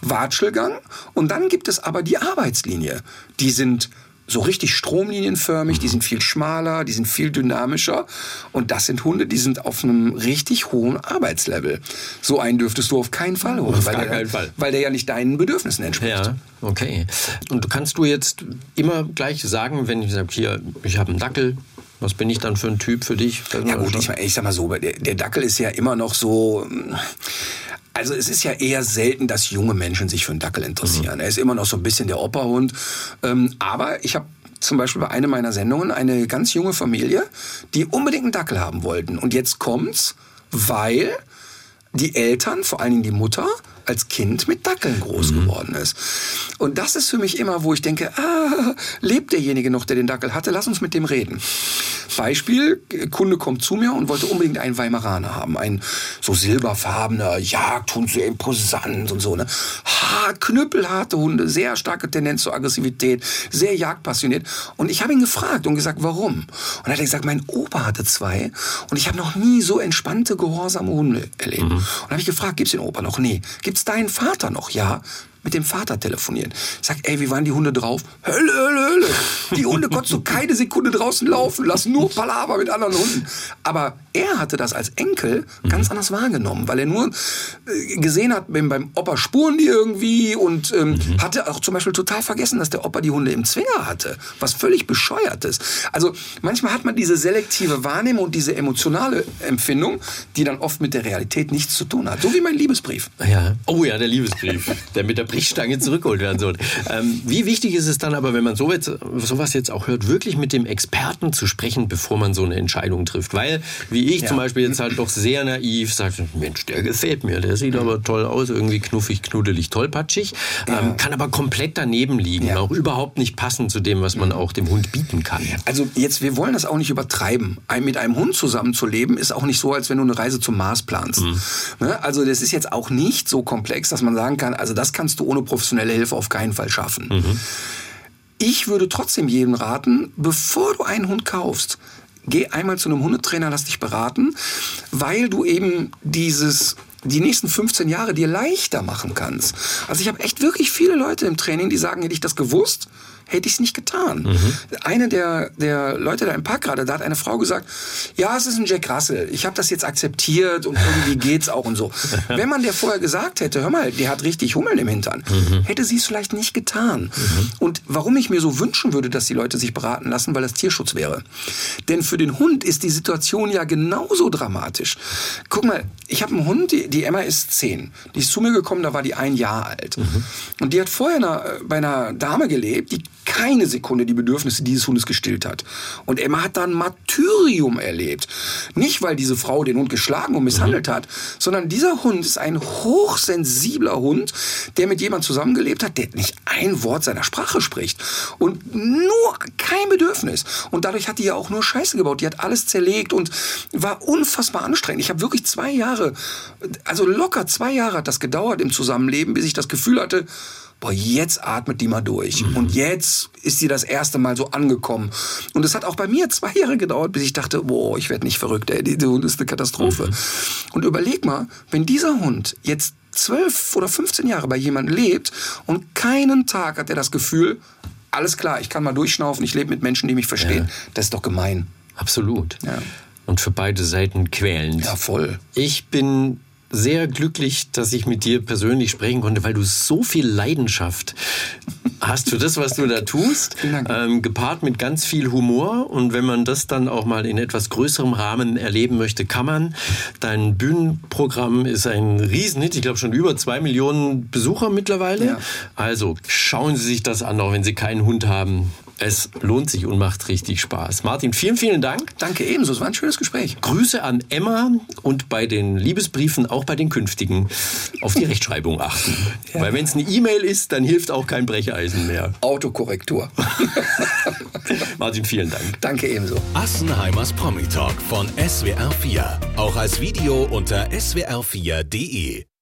Watschelgang. 0.00 0.72
Und 1.12 1.28
dann 1.28 1.50
gibt 1.50 1.68
es 1.68 1.80
aber 1.80 2.02
die 2.02 2.16
Arbeitslinie. 2.16 3.02
Die 3.40 3.50
sind 3.50 3.90
so 4.26 4.40
richtig 4.40 4.74
stromlinienförmig, 4.74 5.78
die 5.78 5.88
sind 5.88 6.02
viel 6.02 6.20
schmaler, 6.20 6.84
die 6.84 6.92
sind 6.92 7.06
viel 7.06 7.30
dynamischer. 7.30 8.06
Und 8.52 8.70
das 8.70 8.86
sind 8.86 9.04
Hunde, 9.04 9.26
die 9.26 9.38
sind 9.38 9.64
auf 9.64 9.84
einem 9.84 10.14
richtig 10.14 10.72
hohen 10.72 10.96
Arbeitslevel. 10.96 11.80
So 12.20 12.40
einen 12.40 12.58
dürftest 12.58 12.90
du 12.90 12.98
auf 12.98 13.10
keinen 13.10 13.36
Fall 13.36 13.60
holen. 13.60 13.74
Auf 13.74 13.86
weil 13.86 13.94
gar 13.94 14.06
der, 14.06 14.26
Fall. 14.26 14.52
Weil 14.56 14.72
der 14.72 14.80
ja 14.80 14.90
nicht 14.90 15.08
deinen 15.08 15.38
Bedürfnissen 15.38 15.84
entspricht. 15.84 16.26
Ja, 16.26 16.36
okay. 16.60 17.06
Und 17.50 17.64
du 17.64 17.68
kannst 17.68 17.98
du 17.98 18.04
jetzt 18.04 18.44
immer 18.74 19.04
gleich 19.04 19.42
sagen, 19.42 19.86
wenn 19.86 20.02
ich 20.02 20.12
sage, 20.12 20.28
hier, 20.30 20.60
ich 20.82 20.98
habe 20.98 21.10
einen 21.10 21.20
Dackel, 21.20 21.56
was 22.00 22.14
bin 22.14 22.28
ich 22.28 22.38
dann 22.38 22.56
für 22.56 22.66
ein 22.66 22.78
Typ 22.78 23.04
für 23.04 23.16
dich? 23.16 23.42
Ja 23.64 23.76
gut, 23.76 23.94
ich, 23.94 24.08
ich 24.08 24.34
sag 24.34 24.44
mal 24.44 24.52
so, 24.52 24.68
der, 24.68 24.92
der 24.92 25.14
Dackel 25.14 25.42
ist 25.42 25.58
ja 25.58 25.68
immer 25.68 25.96
noch 25.96 26.14
so... 26.14 26.66
Also 27.96 28.12
es 28.12 28.28
ist 28.28 28.42
ja 28.42 28.52
eher 28.52 28.84
selten, 28.84 29.26
dass 29.26 29.48
junge 29.48 29.72
Menschen 29.72 30.10
sich 30.10 30.26
für 30.26 30.32
einen 30.32 30.38
Dackel 30.38 30.64
interessieren. 30.64 31.18
Er 31.18 31.28
ist 31.28 31.38
immer 31.38 31.54
noch 31.54 31.64
so 31.64 31.78
ein 31.78 31.82
bisschen 31.82 32.08
der 32.08 32.18
Operhund. 32.18 32.74
Ähm, 33.22 33.54
aber 33.58 34.04
ich 34.04 34.14
habe 34.14 34.26
zum 34.60 34.76
Beispiel 34.76 35.00
bei 35.00 35.08
einer 35.08 35.28
meiner 35.28 35.50
Sendungen 35.50 35.90
eine 35.90 36.26
ganz 36.26 36.52
junge 36.52 36.74
Familie, 36.74 37.22
die 37.72 37.86
unbedingt 37.86 38.24
einen 38.24 38.32
Dackel 38.32 38.60
haben 38.60 38.82
wollten. 38.82 39.16
Und 39.16 39.32
jetzt 39.32 39.58
kommt's, 39.58 40.14
weil 40.50 41.10
die 41.94 42.14
Eltern, 42.14 42.64
vor 42.64 42.80
allen 42.80 42.90
Dingen 42.90 43.02
die 43.02 43.10
Mutter, 43.12 43.46
als 43.86 44.08
Kind 44.08 44.48
mit 44.48 44.66
Dackeln 44.66 45.00
groß 45.00 45.32
geworden 45.32 45.74
ist. 45.74 45.96
Und 46.58 46.78
das 46.78 46.96
ist 46.96 47.08
für 47.08 47.18
mich 47.18 47.38
immer, 47.38 47.62
wo 47.62 47.72
ich 47.72 47.82
denke, 47.82 48.12
ah, 48.16 48.74
lebt 49.00 49.32
derjenige 49.32 49.70
noch, 49.70 49.84
der 49.84 49.96
den 49.96 50.06
Dackel 50.06 50.34
hatte? 50.34 50.50
Lass 50.50 50.66
uns 50.66 50.80
mit 50.80 50.94
dem 50.94 51.04
reden. 51.04 51.40
Beispiel, 52.16 52.82
Kunde 53.10 53.36
kommt 53.36 53.62
zu 53.62 53.74
mir 53.74 53.92
und 53.92 54.08
wollte 54.08 54.26
unbedingt 54.26 54.58
einen 54.58 54.78
Weimaraner 54.78 55.34
haben. 55.34 55.58
Ein 55.58 55.82
so 56.20 56.34
silberfarbener 56.34 57.38
Jagdhund, 57.38 58.10
sehr 58.10 58.26
imposant 58.26 59.12
und 59.12 59.20
so. 59.20 59.36
Ne? 59.36 59.46
Ha, 59.84 60.32
knüppelharte 60.32 61.18
Hunde, 61.18 61.48
sehr 61.48 61.76
starke 61.76 62.10
Tendenz 62.10 62.42
zur 62.42 62.54
Aggressivität, 62.54 63.22
sehr 63.50 63.76
jagdpassioniert. 63.76 64.46
Und 64.76 64.90
ich 64.90 65.02
habe 65.02 65.12
ihn 65.12 65.20
gefragt 65.20 65.66
und 65.66 65.74
gesagt, 65.74 66.02
warum? 66.02 66.40
Und 66.40 66.46
dann 66.84 66.92
hat 66.92 66.98
er 66.98 67.04
gesagt, 67.04 67.24
mein 67.24 67.42
Opa 67.48 67.84
hatte 67.84 68.04
zwei 68.04 68.50
und 68.90 68.96
ich 68.96 69.08
habe 69.08 69.18
noch 69.18 69.34
nie 69.36 69.60
so 69.60 69.78
entspannte, 69.78 70.36
gehorsame 70.36 70.90
Hunde 70.90 71.28
erlebt. 71.38 71.62
Und 71.62 71.70
dann 71.70 72.10
habe 72.10 72.20
ich 72.20 72.26
gefragt, 72.26 72.56
gibt's 72.56 72.72
den 72.72 72.80
Opa 72.80 73.02
noch? 73.02 73.18
Nee. 73.18 73.42
Gibt's 73.62 73.75
deinen 73.84 74.08
Vater 74.08 74.50
noch? 74.50 74.70
Ja 74.70 75.00
mit 75.46 75.54
dem 75.54 75.64
Vater 75.64 75.98
telefonieren. 75.98 76.52
Ich 76.52 76.86
sag, 76.86 76.98
ey, 77.04 77.20
wie 77.20 77.30
waren 77.30 77.44
die 77.44 77.52
Hunde 77.52 77.72
drauf? 77.72 78.02
Hölle, 78.26 78.52
Hölle, 78.52 78.90
Hölle. 78.90 79.06
Die 79.56 79.64
Hunde 79.64 79.88
konntest 79.88 80.12
du 80.12 80.20
keine 80.20 80.56
Sekunde 80.56 80.90
draußen 80.90 81.26
laufen 81.26 81.64
lassen, 81.64 81.92
nur 81.92 82.10
Palaver 82.10 82.58
mit 82.58 82.68
anderen 82.68 82.94
Hunden. 82.94 83.24
Aber 83.62 83.96
er 84.12 84.40
hatte 84.40 84.56
das 84.56 84.72
als 84.72 84.88
Enkel 84.96 85.46
ganz 85.68 85.88
anders 85.90 86.10
wahrgenommen, 86.10 86.66
weil 86.66 86.80
er 86.80 86.86
nur 86.86 87.06
äh, 87.06 87.96
gesehen 87.98 88.34
hat, 88.34 88.46
beim, 88.48 88.90
Opa 88.96 89.16
spuren 89.16 89.56
die 89.56 89.66
irgendwie 89.66 90.34
und 90.34 90.72
ähm, 90.72 90.98
hatte 91.22 91.48
auch 91.48 91.60
zum 91.60 91.74
Beispiel 91.74 91.92
total 91.92 92.22
vergessen, 92.22 92.58
dass 92.58 92.70
der 92.70 92.84
Opa 92.84 93.00
die 93.00 93.12
Hunde 93.12 93.30
im 93.30 93.44
Zwinger 93.44 93.86
hatte, 93.86 94.16
was 94.40 94.52
völlig 94.52 94.88
bescheuert 94.88 95.44
ist. 95.44 95.62
Also 95.92 96.12
manchmal 96.42 96.72
hat 96.72 96.84
man 96.84 96.96
diese 96.96 97.16
selektive 97.16 97.84
Wahrnehmung 97.84 98.24
und 98.24 98.34
diese 98.34 98.56
emotionale 98.56 99.24
Empfindung, 99.46 100.00
die 100.34 100.42
dann 100.42 100.58
oft 100.58 100.80
mit 100.80 100.92
der 100.92 101.04
Realität 101.04 101.52
nichts 101.52 101.76
zu 101.76 101.84
tun 101.84 102.10
hat. 102.10 102.20
So 102.20 102.34
wie 102.34 102.40
mein 102.40 102.56
Liebesbrief. 102.56 103.10
Ja. 103.24 103.54
Oh 103.66 103.84
ja, 103.84 103.96
der 103.96 104.08
Liebesbrief, 104.08 104.72
der 104.96 105.04
mit 105.04 105.18
der 105.18 105.24
Brechstange 105.36 105.78
zurückgeholt 105.78 106.20
werden 106.20 106.38
soll. 106.38 106.54
Ähm, 106.90 107.20
wie 107.26 107.46
wichtig 107.46 107.74
ist 107.74 107.86
es 107.86 107.98
dann 107.98 108.14
aber, 108.14 108.32
wenn 108.32 108.42
man 108.44 108.56
so 108.56 108.72
jetzt, 108.72 108.90
sowas 109.18 109.52
jetzt 109.52 109.70
auch 109.70 109.86
hört, 109.86 110.08
wirklich 110.08 110.36
mit 110.36 110.52
dem 110.52 110.64
Experten 110.66 111.32
zu 111.32 111.46
sprechen, 111.46 111.88
bevor 111.88 112.16
man 112.18 112.34
so 112.34 112.44
eine 112.44 112.56
Entscheidung 112.56 113.04
trifft? 113.04 113.34
Weil, 113.34 113.62
wie 113.90 114.14
ich 114.14 114.26
zum 114.26 114.36
Beispiel 114.38 114.66
jetzt 114.66 114.80
halt 114.80 114.98
doch 114.98 115.08
sehr 115.08 115.44
naiv 115.44 115.92
sage, 115.92 116.26
Mensch, 116.34 116.64
der 116.66 116.82
gefällt 116.82 117.24
mir, 117.24 117.40
der 117.40 117.56
sieht 117.56 117.76
aber 117.76 118.02
toll 118.02 118.24
aus, 118.24 118.48
irgendwie 118.50 118.80
knuffig, 118.80 119.22
knuddelig, 119.22 119.70
tollpatschig, 119.70 120.32
ähm, 120.68 120.96
kann 120.96 121.12
aber 121.12 121.28
komplett 121.28 121.76
daneben 121.78 122.18
liegen, 122.18 122.46
Ja. 122.46 122.58
auch 122.58 122.70
überhaupt 122.70 123.18
nicht 123.18 123.36
passen 123.36 123.68
zu 123.68 123.80
dem, 123.80 124.00
was 124.00 124.16
man 124.16 124.32
auch 124.32 124.52
dem 124.52 124.68
Hund 124.70 124.92
bieten 124.92 125.22
kann. 125.22 125.42
Also 125.66 125.86
jetzt, 125.94 126.22
wir 126.22 126.36
wollen 126.36 126.54
das 126.54 126.64
auch 126.64 126.78
nicht 126.78 126.90
übertreiben. 126.90 127.58
Ein, 127.68 127.84
mit 127.84 127.96
einem 127.96 128.16
Hund 128.16 128.34
zusammenzuleben 128.34 129.18
ist 129.18 129.32
auch 129.32 129.42
nicht 129.44 129.60
so, 129.60 129.72
als 129.74 129.90
wenn 129.90 129.98
du 129.98 130.04
eine 130.04 130.16
Reise 130.18 130.40
zum 130.40 130.56
Mars 130.56 130.82
planst. 130.82 131.20
Ne? 131.80 132.02
Also 132.02 132.24
das 132.24 132.42
ist 132.42 132.52
jetzt 132.52 132.72
auch 132.72 132.90
nicht 132.90 133.28
so 133.28 133.42
komplex, 133.42 133.90
dass 133.90 134.02
man 134.02 134.14
sagen 134.14 134.36
kann, 134.36 134.54
also 134.54 134.72
das 134.74 134.92
kannst 134.92 135.20
du 135.20 135.25
ohne 135.26 135.42
professionelle 135.42 135.92
Hilfe 135.92 136.16
auf 136.16 136.28
keinen 136.28 136.52
Fall 136.52 136.68
schaffen. 136.70 137.08
Ich 138.38 138.68
würde 138.68 138.88
trotzdem 138.88 139.28
jedem 139.28 139.54
raten, 139.54 140.12
bevor 140.16 140.74
du 140.74 140.82
einen 140.84 141.08
Hund 141.08 141.24
kaufst, 141.24 141.78
geh 142.26 142.48
einmal 142.48 142.78
zu 142.78 142.88
einem 142.88 143.02
Hundetrainer, 143.02 143.50
lass 143.50 143.64
dich 143.64 143.78
beraten, 143.80 144.34
weil 144.90 145.28
du 145.28 145.44
eben 145.44 145.90
dieses 146.02 146.76
die 147.04 147.20
nächsten 147.20 147.48
15 147.48 147.88
Jahre 147.88 148.14
dir 148.14 148.26
leichter 148.26 148.82
machen 148.82 149.14
kannst. 149.14 149.54
Also 149.86 150.00
ich 150.00 150.08
habe 150.08 150.20
echt 150.20 150.40
wirklich 150.42 150.72
viele 150.72 150.96
Leute 150.96 151.26
im 151.26 151.36
Training, 151.36 151.70
die 151.70 151.76
sagen, 151.76 152.02
hätte 152.02 152.14
ich 152.14 152.20
das 152.20 152.34
gewusst, 152.34 152.88
hätte 153.26 153.48
ich 153.48 153.54
es 153.54 153.60
nicht 153.60 153.74
getan. 153.74 154.38
Eine 154.82 155.08
der, 155.08 155.50
der 155.56 155.98
Leute 155.98 156.26
da 156.26 156.32
im 156.32 156.42
Park 156.42 156.62
gerade, 156.62 156.84
da 156.84 156.94
hat 156.94 157.02
eine 157.02 157.16
Frau 157.16 157.38
gesagt, 157.38 157.68
ja, 158.16 158.36
es 158.36 158.46
ist 158.46 158.58
ein 158.58 158.66
Jack 158.66 158.88
Russell. 158.88 159.28
Ich 159.32 159.44
habe 159.44 159.56
das 159.56 159.68
jetzt 159.70 159.84
akzeptiert 159.84 160.66
und 160.66 160.78
irgendwie 160.78 161.16
geht's 161.28 161.48
auch 161.48 161.64
und 161.64 161.76
so. 161.76 161.90
Wenn 162.28 162.48
man 162.48 162.62
der 162.62 162.72
vorher 162.72 162.98
gesagt 162.98 163.40
hätte, 163.40 163.62
hör 163.62 163.70
mal, 163.70 163.90
der 163.90 164.08
hat 164.10 164.22
richtig 164.22 164.54
Hummeln 164.54 164.78
im 164.78 164.88
Hintern, 164.88 165.24
hätte 165.64 165.84
sie 165.84 165.96
es 165.96 166.06
vielleicht 166.06 166.32
nicht 166.32 166.54
getan. 166.54 167.10
Und 167.58 167.82
warum 167.86 168.16
ich 168.16 168.30
mir 168.30 168.40
so 168.40 168.58
wünschen 168.58 168.92
würde, 168.92 169.10
dass 169.10 169.26
die 169.26 169.34
Leute 169.34 169.58
sich 169.58 169.74
beraten 169.74 170.10
lassen, 170.10 170.34
weil 170.34 170.42
das 170.42 170.54
Tierschutz 170.54 170.94
wäre. 170.94 171.22
Denn 171.88 172.02
für 172.02 172.16
den 172.16 172.38
Hund 172.38 172.64
ist 172.64 172.82
die 172.82 172.90
Situation 172.90 173.50
ja 173.50 173.64
genauso 173.64 174.30
dramatisch. 174.30 174.96
Guck 175.48 175.64
mal, 175.64 175.84
ich 176.06 176.22
habe 176.22 176.34
einen 176.34 176.46
Hund, 176.46 176.72
die, 176.72 176.88
die, 176.88 177.04
Emma 177.04 177.20
ist 177.20 177.52
zehn. 177.52 177.92
Die 178.14 178.20
ist 178.20 178.30
zu 178.30 178.40
mir 178.40 178.52
gekommen, 178.52 178.82
da 178.82 178.92
war 178.92 179.02
die 179.02 179.14
ein 179.14 179.36
Jahr 179.36 179.66
alt. 179.66 179.96
Mhm. 179.98 180.24
Und 180.60 180.72
die 180.72 180.80
hat 180.80 180.88
vorher 180.88 181.16
einer, 181.16 181.44
bei 181.64 181.76
einer 181.76 182.12
Dame 182.12 182.48
gelebt, 182.48 182.92
die 182.92 183.02
keine 183.26 183.66
Sekunde 183.66 184.06
die 184.06 184.14
Bedürfnisse 184.14 184.62
dieses 184.62 184.86
Hundes 184.86 185.04
gestillt 185.04 185.44
hat. 185.44 185.64
Und 186.06 186.18
Emma 186.18 186.42
hat 186.42 186.56
da 186.56 186.64
ein 186.64 186.72
Martyrium 186.72 187.78
erlebt. 187.78 188.28
Nicht, 188.74 189.02
weil 189.02 189.16
diese 189.16 189.36
Frau 189.36 189.64
den 189.64 189.76
Hund 189.76 189.90
geschlagen 189.90 190.34
und 190.34 190.44
misshandelt 190.44 190.86
mhm. 190.86 190.92
hat, 190.92 191.08
sondern 191.38 191.68
dieser 191.68 192.02
Hund 192.02 192.24
ist 192.24 192.38
ein 192.38 192.58
hochsensibler 192.60 193.96
Hund, 193.96 194.32
der 194.78 194.86
mit 194.86 195.00
jemandem 195.00 195.26
zusammengelebt 195.26 195.82
hat, 195.82 195.98
der 195.98 196.08
nicht 196.14 196.34
ein 196.46 196.82
Wort 196.82 197.04
seiner 197.04 197.24
Sprache 197.24 197.60
spricht. 197.60 198.02
Und 198.38 198.74
nur 198.74 199.38
kein 199.58 199.88
Bedürfnis. 199.90 200.44
Und 200.70 200.84
dadurch 200.84 201.08
hat 201.08 201.18
die 201.18 201.24
ja 201.24 201.34
auch 201.34 201.50
nur 201.50 201.62
Scheiße 201.62 201.96
gebaut. 201.96 202.20
Die 202.20 202.26
hat 202.26 202.40
alles 202.40 202.66
zerlegt 202.66 203.12
und 203.12 203.30
war 203.72 204.02
unfassbar 204.02 204.62
anstrengend. 204.62 205.02
Ich 205.02 205.10
habe 205.10 205.20
wirklich 205.20 205.44
zwei 205.44 205.70
Jahre, 205.70 206.14
also 206.84 207.04
locker 207.04 207.46
zwei 207.46 207.72
Jahre 207.72 207.98
hat 207.98 208.08
das 208.08 208.20
gedauert 208.20 208.60
im 208.60 208.70
Zusammenleben, 208.70 209.34
bis 209.34 209.44
ich 209.44 209.52
das 209.52 209.68
Gefühl 209.68 210.00
hatte, 210.00 210.26
boah, 210.80 210.92
jetzt 210.92 211.42
atmet 211.42 211.80
die 211.80 211.88
mal 211.88 212.00
durch. 212.00 212.42
Mhm. 212.42 212.56
Und 212.56 212.74
jetzt 212.74 213.30
ist 213.42 213.58
sie 213.58 213.68
das 213.68 213.82
erste 213.82 214.18
Mal 214.18 214.36
so 214.36 214.50
angekommen. 214.50 215.10
Und 215.54 215.64
es 215.64 215.74
hat 215.74 215.84
auch 215.84 215.96
bei 215.96 216.06
mir 216.06 216.28
zwei 216.28 216.52
Jahre 216.52 216.76
gedauert, 216.76 217.12
bis 217.12 217.22
ich 217.22 217.32
dachte, 217.32 217.62
boah, 217.62 217.96
ich 217.98 218.10
werde 218.10 218.26
nicht 218.26 218.38
verrückt, 218.38 218.70
ey, 218.70 218.82
dieser 218.82 219.08
Hund 219.08 219.24
ist 219.24 219.38
eine 219.38 219.46
Katastrophe. 219.46 220.08
Mhm. 220.08 220.14
Und 220.72 220.84
überleg 220.84 221.24
mal, 221.24 221.46
wenn 221.70 221.86
dieser 221.86 222.20
Hund 222.20 222.56
jetzt 222.62 222.94
zwölf 223.10 223.74
oder 223.76 223.88
15 223.88 224.26
Jahre 224.26 224.46
bei 224.46 224.56
jemandem 224.56 224.94
lebt 224.94 225.32
und 225.64 225.94
keinen 225.94 226.46
Tag 226.46 226.78
hat 226.78 226.90
er 226.90 226.96
das 226.96 227.10
Gefühl, 227.10 227.60
alles 228.10 228.36
klar, 228.36 228.60
ich 228.60 228.68
kann 228.68 228.82
mal 228.82 228.92
durchschnaufen, 228.92 229.44
ich 229.44 229.54
lebe 229.54 229.70
mit 229.70 229.82
Menschen, 229.82 230.08
die 230.08 230.14
mich 230.14 230.26
verstehen. 230.26 230.64
Ja. 230.64 230.90
Das 230.94 231.06
ist 231.06 231.14
doch 231.14 231.22
gemein. 231.22 231.66
Absolut. 231.96 232.58
Ja. 232.62 232.78
Und 233.26 233.40
für 233.40 233.50
beide 233.50 233.84
Seiten 233.84 234.30
quälend. 234.30 234.84
Ja, 234.84 234.96
voll. 234.96 235.38
Ich 235.54 235.86
bin 235.86 236.40
sehr 236.76 237.08
glücklich, 237.08 237.70
dass 237.72 237.92
ich 237.92 238.06
mit 238.06 238.24
dir 238.24 238.44
persönlich 238.44 238.90
sprechen 238.90 239.20
konnte, 239.20 239.42
weil 239.42 239.54
du 239.54 239.62
so 239.62 240.02
viel 240.02 240.26
Leidenschaft 240.26 241.14
hast 242.00 242.30
für 242.30 242.38
das, 242.38 242.56
was 242.56 242.74
du 242.74 242.86
da 242.86 243.00
tust, 243.00 243.56
ähm, 243.88 244.22
gepaart 244.22 244.62
mit 244.62 244.78
ganz 244.78 245.04
viel 245.04 245.32
Humor. 245.32 245.90
Und 245.90 246.12
wenn 246.12 246.24
man 246.24 246.44
das 246.44 246.66
dann 246.66 246.88
auch 246.88 247.04
mal 247.04 247.26
in 247.26 247.38
etwas 247.38 247.70
größerem 247.70 248.12
Rahmen 248.12 248.56
erleben 248.56 248.98
möchte, 248.98 249.24
kann 249.24 249.46
man. 249.46 249.74
Dein 250.20 250.56
Bühnenprogramm 250.56 251.66
ist 251.66 251.86
ein 251.86 252.20
Riesenhit. 252.20 252.74
Ich 252.74 252.82
glaube 252.82 252.98
schon 252.98 253.12
über 253.12 253.36
zwei 253.36 253.60
Millionen 253.60 254.30
Besucher 254.30 254.70
mittlerweile. 254.70 255.26
Ja. 255.26 255.38
Also 255.74 256.16
schauen 256.28 256.76
Sie 256.76 256.84
sich 256.84 257.02
das 257.02 257.22
an, 257.22 257.40
auch 257.40 257.52
wenn 257.52 257.64
Sie 257.64 257.74
keinen 257.74 258.04
Hund 258.04 258.26
haben. 258.26 258.70
Es 258.98 259.28
lohnt 259.40 259.70
sich 259.70 259.86
und 259.86 259.98
macht 259.98 260.28
richtig 260.28 260.60
Spaß. 260.60 261.04
Martin, 261.04 261.32
vielen, 261.32 261.56
vielen 261.56 261.82
Dank. 261.82 262.16
Danke 262.18 262.44
ebenso. 262.44 262.72
Es 262.72 262.80
war 262.80 262.86
ein 262.86 262.94
schönes 262.94 263.18
Gespräch. 263.18 263.60
Grüße 263.60 264.02
an 264.02 264.24
Emma 264.30 264.70
und 265.02 265.28
bei 265.28 265.46
den 265.46 265.76
Liebesbriefen, 265.76 266.46
auch 266.46 266.64
bei 266.64 266.76
den 266.76 266.88
künftigen, 266.88 267.48
auf 268.00 268.14
die 268.14 268.24
Rechtschreibung 268.24 268.80
achten. 268.80 269.14
Ja. 269.54 269.60
Weil 269.60 269.72
wenn 269.72 269.84
es 269.84 269.94
eine 269.94 270.02
E-Mail 270.02 270.42
ist, 270.42 270.72
dann 270.72 270.82
hilft 270.82 271.10
auch 271.10 271.26
kein 271.26 271.46
Brecheisen 271.46 272.06
mehr. 272.08 272.34
Autokorrektur. 272.40 273.30
Martin, 274.98 275.24
vielen 275.24 275.50
Dank. 275.50 275.80
Danke 275.80 276.08
ebenso. 276.08 276.36
Assenheimers 276.54 277.32
Promi 277.32 277.62
Talk 277.62 277.94
von 278.08 278.28
SWR4. 278.32 279.56
Auch 279.56 279.76
als 279.76 280.00
Video 280.00 280.44
unter 280.50 280.88
swr4.de. 280.88 282.46